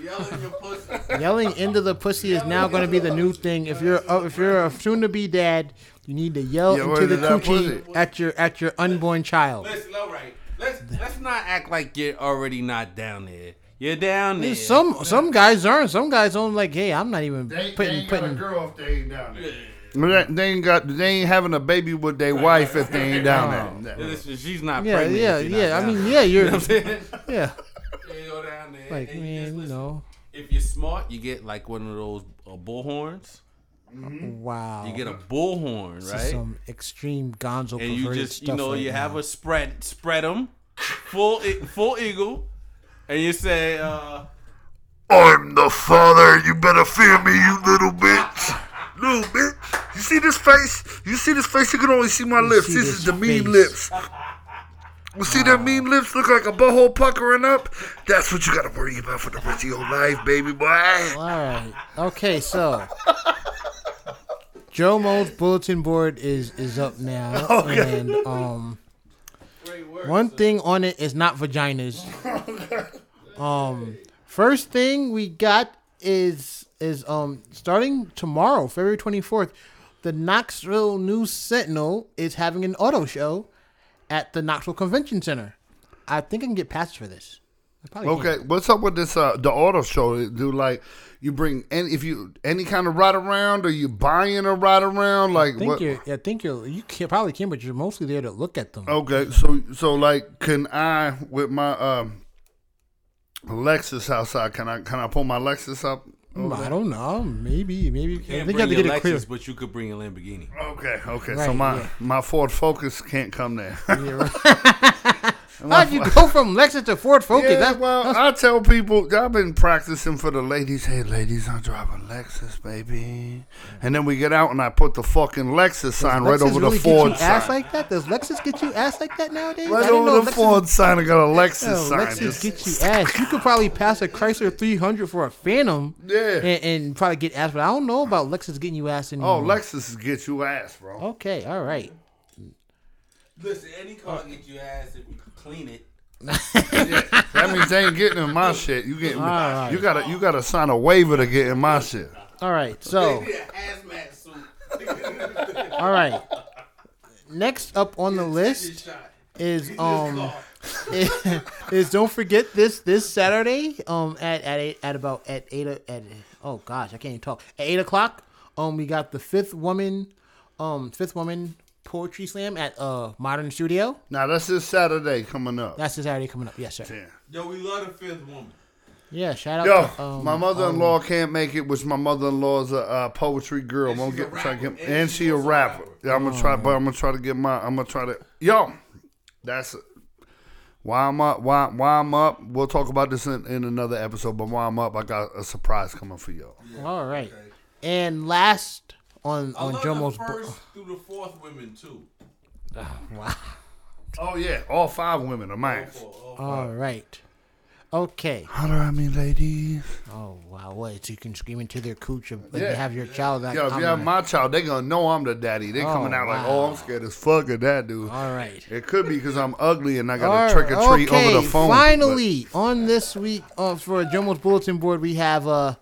Yelling 0.03 0.41
your 0.41 0.51
pussy. 0.51 0.74
Yelling 1.19 1.55
into 1.57 1.81
the 1.81 1.95
pussy 1.95 2.31
is 2.33 2.43
now 2.45 2.67
going 2.67 2.81
to 2.83 2.87
be 2.87 2.99
the 2.99 3.13
new 3.13 3.33
thing. 3.33 3.67
If 3.67 3.81
you're 3.81 4.01
uh, 4.09 4.23
if 4.25 4.37
you're 4.37 4.65
a 4.65 4.71
soon-to-be 4.71 5.27
dad, 5.29 5.73
you 6.05 6.13
need 6.13 6.33
to 6.35 6.41
yell 6.41 6.77
Yeah, 6.77 6.83
into 6.85 7.07
the 7.07 7.17
coochie 7.27 7.83
pussy? 7.85 7.95
at 7.95 8.19
your 8.19 8.33
at 8.37 8.61
your 8.61 8.73
unborn 8.77 9.23
child. 9.23 9.65
Listen, 9.65 9.93
all 9.95 10.09
right. 10.11 10.33
Let's 10.57 10.81
let's 10.99 11.19
not 11.19 11.43
act 11.47 11.69
like 11.69 11.95
you're 11.97 12.15
already 12.17 12.61
not 12.61 12.95
down 12.95 13.25
there. 13.25 13.55
You're 13.77 13.97
down 13.97 14.39
there. 14.41 14.55
Some 14.55 15.03
some 15.03 15.31
guys 15.31 15.65
aren't. 15.65 15.89
Some 15.91 16.09
guys 16.09 16.33
don't 16.33 16.53
like. 16.53 16.73
Hey, 16.73 16.93
I'm 16.93 17.11
not 17.11 17.23
even 17.23 17.49
putting 17.75 18.07
putting. 18.07 18.31
A 18.31 18.33
girl 18.35 18.69
if 18.69 18.75
they 18.77 18.95
ain't 19.01 19.09
down 19.09 19.35
there. 19.35 20.25
They 20.29 20.43
ain't 20.51 20.63
got. 20.63 20.87
They 20.87 21.05
ain't 21.07 21.27
having 21.27 21.53
a 21.53 21.59
baby 21.59 21.93
with 21.93 22.17
their 22.17 22.35
wife 22.35 22.75
if 22.75 22.89
they 22.91 23.13
ain't 23.15 23.25
down 23.25 23.83
there. 23.83 23.95
Listen, 23.97 24.35
she's 24.37 24.61
not 24.61 24.83
Yeah, 24.85 24.95
pregnant. 24.97 25.21
yeah, 25.21 25.37
if 25.37 25.51
you're 25.51 25.59
yeah. 25.61 25.77
I 25.77 25.85
mean, 25.85 26.07
yeah, 26.07 26.21
You 26.23 26.33
you're. 26.39 26.45
know 26.45 26.51
what 26.51 26.55
I'm 26.55 26.61
saying? 26.61 27.01
Yeah, 27.29 27.51
You 28.07 28.29
go 28.29 28.43
down 28.43 28.73
there. 28.73 28.87
like 28.91 29.09
and 29.13 29.17
you 29.19 29.41
man, 29.41 29.59
you 29.61 29.67
know. 29.67 30.03
If 30.35 30.51
you're 30.51 30.61
smart, 30.61 31.09
you 31.09 31.19
get 31.19 31.45
like 31.45 31.69
one 31.69 31.87
of 31.89 31.95
those 31.95 32.23
uh, 32.45 32.51
bullhorns. 32.57 33.39
Wow. 33.93 34.85
You 34.85 34.93
get 34.93 35.07
a 35.07 35.13
bullhorn, 35.13 36.01
This 36.01 36.11
right? 36.11 36.31
some 36.31 36.59
extreme 36.67 37.33
gonzo 37.35 37.79
and 37.81 37.93
you 37.93 38.03
perverted 38.07 38.27
just 38.27 38.41
you 38.45 38.53
know 38.53 38.71
right 38.73 38.81
you 38.81 38.91
have 38.91 39.15
a 39.15 39.23
spread 39.23 39.81
spread 39.85 40.25
them 40.25 40.49
full 40.75 41.41
e- 41.45 41.61
full 41.61 41.97
eagle 41.97 42.49
and 43.07 43.21
you 43.21 43.31
say 43.31 43.77
uh 43.77 44.25
I'm 45.09 45.53
the 45.55 45.69
father. 45.69 46.39
You 46.45 46.55
better 46.55 46.83
fear 46.83 47.21
me, 47.23 47.31
you 47.35 47.57
little 47.65 47.91
bitch. 47.91 48.61
Little 48.99 49.21
bitch. 49.29 49.95
You 49.95 50.01
see 50.01 50.17
this 50.19 50.35
face? 50.35 50.83
You 51.05 51.15
see 51.15 51.33
this 51.33 51.45
face? 51.45 51.71
You 51.71 51.79
can 51.79 51.91
only 51.91 52.07
see 52.09 52.25
my 52.25 52.39
lips. 52.39 52.65
see 52.67 52.73
This 52.73 52.85
this 52.87 52.95
is 52.99 53.05
the 53.05 53.13
mean 53.13 53.49
lips. 53.51 53.91
You 55.17 55.23
see 55.23 55.43
that 55.43 55.61
mean 55.61 55.89
lips 55.89 56.13
look 56.13 56.27
like 56.29 56.45
a 56.45 56.51
butthole 56.51 56.93
puckering 56.93 57.45
up? 57.45 57.69
That's 58.07 58.31
what 58.33 58.45
you 58.45 58.53
gotta 58.53 58.69
worry 58.77 58.97
about 58.97 59.21
for 59.21 59.29
the 59.29 59.37
rest 59.37 59.63
of 59.63 59.69
your 59.69 59.79
life, 59.79 60.23
baby 60.25 60.51
boy. 60.51 60.65
All 60.65 61.27
right. 61.27 61.73
Okay, 61.97 62.39
so 62.41 62.85
Joe 64.71 64.99
Mo's 64.99 65.29
bulletin 65.29 65.81
board 65.81 66.19
is 66.19 66.51
is 66.59 66.77
up 66.77 66.99
now, 66.99 67.61
and 67.67 68.13
um, 68.27 68.77
one 70.05 70.29
thing 70.29 70.59
on 70.61 70.83
it 70.83 70.99
is 70.99 71.15
not 71.15 71.35
vaginas. 71.37 72.03
Um, 73.39 73.97
first 74.25 74.69
thing 74.71 75.11
we 75.11 75.29
got 75.29 75.73
is 76.01 76.65
is 76.81 77.07
um 77.07 77.41
starting 77.51 78.11
tomorrow, 78.15 78.67
February 78.67 78.97
twenty 78.97 79.21
fourth. 79.21 79.53
The 80.01 80.11
Knoxville 80.11 80.97
News 80.99 81.31
Sentinel 81.31 82.07
is 82.15 82.35
having 82.35 82.63
an 82.63 82.75
auto 82.75 83.05
show 83.05 83.47
at 84.09 84.33
the 84.33 84.41
Knoxville 84.41 84.73
Convention 84.73 85.21
Center. 85.21 85.55
I 86.07 86.21
think 86.21 86.43
I 86.43 86.47
can 86.47 86.55
get 86.55 86.69
passes 86.69 86.95
for 86.95 87.07
this. 87.07 87.39
Probably 87.91 88.09
can. 88.09 88.19
Okay, 88.19 88.43
what's 88.45 88.69
up 88.69 88.81
with 88.81 88.95
this? 88.95 89.15
Uh, 89.15 89.37
the 89.37 89.51
auto 89.51 89.81
show? 89.81 90.27
Do 90.29 90.51
like 90.51 90.81
you 91.21 91.31
bring 91.31 91.65
any 91.71 91.93
if 91.93 92.03
you 92.03 92.33
any 92.43 92.63
kind 92.63 92.87
of 92.87 92.95
ride 92.95 93.15
around? 93.15 93.65
Are 93.65 93.69
you 93.69 93.87
buying 93.87 94.45
a 94.45 94.53
ride 94.53 94.83
around? 94.83 95.33
Like 95.33 95.55
I 95.55 95.59
think 95.59 95.69
what? 95.69 95.81
you're. 95.81 96.01
I 96.07 96.17
think 96.17 96.43
you're. 96.43 96.65
You 96.65 96.83
can, 96.83 97.07
probably 97.07 97.33
can, 97.33 97.49
but 97.49 97.63
you're 97.63 97.73
mostly 97.73 98.07
there 98.07 98.21
to 98.21 98.31
look 98.31 98.57
at 98.57 98.73
them. 98.73 98.85
Okay, 98.87 99.29
so 99.31 99.61
so 99.73 99.93
like, 99.93 100.39
can 100.39 100.67
I 100.71 101.15
with 101.29 101.51
my 101.51 101.71
um 101.73 102.25
Lexus 103.45 104.09
outside? 104.09 104.53
Can 104.53 104.67
I 104.67 104.81
can 104.81 104.99
I 104.99 105.07
pull 105.07 105.23
my 105.23 105.37
Lexus 105.37 105.83
up? 105.85 106.07
Over 106.35 106.55
I 106.55 106.69
don't 106.69 106.89
know. 106.89 107.23
Maybe. 107.23 107.89
Maybe. 107.89 108.15
I 108.15 108.17
can't 108.17 108.45
think 108.45 108.53
you 108.53 108.59
have 108.59 108.69
to 108.69 108.75
your 108.75 108.83
get 108.83 108.95
it 108.95 109.01
clear. 109.01 109.15
Lexus, 109.15 109.27
but 109.27 109.47
you 109.47 109.53
could 109.53 109.71
bring 109.71 109.91
a 109.91 109.95
Lamborghini. 109.95 110.49
Okay, 110.59 110.99
okay. 111.07 111.35
so 111.35 111.53
my 111.53 111.77
yeah. 111.77 111.89
my 111.99 112.21
Ford 112.21 112.51
Focus 112.51 113.01
can't 113.01 113.31
come 113.31 113.55
there. 113.55 113.77
Yeah, 113.87 114.29
right. 114.43 115.33
How'd 115.61 115.91
you 115.91 116.03
go 116.11 116.27
from 116.27 116.55
Lexus 116.55 116.85
to 116.85 116.95
Ford 116.95 117.23
Focus? 117.23 117.51
Yeah, 117.51 117.59
That- 117.59 117.79
well, 117.79 118.15
I 118.15 118.31
tell 118.31 118.61
people 118.61 119.07
I've 119.15 119.31
been 119.31 119.53
practicing 119.53 120.17
for 120.17 120.31
the 120.31 120.41
ladies. 120.41 120.85
Hey, 120.85 121.03
ladies, 121.03 121.47
I'm 121.47 121.61
driving 121.61 122.01
Lexus, 122.09 122.61
baby. 122.61 123.43
And 123.81 123.95
then 123.95 124.05
we 124.05 124.17
get 124.17 124.33
out 124.33 124.51
and 124.51 124.61
I 124.61 124.69
put 124.69 124.93
the 124.95 125.03
fucking 125.03 125.45
Lexus 125.45 125.93
sign 125.93 126.23
right 126.23 126.39
Lexus 126.39 126.47
over 126.51 126.59
really 126.59 126.77
the 126.77 126.83
Ford 126.83 127.11
get 127.13 127.19
you 127.21 127.25
ass 127.25 127.49
like 127.49 127.71
that? 127.71 127.89
Does 127.89 128.03
Lexus 128.05 128.43
get 128.43 128.61
you 128.61 128.73
ass 128.73 128.99
like 128.99 129.15
that 129.17 129.31
nowadays? 129.31 129.67
I 129.67 129.71
Right 129.71 129.83
didn't 129.83 130.05
know 130.05 130.15
over 130.17 130.25
the 130.25 130.31
Lexus- 130.31 130.35
Ford 130.35 130.67
sign, 130.67 130.99
I 130.99 131.03
got 131.03 131.23
a 131.23 131.27
Lexus 131.27 131.73
Oh, 131.73 131.89
sign. 131.89 131.99
Lexus 131.99 132.19
Just- 132.19 132.41
get 132.43 132.67
you 132.67 132.73
ass. 132.87 133.17
You 133.19 133.25
could 133.27 133.41
probably 133.41 133.69
pass 133.69 134.01
a 134.01 134.07
Chrysler 134.07 134.55
300 134.57 135.09
for 135.09 135.25
a 135.25 135.31
Phantom. 135.31 135.95
Yeah. 136.05 136.19
And, 136.37 136.63
and 136.63 136.95
probably 136.95 137.15
get 137.15 137.35
ass, 137.35 137.51
but 137.51 137.61
I 137.61 137.67
don't 137.67 137.85
know 137.87 138.03
about 138.03 138.29
Lexus 138.29 138.59
getting 138.59 138.75
you 138.75 138.89
ass 138.89 139.13
oh, 139.13 139.15
anymore. 139.15 139.37
oh, 139.37 139.41
Lexus 139.43 139.99
get 140.01 140.27
you 140.27 140.43
ass, 140.43 140.77
bro. 140.77 140.99
Okay, 140.99 141.45
all 141.45 141.63
right. 141.63 141.91
Listen, 143.43 143.69
any 143.81 143.95
car 143.95 144.23
get 144.27 144.47
you 144.47 144.59
ass 144.59 144.95
if 144.95 145.07
you 145.09 145.15
clean 145.45 145.69
it. 145.69 145.85
That 147.35 147.51
means 147.53 147.69
they 147.69 147.85
ain't 147.85 147.95
getting 147.95 148.23
in 148.23 148.31
my 148.33 148.53
shit. 148.53 148.85
You 148.85 148.97
getting 148.99 149.19
Alright. 149.21 149.71
you 149.71 149.79
gotta 149.79 150.07
you 150.09 150.17
gotta 150.17 150.41
sign 150.41 150.69
a 150.69 150.77
waiver 150.77 151.17
to 151.17 151.27
get 151.27 151.47
in 151.47 151.59
my 151.59 151.79
shit. 151.79 152.09
All 152.41 152.51
right. 152.51 152.81
So, 152.83 153.19
Maybe 153.21 153.33
an 153.33 153.41
hazmat 153.53 154.13
suit. 154.15 155.71
all 155.73 155.91
right. 155.91 156.19
Next 157.29 157.75
up 157.77 157.99
on 157.99 158.15
the 158.15 158.23
list 158.25 158.89
is 159.37 159.71
um 159.77 160.31
is 161.71 161.89
don't 161.91 162.11
forget 162.11 162.53
this 162.53 162.79
this 162.79 163.07
Saturday 163.07 163.75
um 163.85 164.17
at 164.21 164.41
at 164.41 164.59
eight, 164.59 164.79
at 164.81 164.95
about 164.95 165.27
at 165.29 165.45
eight 165.51 165.67
o- 165.67 165.77
at 165.87 166.03
oh 166.43 166.57
gosh 166.65 166.89
I 166.93 166.97
can't 166.97 167.05
even 167.11 167.19
talk 167.19 167.41
at 167.59 167.67
eight 167.67 167.79
o'clock 167.79 168.23
um 168.57 168.77
we 168.77 168.85
got 168.85 169.11
the 169.11 169.19
fifth 169.19 169.53
woman 169.53 170.07
um 170.59 170.89
fifth 170.91 171.15
woman 171.15 171.55
poetry 171.85 172.25
slam 172.25 172.57
at 172.57 172.77
uh 172.77 173.13
Modern 173.17 173.49
Studio 173.51 173.97
Now 174.09 174.27
that's 174.27 174.47
this 174.47 174.65
Saturday 174.65 175.23
coming 175.23 175.57
up. 175.59 175.77
that's 175.77 175.95
this 175.95 176.03
Saturday 176.05 176.27
coming 176.27 176.47
up 176.49 176.55
yes 176.57 176.75
sir 176.75 176.85
Yeah. 176.89 177.41
Yo, 177.41 177.47
we 177.47 177.57
love 177.57 177.87
the 177.87 177.93
fifth 178.05 178.25
woman. 178.27 178.51
yeah 179.11 179.33
shout 179.35 179.61
out 179.61 179.65
Yo, 179.67 179.87
to, 179.95 180.01
um, 180.01 180.23
my 180.25 180.35
mother-in-law 180.35 180.99
can't 181.01 181.31
make 181.31 181.55
it, 181.55 181.61
which 181.61 181.85
my 181.85 181.95
mother-in-law's 181.95 182.71
a 182.73 182.79
uh, 182.79 183.09
poetry 183.09 183.61
girl. 183.61 183.91
I'm 183.91 183.97
gonna 183.97 184.11
she's 184.11 184.19
get, 184.19 184.31
try 184.33 184.41
to 184.43 184.49
rapper. 184.49 184.69
get, 184.75 184.85
And 184.87 184.93
and 184.93 185.09
she's 185.09 185.17
she 185.17 185.29
a 185.29 185.35
rapper. 185.35 185.83
rapper. 185.83 185.91
Yeah, 186.03 186.15
I'm 186.15 186.23
gonna 186.25 186.39
try, 186.39 186.55
but 186.57 186.71
I'm 186.75 186.83
gonna 186.83 186.95
try 186.97 187.11
to 187.11 187.19
get 187.19 187.35
my. 187.35 187.57
I'm 187.63 187.75
gonna 187.75 187.87
try 187.87 188.05
to. 188.05 188.17
Yo, 188.39 188.73
that's 189.43 189.75
why 190.83 191.07
I'm 191.07 191.19
up. 191.21 191.41
Why 191.41 191.65
why 191.67 191.99
I'm 191.99 192.13
up. 192.13 192.41
We'll 192.43 192.67
talk 192.67 192.89
about 192.89 193.09
this 193.09 193.25
in, 193.25 193.45
in 193.47 193.63
another 193.63 193.95
episode. 193.97 194.37
But 194.37 194.49
why 194.49 194.65
I'm 194.67 194.77
up, 194.79 194.95
I 194.95 195.03
got 195.03 195.29
a 195.37 195.43
surprise 195.43 195.93
coming 195.95 196.17
for 196.17 196.31
y'all. 196.31 196.55
all 196.83 197.05
right 197.05 197.31
and 197.83 198.27
last 198.27 198.94
on 199.25 199.53
I 199.57 199.59
on 199.61 199.73
love 199.73 199.83
Jomo's 199.83 200.17
the 200.17 200.23
first 200.25 200.53
through 200.73 200.85
the 200.85 200.95
fourth 200.95 201.41
women 201.43 201.75
too. 201.75 202.03
wow 203.15 203.35
Oh 204.17 204.35
yeah, 204.37 204.61
all 204.69 204.87
five 204.87 205.21
women 205.21 205.51
are 205.51 205.57
mine. 205.57 205.87
Oh, 206.01 206.35
all 206.39 206.67
right 206.69 207.19
okay 207.93 208.43
Holler 208.43 208.75
at 208.75 208.93
me, 208.93 209.07
ladies. 209.07 209.83
Oh 210.11 210.39
wow! 210.49 210.73
What? 210.73 211.05
So 211.05 211.11
you 211.11 211.17
can 211.17 211.33
scream 211.35 211.59
into 211.61 211.79
their 211.79 211.95
cooch 211.95 212.31
if 212.31 212.39
Yeah. 212.53 212.73
have 212.73 212.93
your 212.93 213.07
child. 213.07 213.43
Like, 213.43 213.55
Yo, 213.55 213.67
if 213.67 213.75
you 213.77 213.83
have 213.85 214.03
my 214.03 214.21
child, 214.21 214.51
they 214.51 214.61
gonna 214.63 214.85
know 214.87 215.09
I'm 215.09 215.23
the 215.23 215.35
daddy. 215.35 215.71
They 215.71 215.81
coming 215.81 216.13
Oh, 216.13 216.17
out 216.17 216.27
like, 216.27 216.45
oh, 216.45 216.65
I'm 216.71 216.75
scared 216.75 217.03
as 217.03 217.15
fuck 217.15 217.49
of 217.49 217.59
that 217.61 217.87
dude. 217.87 218.09
All 218.09 218.33
right. 218.35 218.65
It 218.69 218.85
could 218.87 219.07
be 219.07 219.15
because 219.15 219.37
I'm 219.37 219.55
ugly 219.59 219.99
and 219.99 220.11
I 220.11 220.17
got 220.17 220.29
All 220.29 220.47
to 220.47 220.53
trick 220.53 220.71
or 220.77 220.95
treat 220.95 221.07
okay, 221.09 221.33
over 221.35 221.41
the 221.45 221.49
phone. 221.49 221.69
but- 221.69 221.75
Finally, 221.75 222.47
on 222.53 222.85
this 222.85 223.15
week 223.15 223.43
uh, 223.57 223.75
for 223.75 224.03
Jomo's 224.05 224.39
bulletin 224.39 224.77
board, 224.77 224.99
we 225.01 225.15
have 225.15 225.47
a 225.47 225.77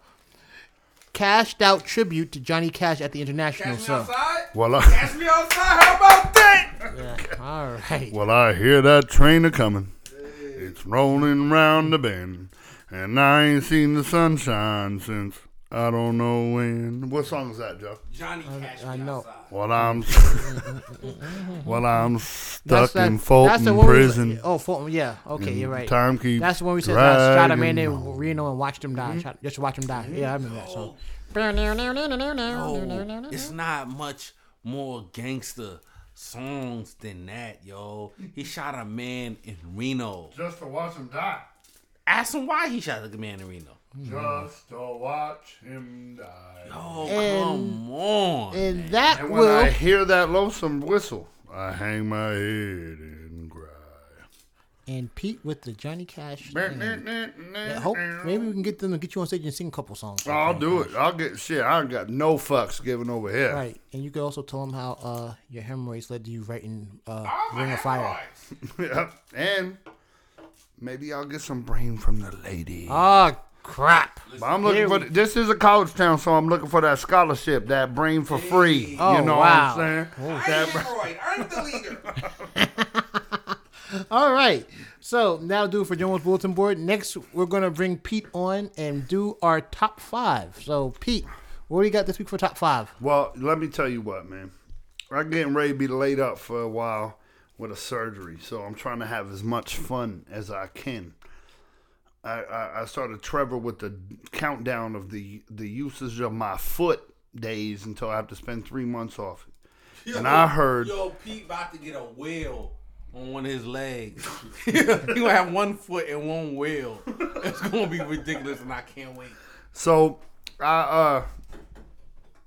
cashed 1.14 1.62
out 1.62 1.86
tribute 1.86 2.32
to 2.34 2.40
Johnny 2.40 2.70
Cash 2.70 3.00
at 3.02 3.12
the 3.12 3.22
International. 3.22 3.70
Catch 3.70 3.80
me 3.80 3.86
So, 3.86 3.94
outside. 3.96 4.44
well, 4.56 4.76
I, 4.76 4.82
Catch 4.82 5.16
me 5.16 5.28
outside. 5.28 5.84
How 5.84 5.96
about 5.96 6.34
that? 6.34 6.70
yeah. 6.98 7.18
all 7.40 7.78
right. 7.90 8.12
well, 8.12 8.30
I 8.30 8.54
hear 8.54 8.82
that 8.82 9.10
train 9.10 9.46
a 9.46 9.52
coming. 9.52 9.92
It's 10.42 10.86
rolling 10.86 11.50
round 11.50 11.94
the 11.94 12.00
bend, 12.00 12.50
and 12.90 13.20
I 13.20 13.44
ain't 13.46 13.64
seen 13.64 13.94
the 13.96 14.04
sunshine 14.04 15.00
since 15.00 15.38
I 15.72 15.92
don't 15.92 16.18
know 16.18 16.52
when. 16.54 17.10
What 17.10 17.26
song 17.26 17.52
is 17.52 17.58
that, 17.58 17.80
Joe? 17.80 18.00
Johnny 18.12 18.44
Cash 18.44 18.84
I 18.86 18.98
me 18.98 19.04
know. 19.04 19.18
outside. 19.18 19.34
Well, 19.54 19.72
I'm, 19.72 20.04
well, 21.66 21.86
I'm 21.86 22.14
That's 22.14 22.24
stuck 22.26 22.92
that- 22.94 23.06
in 23.08 23.14
that's 23.18 23.26
Folsom 23.28 23.64
the 23.66 23.74
one 23.76 23.86
we- 23.86 23.94
prison. 23.94 24.40
oh, 24.44 24.58
Folsom. 24.58 24.90
Yeah. 24.90 25.16
Okay, 25.28 25.54
you're 25.54 25.70
right. 25.70 25.88
Time 25.88 26.18
keeps 26.18 26.42
That's 26.42 26.58
the 26.60 26.66
one 26.66 26.74
we 26.76 26.82
said 26.82 26.98
uh, 26.98 27.36
shot 27.36 27.52
a 27.52 27.56
man 27.56 27.76
dragging 27.76 27.94
in. 27.94 28.16
Reno 28.18 28.50
and 28.50 28.58
watched 28.58 28.84
him 28.84 28.96
die. 28.96 29.20
Shot, 29.20 29.38
just 29.44 29.60
watch 29.60 29.78
him 29.78 29.86
die. 29.86 30.08
Yeah, 30.12 30.32
I 30.32 30.34
remember 30.34 30.56
that 30.56 30.70
song. 30.70 30.96
No, 31.36 33.30
it's 33.32 33.52
not 33.52 33.90
much 33.90 34.34
more 34.64 35.06
gangster 35.14 35.80
songs 36.14 36.96
than 36.96 37.26
that, 37.28 37.60
yo. 37.66 38.14
He 38.34 38.44
shot 38.44 38.76
a 38.76 38.86
man 38.86 39.38
in 39.44 39.58
Reno. 39.76 40.30
Just 40.36 40.60
to 40.60 40.68
watch 40.68 40.96
him 40.96 41.10
die. 41.12 41.42
Ask 42.06 42.34
him 42.34 42.48
why 42.48 42.70
he 42.70 42.80
shot 42.82 43.04
a 43.06 43.18
man 43.18 43.40
in 43.40 43.48
Reno. 43.48 43.78
Just 44.02 44.70
to 44.70 44.78
watch 44.80 45.58
him 45.64 46.16
die. 46.20 46.68
Oh, 46.74 47.08
And- 47.08 47.44
come 47.44 47.92
on. 47.92 48.56
And 48.56 48.90
that 48.90 49.20
And 49.22 49.30
when 49.30 49.42
will. 49.42 49.50
I 49.56 49.70
hear 49.70 50.04
that 50.06 50.30
lonesome 50.32 50.82
whistle, 50.82 51.28
I 51.52 51.72
hang 51.72 52.10
my 52.10 52.30
head 52.30 52.98
and 53.00 53.52
cry. 53.52 53.60
and 54.88 55.14
Pete 55.16 55.40
with 55.46 55.62
the 55.62 55.72
Johnny 55.72 56.04
Cash. 56.06 56.52
Yeah, 56.56 57.30
Yeah, 57.54 57.80
hope 57.80 57.98
maybe 58.26 58.48
we 58.48 58.52
can 58.52 58.64
get 58.64 58.80
them 58.80 58.92
to 58.94 58.98
get 58.98 59.14
you 59.16 59.22
on 59.22 59.28
stage 59.28 59.44
and 59.46 59.54
sing 59.54 59.68
a 59.68 59.72
couple 59.72 59.96
songs. 59.96 60.28
I'll 60.28 60.58
do 60.58 60.82
it. 60.82 60.94
I'll 60.96 61.14
get 61.14 61.38
shit. 61.40 61.62
I 61.64 61.86
got 61.86 62.10
no 62.10 62.36
fucks 62.36 62.84
given 62.84 63.10
over 63.12 63.32
here. 63.32 63.54
Right, 63.54 63.80
and 63.94 64.04
you 64.04 64.10
can 64.12 64.24
also 64.24 64.42
tell 64.42 64.66
them 64.66 64.74
how 64.74 64.94
uh, 65.04 65.34
your 65.50 65.64
hemorrhoids 65.64 66.10
led 66.10 66.26
to 66.26 66.32
you 66.32 66.42
writing 66.44 67.00
uh, 67.08 67.26
Ring 67.54 67.72
of 67.72 67.80
Fire. 67.80 68.20
Yeah. 68.80 69.12
And 69.36 69.78
maybe 70.82 71.14
I'll 71.14 71.26
get 71.26 71.42
some 71.42 71.62
brain 71.62 71.98
from 71.98 72.20
the 72.20 72.36
lady. 72.44 72.88
Oh 72.90 73.36
crap! 73.64 74.20
But 74.40 74.46
I'm 74.46 74.62
looking 74.64 74.78
Here 74.80 74.88
for 74.88 75.00
we- 75.00 75.10
this 75.10 75.36
is 75.36 75.50
a 75.50 75.56
college 75.56 75.94
town, 75.94 76.18
so 76.20 76.34
I'm 76.36 76.48
looking 76.48 76.70
for 76.70 76.80
that 76.82 77.00
scholarship, 77.00 77.68
that 77.68 77.94
brain 77.96 78.24
for 78.24 78.38
free. 78.38 78.96
Oh, 79.00 79.18
you 79.18 79.26
know 79.26 79.38
wow. 79.38 79.76
what 79.76 79.84
I'm 79.86 80.08
saying? 80.18 80.42
That 80.48 80.72
bra- 80.72 80.82
Hemorrhoid, 80.84 81.18
I'm 81.26 81.48
the 81.50 81.64
leader. 81.64 82.00
All 84.12 84.34
right, 84.34 84.66
so 85.00 85.40
now 85.42 85.68
do 85.68 85.82
it 85.82 85.88
for 85.88 85.96
Jomo's 85.96 86.24
bulletin 86.24 86.54
board. 86.54 86.80
Next, 86.80 87.16
we're 87.32 87.46
gonna 87.46 87.70
bring 87.70 87.98
Pete 87.98 88.26
on 88.34 88.72
and 88.78 89.08
do 89.08 89.38
our 89.42 89.62
top 89.62 90.00
five. 90.00 90.60
So 90.64 90.92
Pete, 91.00 91.26
what 91.68 91.82
do 91.82 91.86
you 91.88 91.94
got 91.94 92.08
this 92.08 92.18
week 92.18 92.30
for 92.30 92.38
top 92.38 92.58
five? 92.58 92.92
well, 93.00 93.32
let 93.36 93.60
me 93.60 93.68
tell 93.68 93.88
you 93.88 94.02
what, 94.02 94.28
man. 94.28 94.52
I'm 95.12 95.30
getting 95.30 95.54
ready 95.54 95.74
to 95.74 95.78
be 95.78 95.88
laid 95.88 96.20
up 96.20 96.40
for 96.40 96.62
a 96.64 96.70
while 96.70 97.20
with 97.60 97.72
a 97.72 97.76
surgery, 97.76 98.38
so 98.42 98.62
I'm 98.62 98.74
trying 98.74 98.98
to 99.00 99.06
have 99.06 99.32
as 99.32 99.44
much 99.44 99.76
fun 99.76 100.26
as 100.32 100.50
I 100.50 100.68
can. 100.68 101.14
I, 102.24 102.82
I, 102.82 102.86
started 102.86 103.22
Trevor 103.22 103.58
with 103.58 103.80
the 103.80 103.94
countdown 104.32 104.96
of 104.96 105.12
the 105.12 105.42
the 105.50 105.68
usage 105.68 106.22
of 106.22 106.32
my 106.32 106.56
foot 106.56 107.04
days 107.36 107.86
until 107.86 108.10
I 108.10 108.16
have 108.16 108.28
to 108.28 108.36
spend 108.36 108.66
three 108.66 108.86
months 108.86 109.20
off. 109.20 109.46
And 110.06 110.28
I 110.28 110.48
heard 110.48 110.88
Yo, 110.88 111.10
Pete 111.24 111.46
about 111.46 111.74
to 111.74 111.80
get 111.80 111.96
a 111.96 112.04
wheel 112.04 112.72
on 113.14 113.34
one 113.34 113.46
of 113.46 113.52
his 113.52 113.66
legs. 113.66 114.28
he 114.66 114.72
gonna 114.72 115.30
have 115.30 115.52
one 115.52 115.76
foot 115.76 116.08
and 116.08 116.28
one 116.28 116.56
wheel. 116.56 117.02
It's 117.44 117.60
gonna 117.62 117.88
be 117.88 118.00
ridiculous, 118.00 118.62
and 118.62 118.72
I 118.72 118.82
can't 118.82 119.16
wait. 119.18 119.30
So 119.74 120.20
I 120.60 120.80
uh 120.80 121.26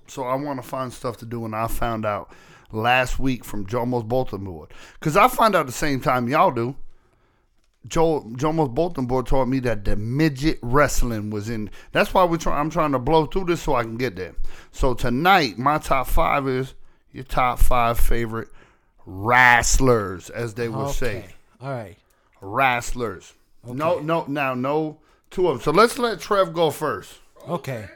so 0.07 0.23
I 0.23 0.35
want 0.35 0.61
to 0.61 0.67
find 0.67 0.91
stuff 0.91 1.17
to 1.17 1.25
do 1.25 1.45
and 1.45 1.55
I 1.55 1.67
found 1.67 2.05
out 2.05 2.31
last 2.71 3.19
week 3.19 3.43
from 3.45 3.65
Jomo's 3.65 4.03
bulletin 4.03 4.43
board. 4.43 4.71
Cause 5.01 5.17
I 5.17 5.27
find 5.27 5.55
out 5.55 5.65
the 5.65 5.71
same 5.71 5.99
time 5.99 6.27
y'all 6.27 6.51
do. 6.51 6.75
Joe 7.87 8.25
Jomo's 8.35 8.69
bulletin 8.69 9.05
board 9.05 9.27
told 9.27 9.49
me 9.49 9.59
that 9.61 9.85
the 9.85 9.95
midget 9.95 10.59
wrestling 10.61 11.29
was 11.29 11.49
in. 11.49 11.69
That's 11.91 12.13
why 12.13 12.25
we 12.25 12.37
try. 12.37 12.59
I'm 12.59 12.69
trying 12.69 12.91
to 12.91 12.99
blow 12.99 13.25
through 13.25 13.45
this 13.45 13.61
so 13.61 13.75
I 13.75 13.83
can 13.83 13.97
get 13.97 14.15
there. 14.15 14.35
So 14.71 14.93
tonight, 14.93 15.57
my 15.57 15.77
top 15.77 16.07
five 16.07 16.47
is 16.47 16.73
your 17.11 17.23
top 17.23 17.59
five 17.59 17.99
favorite 17.99 18.49
wrestlers, 19.05 20.29
as 20.29 20.53
they 20.53 20.69
would 20.69 20.93
say 20.93 21.25
all 21.61 21.71
right. 21.71 21.97
wrestlers. 22.41 23.33
No, 23.65 23.99
no, 23.99 24.25
now 24.27 24.53
no 24.53 24.97
two 25.29 25.47
of 25.47 25.57
them. 25.57 25.63
So 25.63 25.71
let's 25.71 25.97
let 25.97 26.19
Trev 26.19 26.53
go 26.53 26.71
first. 26.71 27.19
Okay. 27.47 27.89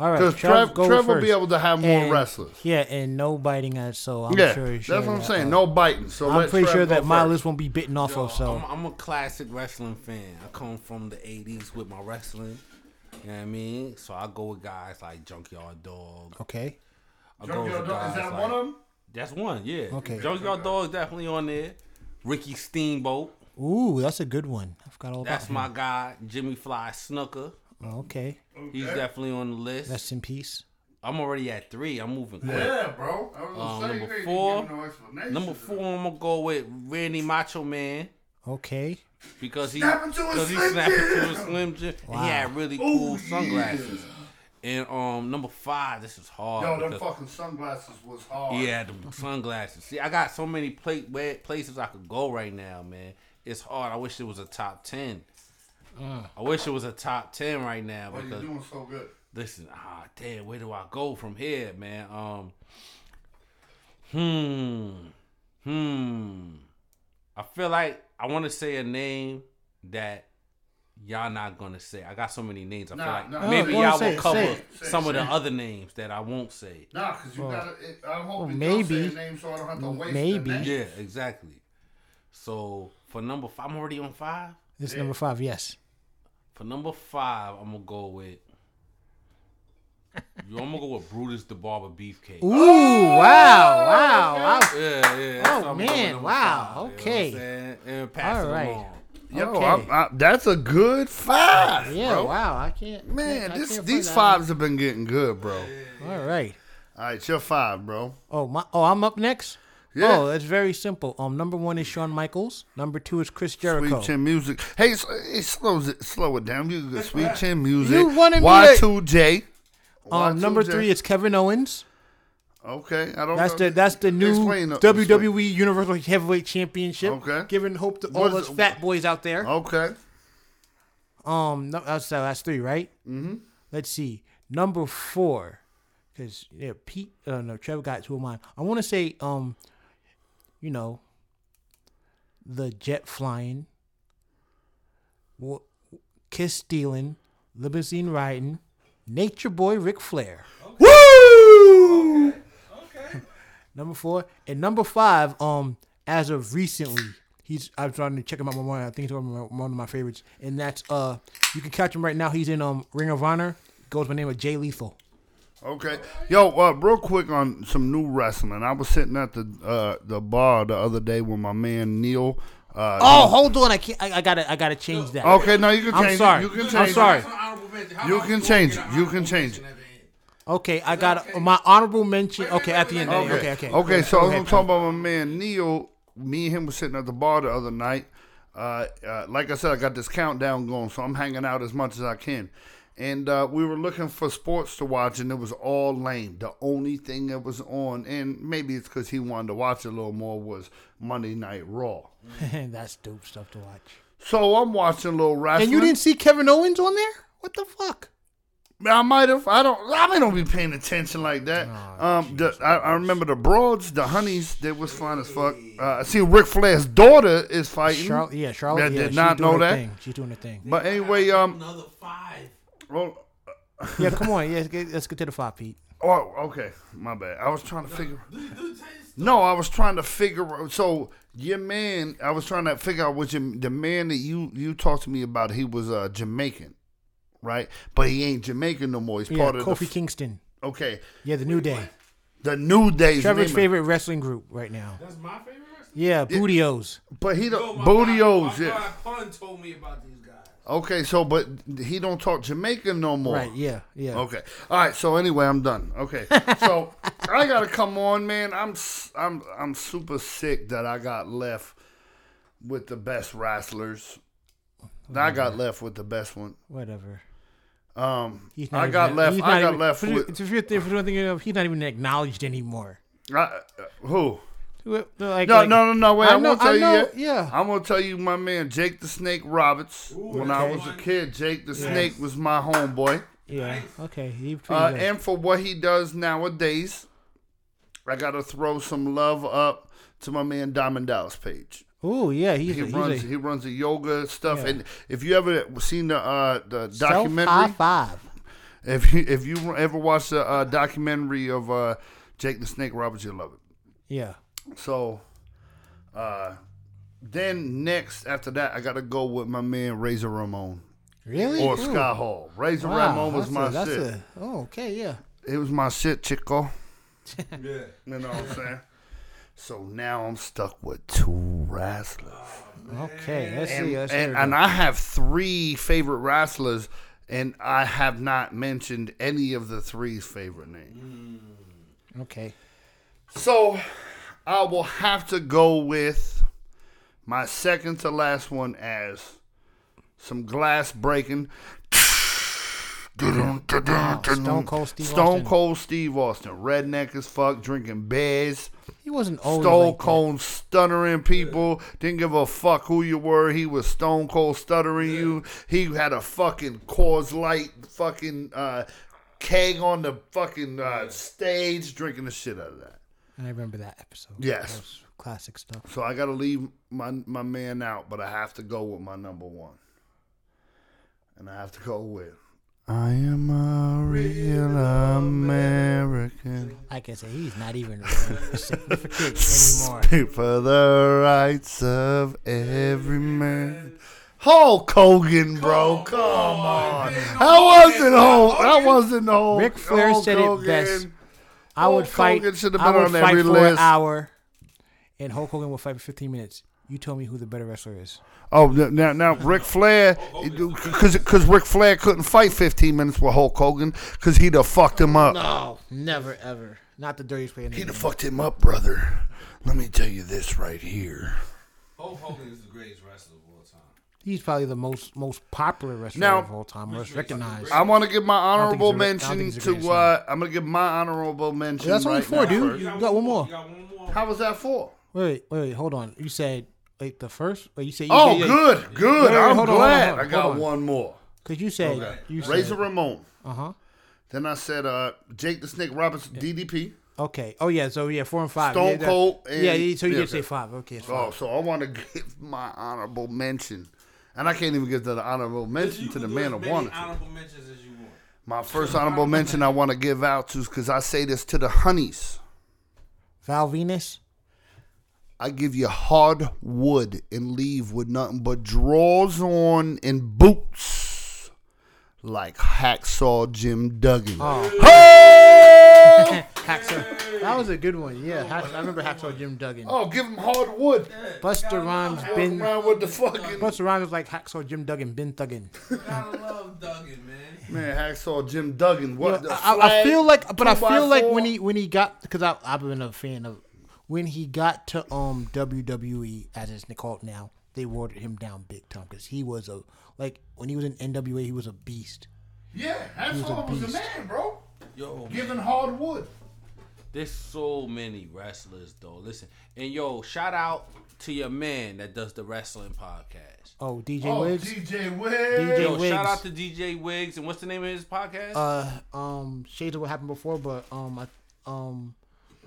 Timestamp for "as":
156.06-156.28, 191.62-191.72, 191.96-192.02, 215.18-215.30, 338.74-339.36, 347.14-347.28, 446.46-446.50, 447.68-447.84, 486.54-486.70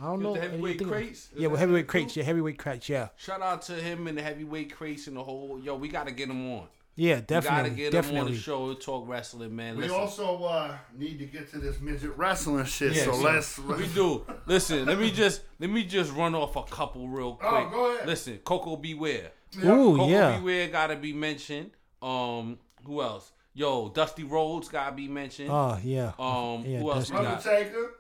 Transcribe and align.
I 0.01 0.05
don't 0.05 0.17
With 0.17 0.23
know. 0.23 0.33
the 0.33 0.39
heavyweight 0.41 0.69
anything- 0.71 0.87
crates? 0.89 1.19
Is 1.35 1.39
Yeah, 1.41 1.47
with 1.49 1.59
how 1.59 1.65
heavyweight 1.65 1.87
crates. 1.87 2.13
do? 2.15 2.19
Yeah, 2.19 2.25
heavyweight 2.25 2.57
crates. 2.57 2.89
Yeah, 2.89 3.09
shout 3.17 3.41
out 3.41 3.61
to 3.63 3.73
him 3.73 4.07
and 4.07 4.17
the 4.17 4.23
heavyweight 4.23 4.73
crates 4.75 5.05
and 5.07 5.15
the 5.17 5.23
whole. 5.23 5.59
Yo, 5.63 5.75
we 5.75 5.87
gotta 5.87 6.11
get 6.11 6.29
him 6.29 6.51
on. 6.51 6.67
Yeah, 6.95 7.21
definitely. 7.21 7.71
We 7.71 7.75
gotta 7.75 7.91
definitely, 7.91 7.91
get 7.91 8.05
him 8.05 8.17
on 8.27 8.31
the 8.31 8.37
show 8.37 8.69
and 8.69 8.79
talk 8.79 9.07
wrestling, 9.07 9.55
man. 9.55 9.77
We 9.77 9.89
also 9.89 10.43
uh, 10.43 10.77
need 10.95 11.17
to 11.19 11.25
get 11.25 11.49
to 11.51 11.59
this 11.59 11.79
midget 11.81 12.15
wrestling 12.15 12.65
shit. 12.65 12.93
Yeah, 12.93 13.05
so 13.05 13.13
so 13.13 13.21
let's. 13.23 13.57
We 13.57 13.87
do. 13.87 14.25
Listen, 14.45 14.85
let 14.85 14.99
me 14.99 15.11
just 15.11 15.41
let 15.59 15.69
me 15.69 15.83
just 15.85 16.13
run 16.13 16.35
off 16.35 16.55
a 16.55 16.63
couple 16.63 17.07
real 17.07 17.33
quick. 17.33 17.51
Oh, 17.51 17.69
go 17.69 17.95
ahead. 17.95 18.07
Listen, 18.07 18.37
Koko 18.43 18.75
B. 18.75 18.93
Ware. 18.93 19.31
Ooh, 19.57 19.97
Coco 19.97 20.07
yeah. 20.07 20.37
Beware 20.37 20.67
gotta 20.67 20.95
be 20.95 21.13
mentioned. 21.13 21.71
Um, 22.01 22.59
who 22.85 23.01
else? 23.01 23.31
Yo, 23.55 23.89
Dusty 23.89 24.23
Rhodes 24.23 24.67
gotta 24.67 24.95
be 24.95 25.07
mentioned. 25.07 25.49
Oh 25.51 25.79
yeah. 25.83 26.11
um, 26.19 26.63
yeah, 26.65 26.79
who 26.79 26.91
else 26.91 27.09
we 27.09 27.17
Dusty. 27.17 27.23
got? 27.23 27.57
Undertaker. 27.57 27.91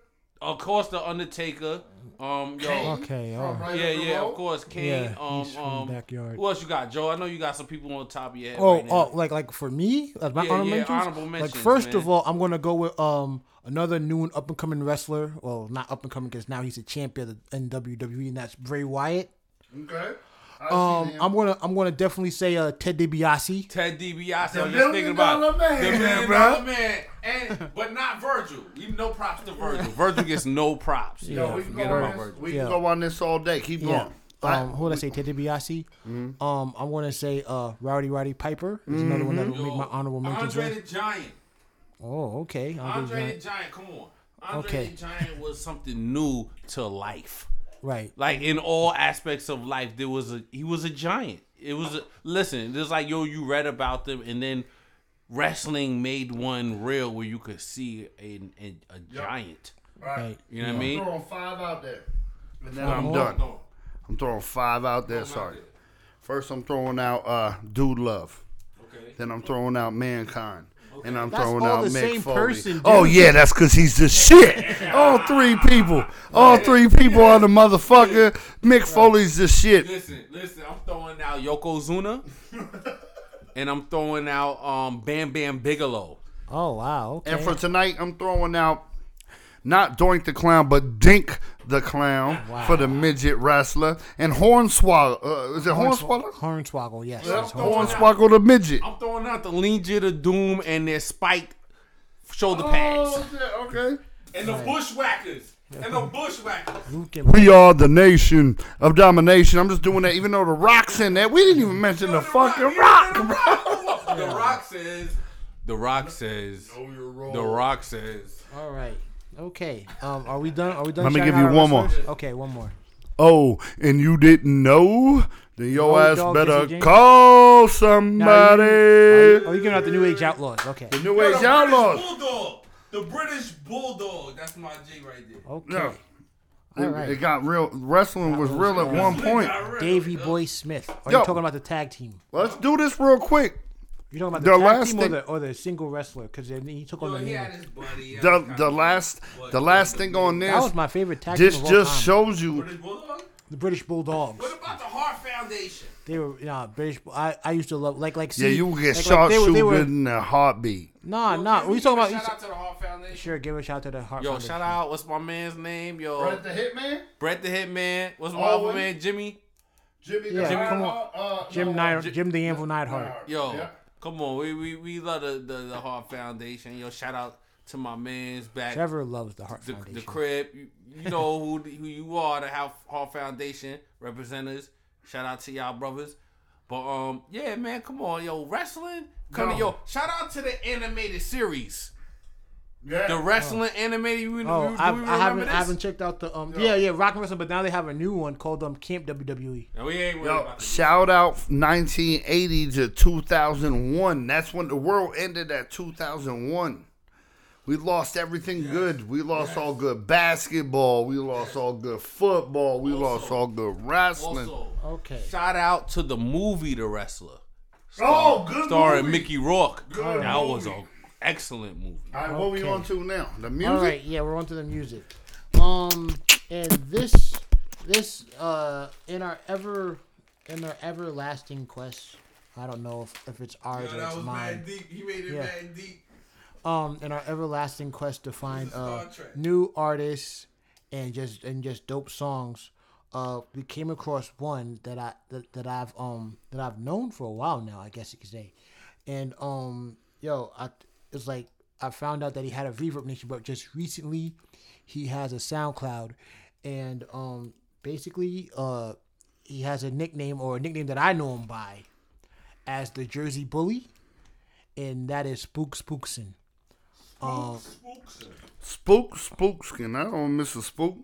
Of 0.43 0.57
course, 0.59 0.87
the 0.89 1.01
Undertaker. 1.07 1.81
Um, 2.19 2.57
yo, 2.59 2.69
Okay, 2.93 3.33
from 3.35 3.41
all 3.43 3.53
right 3.55 3.77
yeah, 3.79 3.89
yeah, 3.91 4.21
of 4.21 4.35
course, 4.35 4.63
Kane. 4.63 4.85
Yeah, 4.85 5.15
um, 5.19 5.43
he's 5.43 5.55
from 5.55 5.63
um, 5.63 5.87
the 5.87 5.93
backyard. 5.93 6.35
Who 6.35 6.45
else 6.47 6.61
you 6.61 6.67
got, 6.67 6.91
Joe? 6.91 7.09
I 7.09 7.15
know 7.15 7.25
you 7.25 7.39
got 7.39 7.55
some 7.55 7.65
people 7.65 7.91
on 7.93 8.05
the 8.05 8.11
top 8.11 8.31
of 8.31 8.37
your 8.37 8.51
head 8.51 8.59
Oh, 8.61 8.75
right 8.75 8.85
now. 8.85 8.91
oh, 8.91 9.11
like 9.17 9.31
like 9.31 9.51
for 9.51 9.69
me, 9.71 10.13
like 10.15 10.33
my 10.35 10.43
Yeah, 10.43 10.51
honorable 10.51 10.69
yeah, 10.69 10.75
mentions. 10.75 11.01
honorable 11.01 11.27
like 11.39 11.55
first 11.55 11.87
man. 11.87 11.95
of 11.97 12.07
all, 12.07 12.23
I'm 12.25 12.37
gonna 12.37 12.59
go 12.59 12.75
with 12.75 12.97
um 12.99 13.41
another 13.65 13.99
new 13.99 14.23
and 14.23 14.31
up 14.35 14.47
and 14.49 14.57
coming 14.57 14.83
wrestler. 14.83 15.33
Well, 15.41 15.67
not 15.71 15.89
up 15.91 16.03
and 16.03 16.11
coming 16.11 16.29
because 16.29 16.47
now 16.47 16.61
he's 16.61 16.77
a 16.77 16.83
champion 16.83 17.41
in 17.51 17.69
WWE, 17.69 18.27
and 18.27 18.37
that's 18.37 18.55
Bray 18.55 18.83
Wyatt. 18.83 19.31
Okay. 19.83 20.11
I 20.63 21.01
Um. 21.01 21.11
I'm 21.19 21.33
gonna 21.33 21.57
I'm 21.61 21.75
gonna 21.75 21.91
definitely 21.91 22.31
say 22.31 22.55
uh 22.57 22.71
Ted 22.71 22.97
DiBiase. 22.97 23.69
Ted 23.69 23.99
DiBiase. 23.99 24.53
The 24.53 24.63
I'm 24.63 24.71
just 24.71 24.91
thinking 24.91 25.11
about 25.11 25.57
man. 25.57 25.81
the 25.81 25.85
Yeah, 25.91 25.97
million 25.99 26.27
bro. 26.27 26.61
man, 26.61 26.99
and 27.23 27.69
but 27.75 27.93
not 27.93 28.21
Virgil. 28.21 28.63
Even 28.75 28.95
no 28.95 29.09
props 29.09 29.43
to 29.45 29.53
Virgil. 29.53 29.91
Virgil 29.91 30.23
gets 30.23 30.45
no 30.45 30.75
props. 30.75 31.23
Yo, 31.23 31.47
Yeah, 31.47 31.55
we 31.55 31.63
can, 31.63 31.73
go 31.73 31.83
on 31.83 32.01
this, 32.11 32.15
Virgil. 32.17 32.41
we 32.41 32.55
Yeah. 32.55 32.63
go 32.65 32.85
on 32.85 32.99
this 33.01 33.21
all 33.21 33.39
day. 33.39 33.59
Keep 33.59 33.81
Yeah. 33.81 33.87
going. 33.87 34.13
Um, 34.43 34.71
who 34.73 34.83
would 34.83 34.91
I 34.93 34.95
say? 34.95 35.09
Ted 35.09 35.25
DiBiase. 35.25 35.85
Mm-hmm. 36.07 36.43
Um, 36.43 36.73
I'm 36.77 36.91
gonna 36.91 37.11
say 37.11 37.43
uh 37.47 37.73
Rowdy 37.81 38.09
Roddy 38.09 38.33
Piper 38.33 38.81
is 38.87 39.01
another 39.01 39.25
one 39.25 39.35
that 39.37 39.47
will 39.49 39.63
make 39.65 39.75
my 39.75 39.85
honorable 39.85 40.19
mentions. 40.21 40.57
Andre 40.57 40.75
the 40.75 40.81
Giant. 40.87 41.31
Oh, 42.03 42.41
okay. 42.41 42.77
Andre 42.77 43.01
Andre 43.21 43.35
the 43.35 43.41
Giant. 43.41 43.71
Come 43.71 43.85
on. 43.85 44.07
Andre 44.41 44.59
Okay. 44.69 44.87
the 44.89 44.97
Giant 44.97 45.39
was 45.39 45.63
something 45.63 46.11
new 46.13 46.49
to 46.67 46.83
life. 46.85 47.47
Right. 47.83 48.11
Like 48.15 48.41
in 48.41 48.57
all 48.57 48.93
aspects 48.93 49.49
of 49.49 49.67
life, 49.67 49.97
there 49.97 50.09
was 50.09 50.33
a 50.33 50.43
he 50.51 50.63
was 50.63 50.85
a 50.85 50.89
giant. 50.89 51.41
It 51.61 51.73
was 51.73 51.95
a, 51.95 52.01
listen. 52.23 52.75
It's 52.75 52.89
like 52.89 53.09
yo, 53.09 53.25
you 53.25 53.45
read 53.45 53.65
about 53.67 54.05
them, 54.05 54.23
and 54.25 54.41
then 54.41 54.63
wrestling 55.29 56.01
made 56.01 56.31
one 56.33 56.81
real 56.81 57.11
where 57.13 57.25
you 57.27 57.39
could 57.39 57.59
see 57.59 58.07
a 58.19 58.39
a, 58.59 58.75
a 58.89 58.99
giant. 59.13 59.73
Right. 60.01 60.37
You 60.49 60.63
know 60.63 60.69
what 60.69 60.75
I 60.75 60.79
mean? 60.79 60.99
I'm 60.99 61.03
mean? 61.03 61.03
throwing 61.03 61.21
five 61.23 61.59
out 61.59 61.83
there. 61.83 62.03
And 62.65 62.73
then 62.73 62.85
Five 62.85 62.97
I'm 62.97 63.03
more? 63.03 63.13
done. 63.15 63.41
I'm 64.07 64.17
throwing 64.17 64.41
five 64.41 64.85
out 64.85 65.07
there. 65.09 65.25
Sorry. 65.25 65.57
First, 66.21 66.51
I'm 66.51 66.63
throwing 66.63 66.99
out 66.99 67.27
uh, 67.27 67.55
Dude 67.73 67.99
Love. 67.99 68.43
Okay. 68.81 69.13
Then 69.17 69.29
I'm 69.31 69.41
throwing 69.41 69.75
out 69.75 69.93
Mankind. 69.93 70.67
And 71.05 71.17
I'm 71.17 71.29
That's 71.29 71.43
throwing 71.43 71.63
all 71.65 71.77
out 71.79 71.81
the 71.83 71.89
Mick 71.89 72.01
same 72.01 72.21
Foley. 72.21 72.35
person, 72.35 72.81
oh 72.85 73.03
yeah, 73.03 73.31
that's 73.33 73.51
because 73.51 73.73
he's 73.73 73.97
the 73.97 74.07
shit. 74.07 74.81
all 74.93 75.17
three 75.19 75.57
people. 75.67 76.05
All 76.33 76.57
three 76.57 76.87
people 76.87 77.21
are 77.23 77.39
the 77.39 77.47
motherfucker. 77.47 78.31
Mick 78.61 78.85
Foley's 78.87 79.35
the 79.35 79.47
shit. 79.47 79.85
Listen, 79.87 80.23
listen. 80.31 80.63
I'm 80.69 80.79
throwing 80.85 81.21
out 81.21 81.41
Yokozuna, 81.41 82.23
and 83.55 83.69
I'm 83.69 83.85
throwing 83.87 84.27
out 84.29 84.63
um 84.63 85.01
Bam 85.01 85.31
Bam 85.31 85.59
Bigelow. 85.59 86.19
Oh 86.49 86.73
wow. 86.75 87.13
Okay. 87.15 87.31
And 87.33 87.41
for 87.41 87.53
tonight, 87.55 87.95
I'm 87.99 88.15
throwing 88.17 88.55
out 88.55 88.85
not 89.63 89.97
Doink 89.97 90.25
the 90.25 90.33
Clown, 90.33 90.67
but 90.69 90.99
Dink 90.99 91.39
the 91.67 91.81
Clown 91.81 92.39
for 92.65 92.77
the 92.77 92.87
midget 92.87 93.37
wrestler. 93.37 93.97
And 94.17 94.33
Hornswoggle. 94.33 95.25
Uh, 95.25 95.53
is 95.53 95.67
it 95.67 95.73
Hornswoggle? 95.73 96.31
Hornswoggle. 96.33 97.05
Yes. 97.05 97.25
Yeah, 97.25 97.43
Hornswoggle. 97.43 97.87
Hornswoggle 97.87 98.29
the 98.31 98.39
midget. 98.39 98.81
I'm 98.83 98.97
throwing 98.97 99.25
out 99.25 99.43
the 99.43 99.51
Legion 99.51 100.03
of 100.03 100.21
Doom 100.21 100.61
and 100.65 100.87
their 100.87 100.99
spiked 100.99 101.55
shoulder 102.31 102.63
pads. 102.63 103.09
Oh, 103.13 103.27
shit, 103.31 103.77
okay. 103.77 104.03
And 104.35 104.47
the 104.47 104.53
Bushwhackers. 104.63 105.53
And 105.75 105.93
the 105.93 106.01
Bushwhackers. 106.13 107.25
We 107.25 107.49
are 107.49 107.73
the 107.73 107.87
nation 107.87 108.57
of 108.79 108.95
domination. 108.95 109.59
I'm 109.59 109.69
just 109.69 109.81
doing 109.81 110.03
that, 110.03 110.13
even 110.13 110.31
though 110.31 110.45
the 110.45 110.51
Rock's 110.51 110.99
in 110.99 111.13
there. 111.13 111.27
We 111.29 111.41
didn't 111.45 111.63
even 111.63 111.79
mention 111.81 112.11
the 112.11 112.21
fucking 112.21 112.77
Rock, 112.77 113.13
bro. 113.15 113.99
The 114.15 114.27
Rock 114.27 114.63
says. 114.65 115.15
The 115.65 115.75
Rock 115.75 116.11
says. 116.11 116.69
The 116.69 117.41
Rock 117.43 117.83
says. 117.83 118.43
All 118.55 118.69
right. 118.69 118.95
Okay. 119.39 119.85
Um, 120.01 120.25
are 120.27 120.39
we 120.39 120.51
done? 120.51 120.75
Are 120.75 120.83
we 120.85 120.91
done? 120.91 121.05
Let 121.05 121.13
me 121.13 121.19
give 121.21 121.35
you 121.35 121.41
out 121.41 121.47
our 121.49 121.53
one 121.53 121.69
more. 121.69 121.89
Okay, 122.09 122.33
one 122.33 122.49
more. 122.51 122.71
Oh, 123.19 123.59
and 123.81 123.99
you 123.99 124.17
didn't 124.17 124.63
know? 124.63 125.25
Then 125.55 125.71
your 125.71 125.91
No, 125.91 125.99
ass 125.99 126.17
dog, 126.17 126.33
better 126.33 126.51
Jesse 126.61 126.67
James? 126.69 126.83
call 126.83 127.67
somebody. 127.67 128.61
Oh, 128.63 129.41
you're 129.45 129.55
giving 129.57 129.73
out 129.73 129.85
the 129.85 129.91
New 129.91 130.03
Age 130.05 130.21
Outlaws. 130.21 130.65
Okay. 130.65 130.87
the 130.91 130.99
New 130.99 131.21
Age 131.21 131.43
Outlaws. 131.43 131.99
Bulldog. 132.01 132.59
The 132.91 133.01
British 133.03 133.51
Bulldog. 133.51 134.35
That's 134.37 134.57
my 134.57 134.71
G 134.91 134.99
right 135.05 135.15
there. 135.29 135.51
Okay. 135.51 135.73
Yeah. 135.73 135.93
All 136.75 136.83
It, 136.83 136.87
right. 136.87 137.09
it 137.09 137.15
got 137.17 137.43
real. 137.45 137.69
Wrestling 137.71 138.37
was 138.37 138.49
real 138.49 138.79
at 138.79 138.87
one 138.91 139.21
point. 139.21 139.49
Davey 139.79 140.15
Boy 140.15 140.45
Smith. 140.45 140.89
Are 141.05 141.11
Yo. 141.11 141.19
you 141.19 141.25
talking 141.25 141.39
about 141.39 141.53
the 141.53 141.59
tag 141.59 141.91
team? 141.91 142.19
Let's 142.31 142.55
do 142.57 142.75
this 142.77 142.99
real 142.99 143.19
quick. 143.19 143.59
You 144.13 144.19
talking 144.19 144.35
about 144.35 144.43
the, 144.43 144.51
The 144.51 144.57
last 144.57 144.91
team 144.91 144.99
or 144.99 145.01
thing- 145.03 145.11
the 145.11 145.25
or 145.25 145.39
the 145.39 145.53
single 145.55 145.89
wrestler? 145.89 146.23
Because 146.23 146.47
he 146.47 146.85
took 146.85 147.01
on 147.01 147.13
the 147.13 147.19
He 147.19 147.25
name. 147.25 147.35
had 147.37 147.51
his 147.53 147.65
buddy. 147.65 148.15
The 148.17 148.53
the 148.57 148.69
last 148.71 149.21
the 149.51 149.59
last 149.59 149.95
thing 149.97 150.15
on 150.15 150.37
That 150.39 150.55
was 150.55 150.65
this. 150.65 150.75
my 150.75 150.87
favorite 150.87 151.19
tag 151.21 151.37
This 151.37 151.57
team 151.57 151.65
just 151.67 151.91
time. 151.93 152.01
shows 152.03 152.41
you. 152.41 152.63
The 153.49 153.57
British 153.57 153.83
Bulldogs. 153.83 154.39
What 154.39 154.57
about 154.59 154.77
the 154.79 154.85
Hart 154.85 155.17
Foundation? 155.17 155.87
They 156.05 156.17
were 156.19 156.39
yeah 156.39 156.67
British. 156.67 156.99
I, 157.11 157.35
I 157.43 157.51
used 157.53 157.69
to 157.69 157.77
love 157.77 157.97
like 157.97 158.15
like 158.15 158.37
Yeah, 158.37 158.49
you 158.49 158.67
will 158.67 158.75
get 158.75 158.95
like, 158.95 159.05
shot 159.05 159.19
like, 159.21 159.29
they 159.31 159.37
they 159.37 159.45
shooting 159.45 159.65
were- 159.65 159.81
in 159.81 160.07
a 160.07 160.21
heartbeat. 160.21 160.91
Nah, 161.03 161.35
nah. 161.37 161.65
We 161.65 161.73
we 161.73 161.79
talking 161.81 161.97
about 161.99 162.11
shout 162.11 162.29
out 162.33 162.39
to 162.39 162.47
the 162.47 162.53
Hart 162.53 162.81
Foundation. 162.81 163.15
sure. 163.17 163.39
Give 163.39 163.57
a 163.57 163.61
shout 163.63 163.77
out 163.77 163.83
to 163.83 163.91
the 163.91 164.01
Hart. 164.03 164.23
Yo, 164.23 164.29
Foundation. 164.31 164.47
shout 164.49 164.61
out. 164.61 164.89
What's 164.91 165.05
my 165.07 165.17
man's 165.17 165.57
name? 165.57 165.99
Yo, 165.99 166.21
Bret 166.23 166.43
the 166.43 166.49
Hitman, 166.49 167.01
Bret 167.19 167.41
the 167.41 167.49
Hitman. 167.49 168.11
What's 168.17 168.33
my 168.35 168.41
Oh, 168.41 168.65
other 168.69 168.73
man? 168.77 168.99
Jimmy. 168.99 169.39
Jimmy. 170.01 170.29
Yeah, 170.31 170.49
the 170.49 170.55
come 170.69 170.81
Hard- 170.81 171.09
uh, 171.15 171.43
Jim 171.49 171.67
no, 171.69 171.73
Night, 171.73 172.13
Jim 172.13 172.29
the 172.31 172.45
Anvil 172.47 172.65
Neidhart. 172.67 173.23
Yo, 173.27 173.53
Yeah. 173.53 173.67
Come 174.03 174.21
on. 174.21 174.35
We, 174.37 174.53
we 174.53 174.75
we 174.75 174.99
love 174.99 175.21
the, 175.21 175.39
the 175.39 175.59
the 175.61 175.79
Hart 175.79 176.09
Foundation. 176.09 176.77
Yo, 176.77 176.89
shout 176.89 177.15
out 177.15 177.39
to 177.67 177.77
my 177.77 177.95
man's 177.95 178.49
back. 178.49 178.73
Trevor 178.73 179.05
loves 179.05 179.35
the 179.35 179.45
Hart 179.45 179.61
the, 179.61 179.71
Foundation. 179.71 179.95
the 179.95 180.01
crib. 180.01 180.47
You, 180.53 180.67
you 180.93 181.09
know 181.09 181.39
who 181.45 181.59
who 181.59 181.87
you 181.87 182.17
are, 182.17 182.41
the 182.41 182.49
Hart 182.49 183.13
Foundation 183.13 183.79
representatives. 184.01 184.69
Shout 185.05 185.25
out 185.25 185.39
to 185.41 185.53
y'all 185.53 185.71
brothers. 185.71 186.17
But 186.67 186.85
um, 186.85 187.21
yeah, 187.31 187.55
man, 187.55 187.81
come 187.81 188.01
on, 188.01 188.25
yo, 188.25 188.45
wrestling. 188.45 189.05
Come 189.31 189.57
yo, 189.57 189.77
shout 189.87 190.09
out 190.09 190.31
to 190.31 190.41
the 190.41 190.65
animated 190.67 191.21
series, 191.21 191.91
Yeah. 192.85 193.07
the 193.07 193.17
wrestling 193.17 193.69
animated. 193.77 194.21
You, 194.21 194.47
Oh, 194.47 194.69
you, 194.69 194.75
I, 194.77 194.91
do 194.91 194.97
we 195.01 195.03
I 195.07 195.17
haven't 195.17 195.39
remember 195.39 195.51
I 195.51 195.55
haven't 195.57 195.77
checked 195.79 196.01
out 196.01 196.19
the 196.19 196.35
um 196.37 196.53
yeah 196.57 196.75
yeah 196.75 196.91
Rock 196.93 197.13
and 197.13 197.21
Wrestling, 197.21 197.37
but 197.37 197.47
now 197.49 197.61
they 197.63 197.69
have 197.69 197.87
a 197.87 197.93
new 197.93 198.11
one 198.13 198.35
called 198.35 198.61
um 198.63 198.75
Camp 198.75 199.05
WWE. 199.05 199.67
No, 199.75 199.85
we 199.85 199.93
ain't 199.95 200.17
Yo, 200.23 200.39
about 200.41 200.61
shout 200.61 201.09
out 201.09 201.37
1980 201.49 202.71
to 202.71 202.89
2001. 202.89 204.27
That's 204.27 204.53
when 204.53 204.67
the 204.67 204.75
world 204.75 205.15
ended 205.17 205.51
at 205.51 205.71
2001. 205.71 206.85
We 207.65 207.77
lost 207.77 208.17
everything 208.17 208.63
good. 208.69 209.07
We 209.07 209.21
lost 209.21 209.55
all 209.57 209.73
good 209.73 210.05
basketball. 210.05 211.05
We 211.05 211.15
lost 211.15 211.55
all 211.55 211.71
good 211.71 212.01
football. 212.01 212.81
We 212.81 212.91
lost 212.91 213.31
all 213.31 213.47
good 213.47 213.77
wrestling. 213.85 214.49
Also, 214.49 214.67
Okay. 214.83 215.21
shout 215.29 215.55
out 215.55 215.87
to 215.89 216.03
the 216.03 216.17
movie 216.17 216.75
The 216.75 216.85
Wrestler. 216.85 217.37
oh, 218.01 218.45
good 218.49 218.65
starring 218.65 219.05
movie. 219.05 219.17
Mickey 219.19 219.37
Rourke. 219.37 219.85
Good 219.89 220.23
that 220.23 220.35
was 220.35 220.65
movie. 220.65 220.83
An 221.23 221.29
excellent 221.29 221.77
movie. 221.81 221.97
All 222.13 222.21
right, 222.21 222.31
what 222.37 222.51
we 222.51 222.59
Okay. 222.59 222.69
on 222.69 222.83
to 222.83 223.03
now? 223.03 223.29
The 223.39 223.49
music? 223.49 223.75
All 223.75 223.81
right, 223.81 224.03
yeah, 224.03 224.21
we're 224.21 224.35
on 224.35 224.45
to 224.47 224.55
the 224.55 224.63
music. 224.63 225.03
Um, 225.59 226.13
and 226.49 226.71
this, 226.89 227.33
this, 227.85 228.25
uh, 228.39 228.89
in 229.07 229.21
our 229.21 229.39
ever, 229.47 229.97
in 230.47 230.63
our 230.63 230.75
everlasting 230.81 231.65
quest, 231.65 232.17
I 232.57 232.67
don't 232.67 232.83
know 232.83 233.03
if, 233.03 233.27
if 233.27 233.41
it's 233.41 233.55
ours 233.63 233.93
or 233.93 234.01
it's 234.03 234.15
mine. 234.17 234.63
deep. 234.65 234.89
He 234.89 235.03
made 235.03 235.25
it 235.25 235.31
Yeah. 235.31 235.43
mad 235.43 235.75
deep. 235.75 236.01
Um, 236.65 236.97
in 237.01 237.11
our 237.11 237.23
everlasting 237.27 237.91
quest 237.91 238.23
to 238.23 238.31
find 238.31 238.69
uh 238.73 239.01
Star 239.01 239.13
Trek. 239.13 239.35
new 239.35 239.73
artists 239.75 240.47
and 240.93 241.13
just 241.13 241.43
and 241.43 241.61
just 241.61 241.87
dope 241.87 242.09
songs, 242.09 242.71
uh, 243.11 243.41
we 243.53 243.63
came 243.63 243.89
across 243.89 244.31
one 244.37 244.79
that 244.83 244.97
I 244.97 245.13
that, 245.27 245.51
that 245.53 245.67
I've 245.67 245.93
um 245.99 246.37
that 246.51 246.61
I've 246.61 246.79
known 246.79 247.11
for 247.11 247.27
a 247.27 247.31
while 247.31 247.59
now, 247.59 247.81
I 247.81 247.89
guess 247.89 248.13
you 248.13 248.19
could 248.19 248.29
say, 248.29 248.53
and 249.05 249.33
um, 249.41 249.97
yo, 250.21 250.53
I 250.57 250.69
it's 251.13 251.27
like 251.27 251.47
I 251.81 251.89
found 251.89 252.23
out 252.23 252.33
that 252.33 252.43
he 252.43 252.49
had 252.49 252.65
a 252.65 252.71
Reverb 252.71 253.05
Nation, 253.05 253.29
but 253.29 253.43
just 253.43 253.73
recently 253.75 254.33
he 254.85 255.07
has 255.07 255.33
a 255.33 255.37
SoundCloud, 255.37 256.11
and 256.63 257.05
um, 257.13 257.53
basically 257.81 258.49
uh, 258.57 258.93
he 259.43 259.61
has 259.61 259.83
a 259.83 259.91
nickname 259.91 260.41
or 260.41 260.57
a 260.57 260.59
nickname 260.59 260.87
that 260.87 260.97
I 260.97 261.13
know 261.13 261.35
him 261.35 261.47
by, 261.47 261.83
as 262.67 262.91
the 262.91 263.05
Jersey 263.05 263.43
Bully, 263.43 263.87
and 264.75 265.07
that 265.09 265.25
is 265.25 265.41
Spook 265.41 265.75
Spookson. 265.75 266.33
Um, 267.21 267.59
Spook, 268.59 269.15
Spookskin. 269.15 269.95
I 269.95 270.03
don't 270.03 270.35
miss 270.35 270.55
a 270.55 270.61
spook. 270.61 270.97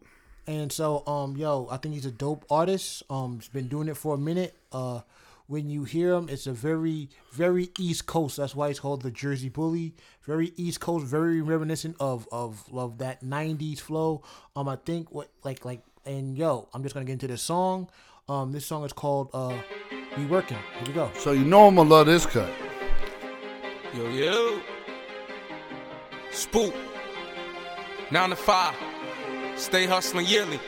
And 0.48 0.72
so, 0.72 1.06
um, 1.06 1.38
yo, 1.38 1.68
I 1.70 1.78
think 1.78 1.94
he's 1.94 2.06
a 2.06 2.12
dope 2.12 2.46
artist. 2.50 3.04
Um, 3.10 3.36
he's 3.36 3.50
been 3.50 3.68
doing 3.68 3.88
it 3.88 3.96
for 3.96 4.16
a 4.16 4.18
minute. 4.18 4.56
Uh, 4.72 5.02
when 5.50 5.68
you 5.68 5.84
hear 5.84 6.14
him, 6.14 6.30
it's 6.30 6.46
a 6.46 6.54
very, 6.54 7.10
very 7.32 7.72
East 7.80 8.06
Coast. 8.06 8.38
That's 8.38 8.54
why 8.54 8.70
it's 8.70 8.80
called 8.80 9.02
the 9.02 9.10
Jersey 9.10 9.50
Bully. 9.50 9.96
Very 10.22 10.54
East 10.58 10.80
Coast, 10.80 11.08
very 11.08 11.42
reminiscent 11.42 11.96
of 12.00 12.28
of 12.32 12.64
of 12.72 13.00
that 13.00 13.24
'90s 13.24 13.80
flow. 13.80 14.22
Um, 14.56 14.70
I 14.70 14.76
think 14.76 15.12
what 15.12 15.32
like 15.44 15.66
like 15.66 15.82
and 16.06 16.38
yo, 16.38 16.70
I'm 16.72 16.84
just 16.84 16.94
gonna 16.94 17.06
get 17.06 17.14
into 17.14 17.28
this 17.28 17.42
song. 17.42 17.90
Um, 18.30 18.52
this 18.52 18.68
song 18.68 18.86
is 18.86 18.94
called 18.94 19.32
uh, 19.34 19.58
"We 20.16 20.28
Working." 20.28 20.60
Here 20.78 20.88
we 20.88 20.94
go. 20.94 21.10
So 21.18 21.32
you 21.32 21.44
know 21.44 21.68
I'm 21.68 21.76
gonna 21.76 21.90
love 21.90 22.06
this 22.06 22.28
cut. 22.28 22.50
Yo, 23.96 24.08
yo. 24.08 24.62
Spook. 26.32 26.76
Nine 28.12 28.30
to 28.30 28.36
five. 28.36 28.76
Stay 29.56 29.88
hustling 29.88 30.28
yearly. 30.28 30.60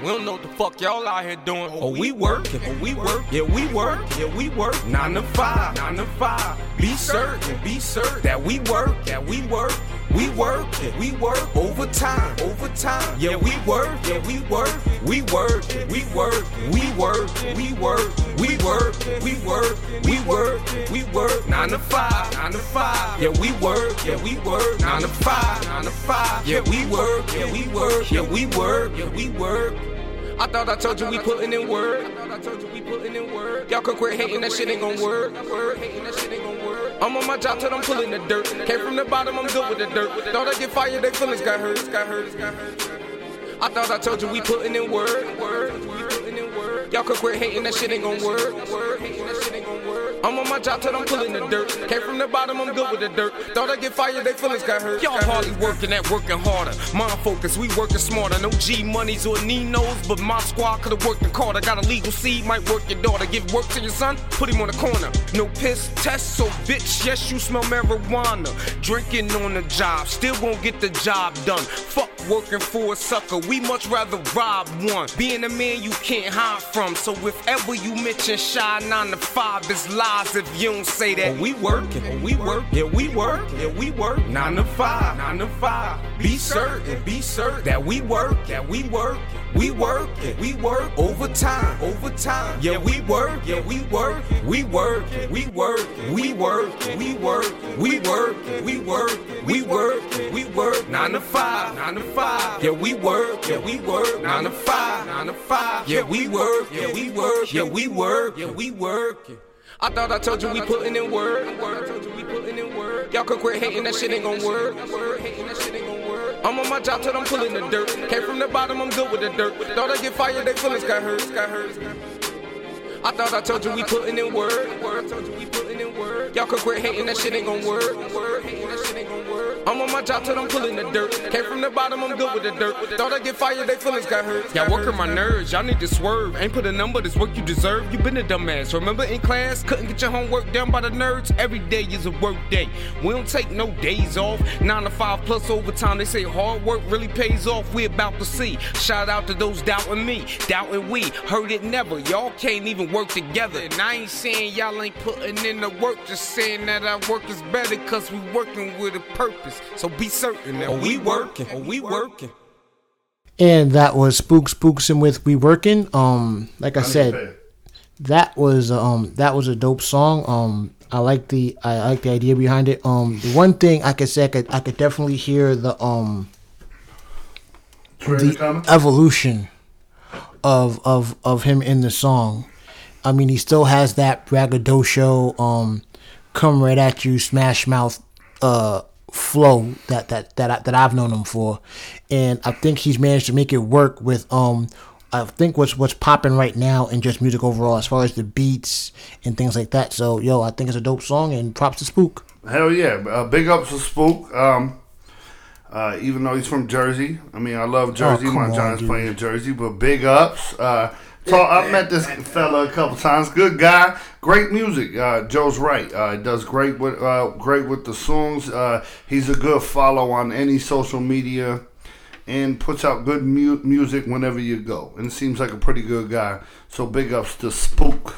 We 0.00 0.08
don't 0.08 0.24
know 0.24 0.32
what 0.32 0.42
the 0.42 0.48
fuck 0.48 0.80
y'all 0.80 1.06
out 1.06 1.24
here 1.24 1.36
doing. 1.44 1.70
Oh, 1.72 1.90
we 1.90 2.10
work, 2.10 2.48
oh, 2.52 2.78
we 2.82 2.94
work, 2.94 3.22
yeah, 3.30 3.42
we 3.42 3.68
work, 3.68 4.00
yeah, 4.18 4.36
we 4.36 4.48
work. 4.48 4.74
Nine 4.86 5.14
to 5.14 5.22
five, 5.22 5.76
nine 5.76 5.96
to 5.96 6.04
five. 6.18 6.58
Be 6.84 6.96
certain, 6.96 7.64
be 7.64 7.80
certain 7.80 8.20
that 8.20 8.42
we 8.42 8.58
work, 8.58 9.06
that 9.06 9.24
we 9.24 9.40
work. 9.46 9.72
We 10.14 10.28
work, 10.28 10.66
we 10.98 11.12
work 11.12 11.56
overtime, 11.56 12.36
overtime. 12.42 13.18
Yeah, 13.18 13.36
we 13.36 13.56
work, 13.66 13.88
yeah, 14.06 14.18
we 14.26 14.40
work, 14.50 14.68
we 15.02 15.22
work, 15.22 15.64
we 15.88 16.04
work, 16.14 16.44
we 16.70 16.92
work, 16.92 17.30
we 17.56 17.72
work, 17.72 18.12
we 18.36 18.58
work, 18.58 18.94
we 19.22 19.34
work, 19.46 19.76
we 20.04 20.20
work, 20.24 20.90
we 20.90 21.04
work. 21.04 21.48
Nine 21.48 21.70
to 21.70 21.78
five, 21.78 22.30
nine 22.34 22.52
to 22.52 22.58
five. 22.58 23.22
Yeah, 23.22 23.30
we 23.40 23.52
work, 23.64 24.04
yeah, 24.04 24.22
we 24.22 24.36
work. 24.40 24.78
Nine 24.80 25.00
to 25.00 25.08
five, 25.08 25.64
nine 25.64 25.84
to 25.84 25.90
five. 25.90 26.46
Yeah, 26.46 26.60
we 26.68 26.84
work, 26.88 27.32
yeah, 27.32 27.50
we 27.50 27.66
work, 27.68 28.10
yeah, 28.10 28.20
we 28.20 28.44
work, 28.44 28.92
yeah, 28.94 29.08
we 29.08 29.30
work. 29.30 29.74
I 30.36 30.48
thought 30.48 30.68
I 30.68 30.74
told 30.74 30.98
you 30.98 31.08
we 31.08 31.18
putting 31.20 31.52
in 31.52 31.68
work. 31.68 32.04
I 32.04 32.10
thought 32.10 32.30
I 32.32 32.38
told 32.40 32.60
you 32.60 32.68
we 32.68 32.80
putting 32.80 33.14
in 33.14 33.32
work. 33.32 33.70
Y'all 33.70 33.80
could 33.80 33.96
quit 33.96 34.18
hating, 34.18 34.40
that 34.40 34.52
shit 34.52 34.68
ain't 34.68 34.80
gon' 34.80 35.00
work. 35.00 35.32
Hating, 35.78 36.02
that 36.02 36.14
shit 36.14 36.32
ain't 36.32 36.42
gon' 36.42 36.53
work. 36.53 36.53
I'm 37.00 37.16
on 37.16 37.26
my 37.26 37.36
job 37.36 37.58
till 37.60 37.72
I'm 37.74 37.82
pulling 37.82 38.10
the 38.10 38.18
dirt. 38.26 38.46
Came 38.66 38.80
from 38.80 38.96
the 38.96 39.04
bottom, 39.04 39.38
I'm 39.38 39.46
good 39.46 39.68
with 39.68 39.78
the 39.78 39.86
dirt. 39.94 40.10
Thought 40.32 40.48
I 40.48 40.58
get 40.58 40.70
fired, 40.70 41.02
they 41.02 41.10
feelings 41.10 41.40
got 41.40 41.60
hurt, 41.60 41.76
got 41.92 42.06
hurt, 42.06 42.38
got 42.38 42.54
hurt. 42.54 42.90
I 43.60 43.68
thought 43.68 43.90
I 43.90 43.98
told 43.98 44.22
you 44.22 44.28
we 44.28 44.40
putting 44.40 44.74
in 44.74 44.90
work. 44.90 45.24
Y'all 46.92 47.02
could 47.02 47.16
quit 47.16 47.36
hating, 47.36 47.62
that 47.64 47.74
shit 47.74 47.90
ain't 47.90 48.02
gon' 48.02 48.22
work. 48.22 48.54
I'm 50.22 50.38
on 50.38 50.48
my 50.48 50.58
job 50.58 50.80
till 50.80 50.94
I'm 50.94 51.04
pulling 51.04 51.32
the 51.32 51.46
dirt. 51.48 51.70
Came 51.88 52.02
from 52.02 52.18
the 52.18 52.26
bottom, 52.28 52.60
I'm 52.60 52.74
good 52.74 52.90
with 52.90 53.00
the 53.00 53.08
dirt. 53.08 53.32
Thought 53.54 53.70
I 53.70 53.76
get 53.76 53.92
fired, 53.92 54.24
they 54.24 54.32
feelings 54.32 54.62
got 54.62 54.82
hurt. 54.82 55.02
Y'all 55.02 55.22
hardly 55.22 55.52
working 55.56 55.92
at 55.92 56.08
working 56.10 56.38
harder. 56.38 56.72
Mind 56.96 57.18
focus, 57.20 57.58
we 57.58 57.68
working 57.76 57.98
smarter. 57.98 58.40
No 58.40 58.50
G 58.50 58.82
monies 58.84 59.26
or 59.26 59.40
Ninos, 59.42 60.06
but 60.06 60.20
my 60.20 60.38
squad 60.40 60.82
could've 60.82 61.04
worked 61.04 61.22
the 61.22 61.30
card. 61.30 61.56
I 61.56 61.60
Got 61.64 61.82
a 61.82 61.88
legal 61.88 62.12
seed, 62.12 62.44
might 62.44 62.68
work 62.68 62.88
your 62.90 63.00
daughter. 63.00 63.24
Give 63.24 63.50
work 63.54 63.66
to 63.68 63.80
your 63.80 63.90
son, 63.90 64.18
put 64.30 64.50
him 64.50 64.60
on 64.60 64.66
the 64.66 64.74
corner. 64.74 65.10
No 65.32 65.46
piss 65.46 65.90
test, 65.96 66.36
so 66.36 66.44
bitch, 66.66 67.06
yes, 67.06 67.32
you 67.32 67.38
smell 67.38 67.62
marijuana. 67.64 68.52
Drinking 68.82 69.30
on 69.32 69.54
the 69.54 69.62
job, 69.62 70.06
still 70.06 70.34
won't 70.42 70.62
get 70.62 70.78
the 70.80 70.90
job 70.90 71.34
done. 71.46 71.64
Fuck 71.64 72.10
working 72.28 72.60
for 72.60 72.92
a 72.92 72.96
sucker, 72.96 73.38
we 73.38 73.60
much 73.60 73.86
rather 73.86 74.18
rob 74.34 74.68
one. 74.90 75.08
Being 75.16 75.44
a 75.44 75.48
man 75.48 75.82
you 75.82 75.90
can't 75.90 76.32
hide 76.32 76.62
from, 76.62 76.94
so 76.94 77.12
if 77.26 77.48
ever 77.48 77.74
you 77.74 77.94
mention 77.94 78.36
shy 78.36 78.80
9 78.80 79.06
to 79.08 79.16
5, 79.16 79.70
it's 79.70 79.94
lies 80.04 80.36
if 80.36 80.60
you 80.60 80.72
don't 80.72 80.86
say 80.86 81.14
that. 81.14 81.28
Oh, 81.36 81.40
we 81.40 81.54
working, 81.54 82.02
oh, 82.06 82.18
we 82.22 82.36
work, 82.36 82.64
yeah, 82.72 82.82
we 82.82 83.08
work, 83.08 83.46
yeah, 83.58 83.66
we 83.66 83.90
work. 83.92 84.24
9 84.26 84.56
to 84.56 84.64
5, 84.64 85.16
9 85.16 85.38
to 85.38 85.46
5. 85.46 86.18
Be 86.18 86.36
certain, 86.36 87.02
be 87.04 87.20
certain 87.20 87.64
that 87.64 87.82
we 87.82 88.00
work, 88.02 88.36
that 88.46 88.68
we 88.68 88.82
work. 88.84 89.18
We 89.54 89.70
work, 89.70 90.10
we 90.40 90.54
work 90.54 90.90
overtime, 90.98 91.80
overtime. 91.80 92.58
Yeah, 92.60 92.76
we 92.76 93.00
work, 93.02 93.40
yeah, 93.46 93.60
we 93.60 93.82
work, 93.82 94.24
we 94.44 94.64
work, 94.64 95.04
we 95.30 95.46
work, 95.46 95.86
we 96.10 96.32
work, 96.32 96.70
we 96.98 97.14
work, 97.14 97.54
we 97.78 98.00
work, 98.00 98.36
we 98.64 98.80
work, 98.80 99.18
we 99.46 99.62
work, 99.62 100.32
we 100.32 100.44
work. 100.46 100.88
Nine 100.88 101.12
to 101.12 101.20
five, 101.20 101.76
nine 101.76 101.94
to 101.94 102.02
five. 102.02 102.64
Yeah, 102.64 102.70
we 102.70 102.94
work, 102.94 103.48
yeah, 103.48 103.58
we 103.58 103.78
work. 103.80 104.22
Nine 104.22 104.42
to 104.42 104.50
five, 104.50 105.06
nine 105.06 105.26
to 105.26 105.34
five. 105.34 105.88
Yeah, 105.88 106.02
we 106.02 106.26
work, 106.26 106.66
yeah, 106.72 106.92
we 106.92 107.10
work, 107.10 107.52
yeah, 107.52 107.62
we 107.62 107.86
work, 107.86 108.36
yeah, 108.36 108.50
we 108.50 108.72
work. 108.72 109.30
I 109.84 109.90
thought 109.90 110.10
I 110.10 110.18
told 110.18 110.42
you 110.42 110.48
we 110.48 110.62
putting 110.62 110.96
in 110.96 111.10
work. 111.10 111.44
Y'all 113.12 113.22
could 113.22 113.38
quit 113.38 113.62
hating, 113.62 113.84
that 113.84 113.94
shit 113.94 114.12
ain't 114.12 114.24
gon' 114.24 114.42
work. 114.42 114.74
I'm 116.42 116.58
on 116.58 116.70
my 116.70 116.80
job 116.80 117.02
till 117.02 117.14
I'm 117.14 117.26
pulling 117.26 117.52
the 117.52 117.68
dirt. 117.68 117.88
Came 118.08 118.22
from 118.22 118.38
the 118.38 118.48
bottom, 118.48 118.80
I'm 118.80 118.88
good 118.88 119.10
with 119.12 119.20
the 119.20 119.28
dirt. 119.28 119.52
Thought 119.74 119.90
I 119.90 120.00
get 120.00 120.14
fired, 120.14 120.46
they 120.46 120.54
feelings 120.54 120.84
got 120.84 121.02
got 121.34 121.50
hurt. 121.50 122.13
I 123.04 123.10
thought 123.10 123.34
I 123.34 123.42
told 123.42 123.62
you 123.66 123.72
we 123.72 123.84
putting 123.84 124.18
in 124.18 124.32
work. 124.32 124.74
Y'all 126.34 126.46
could 126.46 126.58
quit 126.58 126.82
hating, 126.82 127.06
that 127.06 127.16
shit 127.16 127.32
ain't 127.32 127.46
gon' 127.46 127.64
work. 127.64 127.94
Work, 128.12 128.42
hating, 128.42 128.66
that 128.66 128.84
shit 128.86 128.96
ain't 128.96 129.08
gon' 129.08 129.30
work. 129.30 129.58
I'm 129.68 129.80
on 129.80 129.92
my 129.92 130.02
job 130.02 130.24
till 130.24 130.36
I'm 130.36 130.48
pulling 130.48 130.74
the 130.74 130.90
dirt. 130.90 131.12
Came 131.30 131.44
from 131.44 131.60
the 131.60 131.70
bottom, 131.70 132.02
I'm 132.02 132.16
good 132.16 132.34
with 132.34 132.42
the 132.42 132.50
dirt. 132.58 132.74
Thought 132.98 133.12
I 133.12 133.20
get 133.20 133.36
fired, 133.36 133.68
they 133.68 133.76
feelings 133.76 134.06
got 134.06 134.24
hurt. 134.24 134.52
Y'all 134.52 134.68
working 134.68 134.96
my 134.96 135.06
nerves, 135.06 135.52
y'all 135.52 135.62
need 135.62 135.78
to 135.78 135.86
swerve. 135.86 136.34
Ain't 136.36 136.52
put 136.52 136.66
a 136.66 136.72
number, 136.72 137.00
this 137.00 137.14
work 137.14 137.36
you 137.36 137.42
deserve. 137.44 137.92
You 137.92 138.00
been 138.00 138.16
a 138.16 138.24
dumbass. 138.24 138.74
Remember 138.74 139.04
in 139.04 139.20
class, 139.20 139.62
couldn't 139.62 139.86
get 139.86 140.02
your 140.02 140.10
homework 140.10 140.52
done 140.52 140.72
by 140.72 140.80
the 140.80 140.90
nerds? 140.90 141.30
Every 141.38 141.60
day 141.60 141.84
is 141.84 142.06
a 142.06 142.10
work 142.10 142.36
day. 142.50 142.68
We 143.04 143.10
don't 143.10 143.28
take 143.28 143.50
no 143.52 143.70
days 143.80 144.16
off. 144.16 144.40
Nine 144.60 144.82
to 144.82 144.90
five 144.90 145.20
plus 145.24 145.48
overtime. 145.50 145.98
They 145.98 146.04
say 146.04 146.24
hard 146.24 146.64
work 146.64 146.80
really 146.88 147.08
pays 147.08 147.46
off. 147.46 147.72
We 147.72 147.84
about 147.84 148.18
to 148.18 148.24
see. 148.24 148.58
Shout 148.74 149.08
out 149.08 149.28
to 149.28 149.34
those 149.34 149.62
doubting 149.62 150.04
me, 150.04 150.26
doubting 150.48 150.90
we. 150.90 151.10
Heard 151.26 151.52
it 151.52 151.62
never. 151.62 152.00
Y'all 152.00 152.32
can't 152.38 152.66
even 152.66 152.90
work 152.94 153.08
together. 153.08 153.60
And 153.60 153.74
I 153.74 153.94
ain't 153.94 154.10
saying 154.10 154.54
y'all 154.54 154.80
ain't 154.80 154.94
putting 155.00 155.44
in 155.44 155.60
the 155.60 155.68
work, 155.68 155.98
just 156.06 156.30
saying 156.30 156.66
that 156.66 156.84
our 156.84 157.00
work 157.10 157.28
is 157.28 157.42
better 157.52 157.76
cause 157.86 158.10
we 158.10 158.20
working 158.30 158.78
with 158.78 158.94
a 158.94 159.00
purpose. 159.14 159.60
So 159.76 159.88
be 159.88 160.08
certain 160.08 160.60
that 160.60 160.72
we 160.80 160.98
working. 160.98 161.46
Oh, 161.52 161.58
we 161.58 161.80
working. 161.80 162.30
And 163.38 163.72
that 163.72 163.96
was 163.96 164.16
Spook 164.16 164.48
Spookson 164.48 165.00
with 165.00 165.26
"We 165.26 165.34
Working." 165.34 165.88
Um, 165.92 166.50
like 166.60 166.76
I 166.76 166.82
said, 166.82 167.34
that 167.98 168.36
was 168.36 168.70
um 168.70 169.12
that 169.16 169.34
was 169.34 169.48
a 169.48 169.56
dope 169.56 169.82
song. 169.82 170.24
Um, 170.28 170.74
I 170.92 170.98
like 170.98 171.26
the 171.28 171.58
I 171.64 171.78
like 171.90 172.02
the 172.02 172.10
idea 172.10 172.36
behind 172.36 172.68
it. 172.68 172.80
Um, 172.86 173.18
the 173.18 173.32
one 173.32 173.54
thing 173.54 173.82
I 173.82 173.92
could 173.92 174.08
say 174.08 174.24
I 174.24 174.28
could 174.28 174.46
I 174.54 174.60
could 174.60 174.76
definitely 174.76 175.16
hear 175.16 175.56
the 175.56 175.80
um 175.82 176.28
the 177.98 178.64
evolution 178.68 179.48
of 180.44 180.78
of 180.86 181.16
of 181.24 181.42
him 181.42 181.60
in 181.60 181.80
the 181.80 181.90
song. 181.90 182.44
I 183.04 183.12
mean, 183.12 183.28
he 183.28 183.36
still 183.36 183.64
has 183.64 183.94
that 183.94 184.26
braggadocio, 184.26 185.38
um, 185.38 185.82
come 186.32 186.62
right 186.62 186.78
at 186.78 187.04
you, 187.04 187.18
smash 187.18 187.66
mouth, 187.66 188.02
uh, 188.42 188.82
flow 189.12 189.74
that 189.88 190.08
that 190.08 190.34
that 190.36 190.50
I, 190.50 190.58
that 190.60 190.74
I've 190.74 190.94
known 190.94 191.12
him 191.12 191.24
for, 191.24 191.60
and 192.10 192.40
I 192.44 192.52
think 192.52 192.78
he's 192.78 192.98
managed 192.98 193.26
to 193.26 193.32
make 193.32 193.52
it 193.52 193.58
work 193.58 194.00
with 194.00 194.30
um. 194.32 194.68
I 195.12 195.24
think 195.24 195.56
what's 195.56 195.78
what's 195.78 195.94
popping 195.94 196.36
right 196.36 196.56
now 196.56 196.88
in 196.88 197.00
just 197.00 197.22
music 197.22 197.44
overall, 197.44 197.76
as 197.76 197.86
far 197.86 198.02
as 198.02 198.14
the 198.16 198.24
beats 198.24 198.90
and 199.24 199.36
things 199.36 199.54
like 199.54 199.70
that. 199.70 199.92
So, 199.92 200.18
yo, 200.18 200.42
I 200.42 200.50
think 200.50 200.68
it's 200.68 200.76
a 200.76 200.80
dope 200.80 201.02
song, 201.02 201.32
and 201.32 201.54
props 201.54 201.78
to 201.78 201.84
Spook. 201.84 202.26
Hell 202.48 202.72
yeah! 202.72 202.94
Uh, 203.08 203.24
big 203.24 203.46
ups 203.46 203.68
to 203.68 203.78
Spook. 203.78 204.34
Um, 204.34 204.80
uh, 205.70 205.98
even 206.00 206.24
though 206.24 206.34
he's 206.34 206.48
from 206.48 206.66
Jersey, 206.66 207.18
I 207.32 207.38
mean, 207.38 207.54
I 207.56 207.64
love 207.64 207.94
Jersey. 207.94 208.26
Oh, 208.26 208.32
My 208.32 208.52
Giants 208.52 208.82
playing 208.82 209.06
in 209.06 209.16
Jersey, 209.16 209.52
but 209.52 209.70
big 209.70 210.04
ups. 210.04 210.58
Uh, 210.58 210.92
so 211.26 211.42
I 211.42 211.70
met 211.70 211.90
this 211.90 212.06
fella 212.06 212.66
a 212.66 212.70
couple 212.70 212.96
times. 212.96 213.30
Good 213.30 213.58
guy, 213.58 213.98
great 214.20 214.52
music. 214.52 214.96
Uh, 214.96 215.22
Joe's 215.22 215.58
right. 215.58 215.92
Uh, 215.92 216.16
does 216.16 216.44
great 216.44 216.78
with 216.78 217.00
uh, 217.02 217.30
great 217.38 217.66
with 217.66 217.84
the 217.84 217.94
songs. 217.94 218.50
Uh, 218.50 218.84
he's 219.06 219.28
a 219.28 219.34
good 219.34 219.62
follow 219.62 220.10
on 220.10 220.32
any 220.32 220.58
social 220.58 221.00
media, 221.00 221.60
and 222.26 222.58
puts 222.60 222.84
out 222.84 223.04
good 223.04 223.22
mu- 223.22 223.60
music 223.62 224.06
whenever 224.06 224.38
you 224.38 224.60
go. 224.60 224.92
And 224.96 225.12
seems 225.12 225.40
like 225.40 225.52
a 225.52 225.56
pretty 225.56 225.82
good 225.82 226.10
guy. 226.10 226.40
So 226.68 226.86
big 226.86 227.12
ups 227.12 227.36
to 227.36 227.50
Spook. 227.50 228.16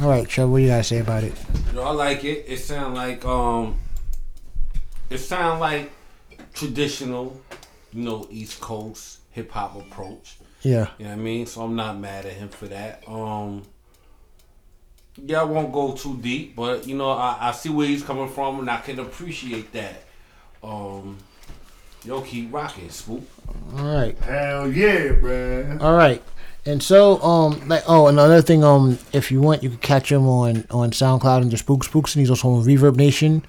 All 0.00 0.08
right, 0.08 0.26
Trev, 0.26 0.48
what 0.48 0.58
do 0.58 0.64
you 0.64 0.70
guys 0.70 0.88
say 0.88 0.98
about 0.98 1.22
it? 1.22 1.34
You 1.68 1.74
know, 1.74 1.82
I 1.82 1.90
like 1.90 2.24
it. 2.24 2.46
It 2.48 2.58
sound 2.58 2.94
like 2.94 3.24
um, 3.24 3.78
it 5.10 5.18
sound 5.18 5.60
like 5.60 5.92
traditional, 6.54 7.40
you 7.92 8.02
know, 8.02 8.26
East 8.30 8.60
Coast 8.60 9.18
hip 9.32 9.50
hop 9.50 9.76
approach. 9.76 10.38
Yeah, 10.62 10.88
You 10.98 11.04
know 11.06 11.10
what 11.10 11.18
I 11.18 11.22
mean? 11.22 11.46
So 11.46 11.62
I'm 11.62 11.74
not 11.74 11.98
mad 11.98 12.24
at 12.26 12.34
him 12.34 12.48
for 12.48 12.66
that. 12.68 13.02
Um, 13.08 13.62
Yeah, 15.16 15.40
I 15.40 15.44
won't 15.44 15.72
go 15.72 15.92
too 15.92 16.16
deep, 16.18 16.54
but 16.56 16.86
you 16.86 16.96
know, 16.96 17.10
I, 17.10 17.36
I 17.48 17.52
see 17.52 17.68
where 17.68 17.86
he's 17.86 18.02
coming 18.02 18.28
from, 18.28 18.60
and 18.60 18.70
I 18.70 18.78
can 18.78 18.98
appreciate 19.00 19.72
that. 19.72 20.04
Um, 20.62 21.18
yo, 22.04 22.20
keep 22.22 22.52
rocking, 22.52 22.88
Spook. 22.90 23.22
All 23.76 23.84
right. 23.84 24.16
Hell 24.20 24.72
yeah, 24.72 25.08
bruh. 25.20 25.80
All 25.82 25.96
right. 25.96 26.22
And 26.64 26.80
so, 26.80 27.20
um, 27.22 27.66
like, 27.68 27.82
oh, 27.88 28.06
another 28.06 28.40
thing, 28.40 28.62
um, 28.62 29.00
if 29.12 29.32
you 29.32 29.40
want, 29.40 29.64
you 29.64 29.68
can 29.70 29.78
catch 29.78 30.12
him 30.12 30.28
on 30.28 30.64
on 30.70 30.92
SoundCloud 30.92 31.42
under 31.42 31.56
Spook 31.56 31.82
Spooks, 31.82 32.14
and 32.14 32.20
he's 32.20 32.30
also 32.30 32.50
on 32.50 32.64
Reverb 32.64 32.94
Nation. 32.96 33.44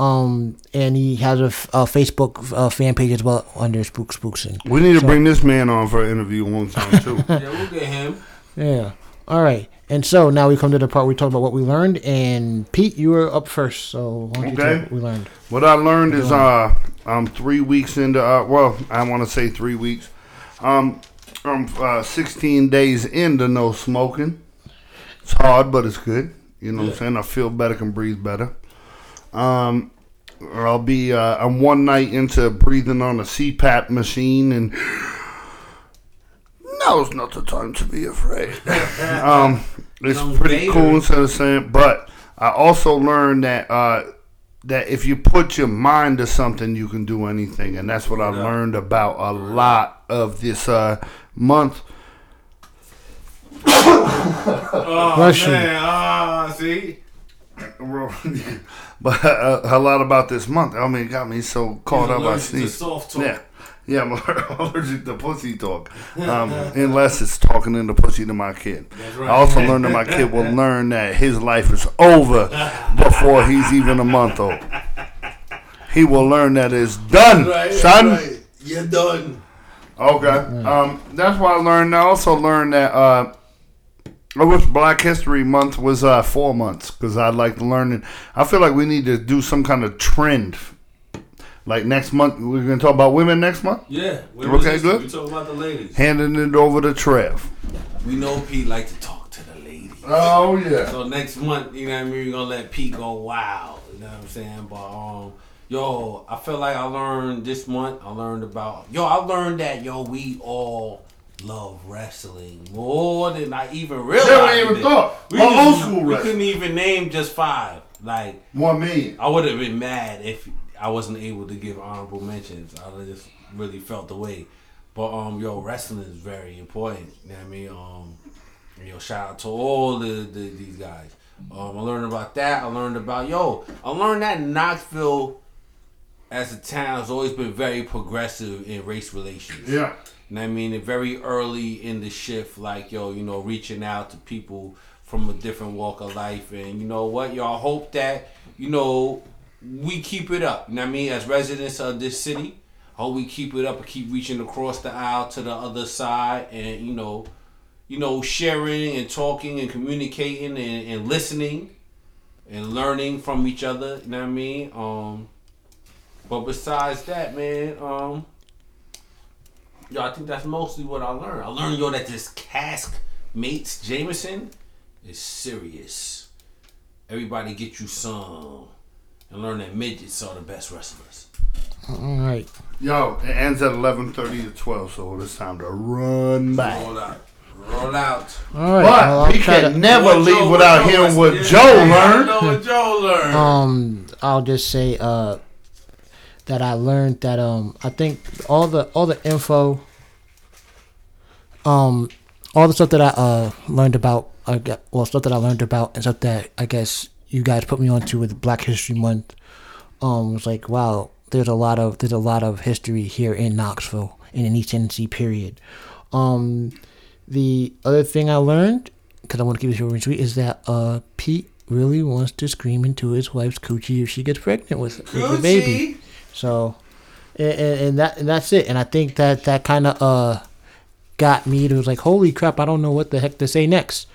Um, 0.00 0.56
and 0.72 0.96
he 0.96 1.16
has 1.16 1.40
a, 1.40 1.44
f- 1.46 1.68
a 1.74 1.84
Facebook 1.84 2.52
uh, 2.56 2.70
fan 2.70 2.94
page 2.94 3.10
as 3.12 3.22
well 3.22 3.44
under 3.54 3.84
Spook 3.84 4.12
Spookson. 4.14 4.58
We 4.68 4.80
need 4.80 4.98
to 4.98 5.04
bring 5.04 5.24
this 5.24 5.42
man 5.42 5.68
on 5.68 5.88
for 5.88 6.02
an 6.02 6.10
interview 6.10 6.44
one 6.44 6.70
time 6.70 7.02
too. 7.02 7.16
Yeah, 7.28 7.48
we'll 7.50 7.66
get 7.70 7.82
him. 7.82 8.22
Yeah. 8.56 8.92
All 9.28 9.42
right. 9.42 9.68
And 9.88 10.06
so 10.06 10.30
now 10.30 10.48
we 10.48 10.56
come 10.56 10.70
to 10.70 10.78
the 10.78 10.86
part 10.88 11.04
where 11.04 11.08
we 11.08 11.14
talk 11.16 11.28
about 11.28 11.42
what 11.42 11.52
we 11.52 11.62
learned. 11.62 11.98
And 11.98 12.70
Pete, 12.72 12.96
you 12.96 13.10
were 13.10 13.32
up 13.32 13.46
first, 13.48 13.90
so 13.90 14.30
why 14.34 14.44
don't 14.44 14.56
you 14.56 14.62
Okay. 14.62 14.72
talk 14.80 14.82
what 14.84 14.92
we 14.92 15.00
learned? 15.00 15.28
What 15.50 15.64
I 15.64 15.72
learned 15.74 16.14
is 16.14 16.30
uh 16.32 16.74
I'm 17.04 17.26
three 17.26 17.60
weeks 17.60 17.96
into 17.98 18.22
uh 18.24 18.44
well 18.44 18.78
I 18.88 19.02
want 19.08 19.22
to 19.24 19.28
say 19.28 19.48
three 19.50 19.74
weeks. 19.74 20.08
Um 20.60 21.00
I'm 21.44 21.68
uh, 21.78 22.02
16 22.02 22.68
days 22.70 23.04
into 23.06 23.48
no 23.48 23.72
smoking. 23.72 24.40
It's 25.22 25.32
hard, 25.32 25.72
but 25.72 25.84
it's 25.86 25.96
good. 25.96 26.34
You 26.60 26.72
know 26.72 26.82
what 26.84 26.92
I'm 26.92 26.96
saying? 26.98 27.16
I 27.16 27.22
feel 27.22 27.48
better, 27.50 27.74
can 27.74 27.90
breathe 27.92 28.22
better. 28.22 28.54
Um, 29.32 29.90
I'll 30.54 30.78
be 30.78 31.12
uh, 31.12 31.36
I'm 31.44 31.60
one 31.60 31.84
night 31.84 32.12
into 32.12 32.48
breathing 32.50 33.02
on 33.02 33.20
a 33.20 33.24
CPAP 33.24 33.90
machine, 33.90 34.52
and 34.52 34.72
now's 36.80 37.12
not 37.12 37.32
the 37.32 37.42
time 37.42 37.74
to 37.74 37.84
be 37.84 38.06
afraid. 38.06 38.54
um, 39.22 39.60
it's 40.02 40.18
Young 40.18 40.36
pretty 40.36 40.58
Vader. 40.60 40.72
cool 40.72 40.96
instead 40.96 41.18
of 41.18 41.30
saying, 41.30 41.68
but 41.68 42.08
I 42.38 42.50
also 42.50 42.94
learned 42.94 43.44
that 43.44 43.70
uh, 43.70 44.04
that 44.64 44.88
if 44.88 45.04
you 45.04 45.16
put 45.16 45.58
your 45.58 45.68
mind 45.68 46.18
to 46.18 46.26
something, 46.26 46.74
you 46.74 46.88
can 46.88 47.04
do 47.04 47.26
anything, 47.26 47.76
and 47.76 47.88
that's 47.88 48.08
what 48.08 48.20
I 48.20 48.28
learned 48.28 48.74
about 48.74 49.16
a 49.18 49.32
lot 49.32 50.04
of 50.08 50.40
this 50.40 50.68
uh, 50.68 51.04
month. 51.34 51.82
Oh, 54.72 55.14
Russian. 55.18 55.52
ah, 55.54 56.54
see? 56.56 56.98
but 59.00 59.24
uh, 59.24 59.60
a 59.64 59.78
lot 59.78 60.00
about 60.00 60.28
this 60.28 60.48
month. 60.48 60.74
I 60.74 60.86
mean, 60.88 61.06
it 61.06 61.10
got 61.10 61.28
me 61.28 61.40
so 61.40 61.80
caught 61.84 62.10
up. 62.10 62.22
I 62.22 62.38
sneeze. 62.38 62.80
Yeah, 63.16 63.40
yeah, 63.86 64.02
I'm 64.02 64.12
allergic 64.58 65.04
to 65.06 65.14
pussy 65.14 65.56
talk. 65.56 65.90
Um, 66.16 66.52
unless 66.74 67.20
it's 67.22 67.38
talking 67.38 67.74
in 67.74 67.86
the 67.86 67.94
pussy 67.94 68.26
to 68.26 68.34
my 68.34 68.52
kid. 68.52 68.86
right. 69.16 69.28
I 69.30 69.32
also 69.32 69.60
learned 69.60 69.84
that 69.84 69.92
my 69.92 70.04
kid 70.04 70.30
will 70.30 70.50
learn 70.52 70.90
that 70.90 71.14
his 71.14 71.40
life 71.40 71.72
is 71.72 71.86
over 71.98 72.48
before 72.96 73.46
he's 73.46 73.72
even 73.72 74.00
a 74.00 74.04
month 74.04 74.38
old. 74.38 74.58
He 75.92 76.04
will 76.04 76.26
learn 76.26 76.54
that 76.54 76.72
it's 76.72 76.96
done, 76.98 77.72
son. 77.72 78.38
You're 78.62 78.86
done. 78.86 79.42
Okay. 79.98 80.28
Um, 80.28 81.02
that's 81.14 81.38
what 81.40 81.52
I 81.52 81.62
learned. 81.62 81.94
I 81.94 82.00
also 82.00 82.34
learned 82.34 82.72
that 82.74 82.92
uh, 82.94 83.34
I 84.36 84.44
wish 84.44 84.64
Black 84.66 85.00
History 85.00 85.42
Month 85.42 85.76
was 85.76 86.04
uh, 86.04 86.22
four 86.22 86.54
months 86.54 86.92
because 86.92 87.16
I'd 87.16 87.34
like 87.34 87.56
to 87.56 87.64
learn 87.64 87.90
it. 87.90 88.02
I 88.36 88.44
feel 88.44 88.60
like 88.60 88.74
we 88.74 88.86
need 88.86 89.04
to 89.06 89.18
do 89.18 89.42
some 89.42 89.64
kind 89.64 89.82
of 89.82 89.98
trend. 89.98 90.56
Like 91.66 91.84
next 91.84 92.12
month, 92.12 92.38
we're 92.38 92.62
gonna 92.62 92.78
talk 92.78 92.94
about 92.94 93.12
women 93.12 93.40
next 93.40 93.64
month. 93.64 93.82
Yeah. 93.88 94.22
Okay, 94.38 94.78
good. 94.78 95.02
We 95.02 95.08
talk 95.08 95.28
about 95.28 95.46
the 95.46 95.54
ladies. 95.54 95.96
Handing 95.96 96.36
it 96.36 96.54
over 96.54 96.80
to 96.80 96.94
Trev. 96.94 97.50
We 98.06 98.14
know 98.14 98.40
Pete 98.42 98.68
like 98.68 98.86
to 98.86 98.94
talk 99.00 99.30
to 99.30 99.44
the 99.52 99.58
ladies. 99.64 99.92
Oh 100.06 100.56
yeah. 100.56 100.88
So 100.88 101.08
next 101.08 101.36
month, 101.36 101.74
you 101.74 101.88
know 101.88 101.94
what 101.94 102.00
I 102.00 102.04
mean, 102.04 102.26
we're 102.26 102.32
gonna 102.32 102.44
let 102.44 102.70
Pete 102.70 102.96
go 102.96 103.14
wild. 103.14 103.80
You 103.92 103.98
know 103.98 104.06
what 104.06 104.14
I'm 104.14 104.28
saying? 104.28 104.66
But 104.70 105.24
um, 105.24 105.32
yo, 105.68 106.24
I 106.28 106.36
feel 106.36 106.58
like 106.58 106.76
I 106.76 106.84
learned 106.84 107.44
this 107.44 107.66
month. 107.66 108.00
I 108.04 108.10
learned 108.10 108.44
about 108.44 108.86
yo. 108.92 109.04
I 109.04 109.16
learned 109.16 109.58
that 109.58 109.82
yo, 109.82 110.02
we 110.02 110.38
all 110.40 111.04
love 111.44 111.80
wrestling 111.86 112.68
more 112.72 113.30
than 113.32 113.52
I 113.52 113.72
even 113.72 114.00
realized. 114.00 114.28
Never 114.30 114.70
even 114.72 114.82
thought. 114.82 115.30
We, 115.30 115.40
old 115.40 115.80
school 115.80 116.02
we 116.04 116.14
wrestling. 116.14 116.22
couldn't 116.32 116.40
even 116.42 116.74
name 116.74 117.10
just 117.10 117.32
five. 117.32 117.82
Like 118.02 118.42
One 118.52 118.80
million. 118.80 119.16
I 119.20 119.28
would 119.28 119.44
have 119.46 119.58
been 119.58 119.78
mad 119.78 120.24
if 120.24 120.48
I 120.80 120.88
wasn't 120.88 121.18
able 121.18 121.46
to 121.48 121.54
give 121.54 121.78
honorable 121.78 122.20
mentions. 122.22 122.74
I 122.80 123.04
just 123.04 123.28
really 123.54 123.78
felt 123.78 124.08
the 124.08 124.16
way. 124.16 124.46
But 124.94 125.12
um, 125.16 125.40
yo, 125.40 125.60
wrestling 125.60 126.00
is 126.02 126.08
very 126.16 126.58
important. 126.58 127.12
You 127.24 127.30
know 127.30 127.36
what 127.36 127.44
I 127.44 127.48
mean? 127.48 127.68
Um, 127.68 128.16
yo, 128.86 128.98
shout 128.98 129.30
out 129.30 129.38
to 129.40 129.48
all 129.48 129.98
the, 129.98 130.06
the 130.22 130.48
these 130.50 130.76
guys. 130.76 131.14
Um, 131.52 131.78
I 131.78 131.80
learned 131.80 132.06
about 132.06 132.34
that. 132.34 132.62
I 132.62 132.66
learned 132.66 132.96
about 132.96 133.28
yo. 133.28 133.64
I 133.84 133.90
learned 133.90 134.22
that 134.22 134.40
Knoxville, 134.40 135.40
as 136.30 136.52
a 136.54 136.58
town, 136.58 137.00
has 137.00 137.10
always 137.10 137.32
been 137.32 137.52
very 137.52 137.82
progressive 137.82 138.68
in 138.68 138.84
race 138.84 139.12
relations. 139.14 139.68
Yeah. 139.68 139.92
And 140.30 140.38
I 140.38 140.46
mean, 140.46 140.80
very 140.80 141.20
early 141.20 141.84
in 141.84 142.00
the 142.00 142.08
shift, 142.08 142.56
like 142.56 142.92
yo, 142.92 143.10
you 143.10 143.24
know, 143.24 143.40
reaching 143.40 143.82
out 143.82 144.10
to 144.10 144.16
people 144.16 144.76
from 145.02 145.28
a 145.28 145.32
different 145.32 145.72
walk 145.72 146.00
of 146.00 146.14
life, 146.14 146.52
and 146.52 146.80
you 146.80 146.86
know 146.86 147.06
what, 147.06 147.34
y'all 147.34 147.58
hope 147.58 147.90
that 147.92 148.28
you 148.56 148.70
know 148.70 149.24
we 149.60 150.00
keep 150.00 150.30
it 150.30 150.42
up. 150.42 150.68
You 150.68 150.76
know 150.76 150.82
what 150.82 150.88
I 150.88 150.92
mean, 150.92 151.12
as 151.12 151.26
residents 151.26 151.80
of 151.80 151.98
this 151.98 152.20
city, 152.20 152.56
I 152.96 153.02
hope 153.02 153.16
we 153.16 153.26
keep 153.26 153.54
it 153.54 153.64
up 153.64 153.78
and 153.78 153.86
keep 153.86 154.12
reaching 154.12 154.40
across 154.40 154.80
the 154.80 154.92
aisle 154.92 155.28
to 155.30 155.42
the 155.42 155.52
other 155.52 155.84
side, 155.84 156.46
and 156.52 156.86
you 156.86 156.92
know, 156.92 157.26
you 157.88 157.98
know, 157.98 158.22
sharing 158.22 158.96
and 158.96 159.10
talking 159.10 159.58
and 159.58 159.68
communicating 159.68 160.56
and, 160.56 160.88
and 160.88 161.08
listening 161.08 161.74
and 162.48 162.68
learning 162.68 163.20
from 163.20 163.48
each 163.48 163.64
other. 163.64 164.00
You 164.04 164.10
know 164.10 164.20
what 164.20 164.26
I 164.26 164.30
mean? 164.30 164.70
Um, 164.76 165.28
but 166.28 166.42
besides 166.42 167.02
that, 167.02 167.36
man, 167.36 167.76
um. 167.82 168.26
Yo, 169.90 170.00
I 170.02 170.12
think 170.12 170.26
that's 170.28 170.44
mostly 170.44 170.84
what 170.84 171.02
I 171.02 171.10
learned. 171.10 171.42
I 171.42 171.48
learned 171.48 171.78
yo 171.78 171.90
that 171.90 172.06
this 172.06 172.28
cask 172.30 172.96
mates 173.34 173.80
Jameson 173.86 174.50
is 175.06 175.18
serious. 175.18 176.28
Everybody 177.08 177.54
get 177.54 177.80
you 177.80 177.86
some. 177.86 178.66
And 179.32 179.42
learn 179.42 179.58
that 179.58 179.76
midgets 179.76 180.22
are 180.24 180.34
the 180.34 180.40
best 180.40 180.72
wrestlers. 180.72 181.26
All 181.88 182.18
right. 182.18 182.48
Yo, 182.80 183.18
it 183.22 183.28
ends 183.30 183.62
at 183.62 183.70
eleven 183.72 184.12
thirty 184.12 184.42
to 184.42 184.50
twelve, 184.50 184.92
so 184.92 185.20
it's 185.20 185.36
time 185.36 185.58
to 185.58 185.66
run 185.66 186.56
back. 186.56 186.84
Roll 186.84 186.98
out. 186.98 187.20
Roll 187.56 187.94
out. 187.94 188.40
All 188.54 188.60
right. 188.72 188.82
But 188.82 189.06
well, 189.06 189.32
we 189.32 189.38
can 189.38 189.72
to, 189.72 189.78
never 189.78 190.14
leave 190.14 190.34
Joe- 190.36 190.50
without 190.50 190.84
what 190.84 190.90
hearing 190.92 191.10
Joe- 191.12 191.16
what 191.18 191.34
yeah, 191.34 191.42
Joe 191.42 191.58
I 191.60 192.10
learned. 192.14 192.26
know 192.26 192.40
what 192.40 192.62
Joe 192.64 192.98
learned. 193.02 193.36
um, 193.36 194.06
I'll 194.20 194.42
just 194.42 194.68
say 194.70 194.96
uh 195.00 195.38
that 196.50 196.60
I 196.62 196.72
learned 196.72 197.20
that 197.20 197.38
um 197.38 197.76
I 197.84 197.90
think 197.90 198.18
all 198.48 198.66
the 198.66 198.86
all 198.92 199.06
the 199.06 199.22
info 199.24 199.80
um 201.64 202.10
all 202.56 202.66
the 202.66 202.74
stuff 202.74 202.90
that 202.90 203.00
I 203.00 203.08
uh 203.10 203.50
learned 203.68 203.94
about 203.94 204.30
I 204.48 204.58
got 204.58 204.80
well 204.90 205.06
stuff 205.06 205.22
that 205.22 205.32
I 205.32 205.36
learned 205.36 205.62
about 205.62 205.94
and 205.94 206.02
stuff 206.02 206.18
that 206.20 206.50
I 206.58 206.66
guess 206.66 207.08
you 207.28 207.44
guys 207.44 207.64
put 207.64 207.78
me 207.78 207.88
onto 207.88 208.18
with 208.18 208.40
Black 208.40 208.62
History 208.62 208.96
Month 208.96 209.36
um 210.02 210.34
was 210.34 210.44
like 210.44 210.68
wow 210.68 211.10
there's 211.30 211.46
a 211.46 211.54
lot 211.54 211.78
of 211.78 211.98
there's 211.98 212.12
a 212.12 212.18
lot 212.18 212.42
of 212.42 212.62
history 212.62 213.04
here 213.04 213.32
in 213.32 213.54
Knoxville 213.54 214.18
in 214.32 214.44
an 214.44 214.56
East 214.56 214.70
Tennessee 214.70 215.06
period. 215.06 215.60
Um 216.12 216.72
the 217.28 217.72
other 217.84 218.02
thing 218.02 218.28
I 218.28 218.36
learned 218.36 218.90
because 219.22 219.38
I 219.38 219.44
want 219.44 219.60
to 219.60 219.64
keep 219.64 219.72
it 219.72 219.78
short 219.78 219.92
and 219.92 220.02
sweet 220.02 220.18
is 220.18 220.34
that 220.34 220.64
uh 220.66 220.98
Pete 221.16 221.48
really 221.68 222.02
wants 222.02 222.32
to 222.32 222.48
scream 222.48 222.84
into 222.84 223.10
his 223.10 223.32
wife's 223.32 223.60
coochie 223.60 224.02
if 224.02 224.10
she 224.10 224.24
gets 224.24 224.40
pregnant 224.40 224.80
with, 224.80 224.98
with 225.14 225.30
the 225.30 225.38
baby 225.40 226.00
so, 226.40 226.74
and, 227.36 227.52
and 227.52 227.98
that 227.98 228.16
and 228.16 228.28
that's 228.28 228.52
it. 228.52 228.66
And 228.68 228.78
I 228.78 228.84
think 228.84 229.16
that 229.16 229.44
that 229.44 229.62
kind 229.62 229.86
of 229.86 230.00
uh 230.00 230.42
got 231.18 231.46
me 231.46 231.68
to 231.68 231.74
was 231.76 231.86
like, 231.86 232.00
holy 232.00 232.32
crap, 232.32 232.58
I 232.58 232.64
don't 232.64 232.80
know 232.80 232.92
what 232.92 233.10
the 233.10 233.20
heck 233.20 233.36
to 233.38 233.46
say 233.46 233.66
next. 233.66 234.08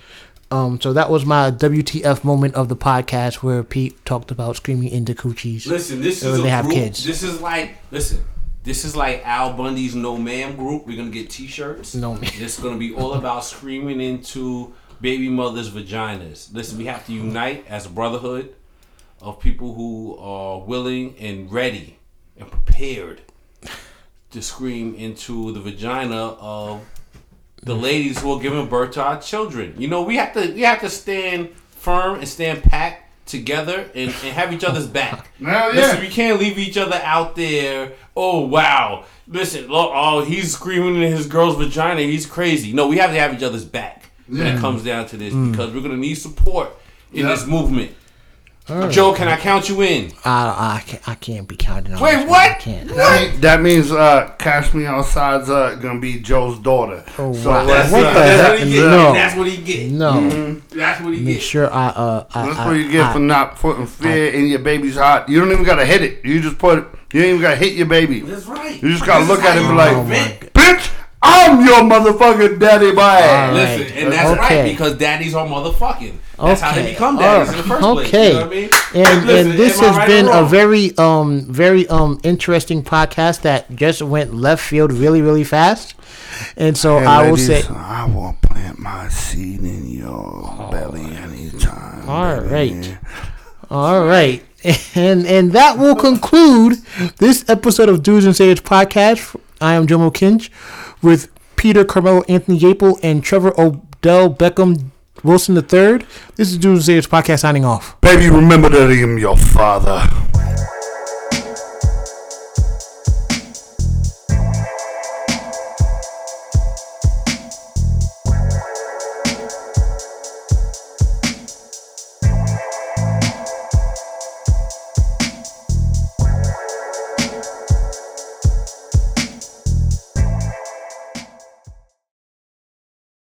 Um, 0.50 0.82
so 0.82 0.94
that 0.94 1.10
was 1.10 1.26
my 1.26 1.52
WTF 1.52 2.24
moment 2.24 2.56
of 2.56 2.68
the 2.70 2.76
podcast 2.76 3.36
where 3.36 3.64
Pete 3.64 4.04
talked 4.06 4.32
about 4.32 4.56
screaming 4.56 4.90
into 4.90 5.14
coochies. 5.14 5.68
Listen, 5.68 6.02
this 6.02 6.24
is 6.24 6.42
they 6.42 6.48
a 6.48 6.52
have 6.52 6.66
group. 6.66 6.76
kids. 6.78 7.04
This 7.06 7.22
is 7.24 7.42
like 7.42 7.78
listen. 7.92 8.24
This 8.64 8.84
is 8.84 8.96
like 8.96 9.22
Al 9.26 9.54
Bundy's 9.54 9.94
No 9.94 10.18
Ma'am 10.18 10.56
group. 10.56 10.88
We're 10.88 10.98
gonna 10.98 11.12
get 11.12 11.30
T-shirts. 11.30 11.94
No 11.94 12.14
Ma'am. 12.14 12.24
It's 12.24 12.60
gonna 12.60 12.78
be 12.78 12.96
all 12.96 13.14
about 13.14 13.44
screaming 13.44 14.02
into 14.02 14.74
baby 15.00 15.30
mothers' 15.30 15.70
vaginas. 15.70 16.52
Listen, 16.52 16.80
we 16.80 16.86
have 16.86 17.06
to 17.06 17.14
unite 17.14 17.66
as 17.70 17.86
a 17.86 17.90
brotherhood 17.90 18.56
of 19.22 19.40
people 19.40 19.76
who 19.76 20.18
are 20.18 20.60
willing 20.60 21.16
and 21.20 21.52
ready 21.52 21.98
and 22.38 22.50
prepared 22.50 23.22
to 24.32 24.42
scream 24.42 24.96
into 24.96 25.52
the 25.52 25.62
vagina 25.62 26.36
of 26.40 26.82
the 27.64 27.74
mm. 27.74 27.82
ladies 27.82 28.20
who 28.22 28.34
are 28.34 28.40
giving 28.40 28.68
birth 28.68 28.92
to 28.92 29.04
our 29.04 29.20
children. 29.22 29.74
You 29.78 29.88
know, 29.88 30.04
we 30.04 30.18
have 30.18 30.34
to 30.34 30.54
we 30.54 30.62
have 30.62 30.82
to 30.82 30.90
stand 30.90 31.50
firm 31.72 32.20
and 32.20 32.28
stand 32.28 32.64
packed 32.64 33.04
together 33.26 33.90
and, 33.96 34.10
and 34.10 34.34
have 34.34 34.54
each 34.54 34.64
other's 34.64 34.88
back. 34.88 35.30
Hell 35.44 35.74
yeah. 35.74 35.82
Listen, 35.82 36.02
we 36.02 36.10
can't 36.10 36.40
leave 36.40 36.60
each 36.60 36.78
other 36.78 37.00
out 37.04 37.36
there. 37.36 37.94
Oh 38.16 38.46
wow. 38.46 39.06
Listen, 39.28 39.68
look, 39.68 39.92
oh 39.94 40.24
he's 40.24 40.54
screaming 40.54 41.02
in 41.02 41.12
his 41.12 41.28
girl's 41.28 41.58
vagina. 41.58 42.02
He's 42.02 42.26
crazy. 42.26 42.74
No, 42.74 42.88
we 42.88 42.98
have 42.98 43.12
to 43.12 43.20
have 43.20 43.34
each 43.34 43.44
other's 43.44 43.66
back 43.66 44.12
when 44.28 44.46
it 44.48 44.60
comes 44.60 44.84
down 44.84 45.08
to 45.08 45.18
this 45.18 45.34
mm. 45.34 45.52
because 45.52 45.74
we're 45.74 45.82
gonna 45.82 45.98
need 45.98 46.16
support 46.16 46.70
in 47.14 47.26
this 47.26 47.46
movement. 47.48 47.92
Joe, 48.68 49.14
can 49.14 49.28
I 49.28 49.38
count 49.38 49.70
you 49.70 49.84
in? 49.84 50.12
I, 50.26 50.78
I, 50.78 50.84
can't, 50.88 51.08
I 51.10 51.14
can't 51.16 51.48
be 51.48 51.56
counting 51.56 51.94
on 51.94 52.02
Wait, 52.02 52.28
what? 52.28 52.50
I 52.50 52.54
can't. 52.56 52.90
That, 52.90 53.42
that 53.42 53.62
means 53.62 53.92
uh, 53.92 54.32
Cash 54.40 54.74
Me 54.74 54.88
Outside's 54.88 55.52
uh, 55.52 55.76
gonna 55.76 56.00
be 56.00 56.20
Joe's 56.20 56.58
daughter. 56.58 57.04
Oh, 57.20 57.32
so 57.32 57.52
wow. 57.52 57.64
let's, 57.64 57.92
What 57.92 58.04
uh, 58.06 58.14
the 58.14 58.20
That's 58.20 58.42
heck? 58.42 58.50
what 58.60 58.68
he 58.68 58.72
get. 58.74 58.82
No. 58.90 59.14
That's 59.14 59.36
what 59.36 59.48
he 59.48 59.58
get. 59.58 59.92
No. 59.92 60.54
That's 60.74 61.02
what 61.02 61.14
he 61.14 61.20
Make 61.20 61.36
get. 61.36 61.42
sure 61.44 61.72
I, 61.72 61.88
uh, 61.90 62.26
I, 62.34 62.46
That's 62.48 62.58
I, 62.60 62.66
what 62.68 62.74
you 62.78 62.92
get 62.92 63.06
I- 63.06 63.14
for 63.14 63.20
not 63.20 63.56
putting 63.58 63.86
fear 63.86 64.32
in 64.34 64.48
your 64.48 64.60
baby's 64.60 64.96
heart. 64.98 65.30
You 65.30 65.40
don't 65.42 65.52
even 65.52 65.64
gotta 65.64 65.86
hit 65.86 66.02
it. 66.02 66.26
You 66.26 66.42
just 66.42 66.58
put 66.58 66.80
it. 66.80 66.86
You 67.14 67.20
ain't 67.22 67.30
even 67.30 67.42
gotta 67.42 67.58
hit 67.58 67.74
your 67.74 67.86
baby. 67.86 68.22
That's 68.22 68.48
right. 68.48 68.82
You 68.82 68.90
just 68.92 69.06
gotta 69.06 69.26
This 69.26 69.30
look 69.30 69.44
at 69.44 69.58
him 69.60 69.70
you 69.70 69.76
like, 69.76 69.94
prevent. 69.94 70.54
bitch, 70.54 70.92
I'm 71.22 71.64
your 71.64 71.82
motherfucking 71.82 72.60
daddy 72.60 72.92
boy. 72.94 73.02
All 73.02 73.54
Listen, 73.54 73.96
and 73.98 74.12
that's 74.12 74.30
Okay. 74.40 74.64
right 74.64 74.72
because 74.72 74.96
daddies 74.98 75.36
are 75.36 75.46
motherfucking. 75.48 76.14
That's 76.38 76.62
how 76.62 76.74
they 76.74 76.82
Okay. 76.82 76.92
become 76.94 77.18
daddies 77.18 77.52
in 77.52 77.58
the 77.58 77.64
first 77.64 77.82
place. 77.82 78.08
Okay. 78.08 78.28
You 78.28 78.34
know 78.34 78.40
what 78.40 78.48
I 78.48 78.50
mean? 78.56 78.70
And 78.96 79.26
Listen, 79.28 79.52
and 79.52 79.60
this 79.60 79.80
has 79.80 79.96
right 79.98 80.08
been 80.08 80.28
a 80.28 80.44
very 80.46 80.98
um 80.98 81.46
very 81.50 81.88
um 81.88 82.20
interesting 82.24 82.84
podcast 82.84 83.42
that 83.42 83.74
just 83.76 84.02
went 84.02 84.34
left 84.36 84.64
field 84.64 84.92
really 84.92 85.22
really 85.22 85.44
fast. 85.44 85.96
And 86.58 86.78
so 86.78 87.00
Hey, 87.00 87.06
I 87.06 87.22
will 87.24 87.32
ladies, 87.38 87.48
say 87.48 87.64
I 87.74 88.06
will 88.06 88.36
plant 88.42 88.80
my 88.80 89.08
seed 89.10 89.60
in 89.62 89.88
your 89.90 90.68
belly 90.72 91.06
anytime. 91.16 92.10
All 92.10 92.42
baby. 92.42 92.80
right. 92.90 92.98
All 93.70 94.06
right. 94.06 94.44
And 94.96 95.28
and 95.28 95.52
that 95.52 95.78
will 95.78 95.96
conclude 95.96 96.78
this 97.18 97.46
episode 97.48 97.88
of 97.88 98.02
Dudes 98.02 98.26
and 98.26 98.36
Sage 98.36 98.64
podcast. 98.64 99.36
I 99.62 99.74
am 99.76 99.86
Jomo 99.86 100.12
Kinch 100.12 100.50
with 101.04 101.30
Peter 101.56 101.86
Carmelo 101.86 102.24
Anthony 102.28 102.58
Yapel 102.60 103.00
and 103.04 103.24
Trevor 103.24 103.54
Odell 103.60 104.34
Beckham 104.34 104.90
Wilson 105.26 105.56
III. 105.56 106.06
This 106.36 106.52
is 106.52 106.58
Dudes 106.60 106.86
Sage 106.86 107.10
podcast 107.10 107.40
signing 107.40 107.66
off. 107.66 108.00
Baby, 108.02 108.30
remember 108.30 108.70
that 108.70 108.90
I 108.92 109.02
am 109.02 109.18
your 109.18 109.36
father. 109.36 110.08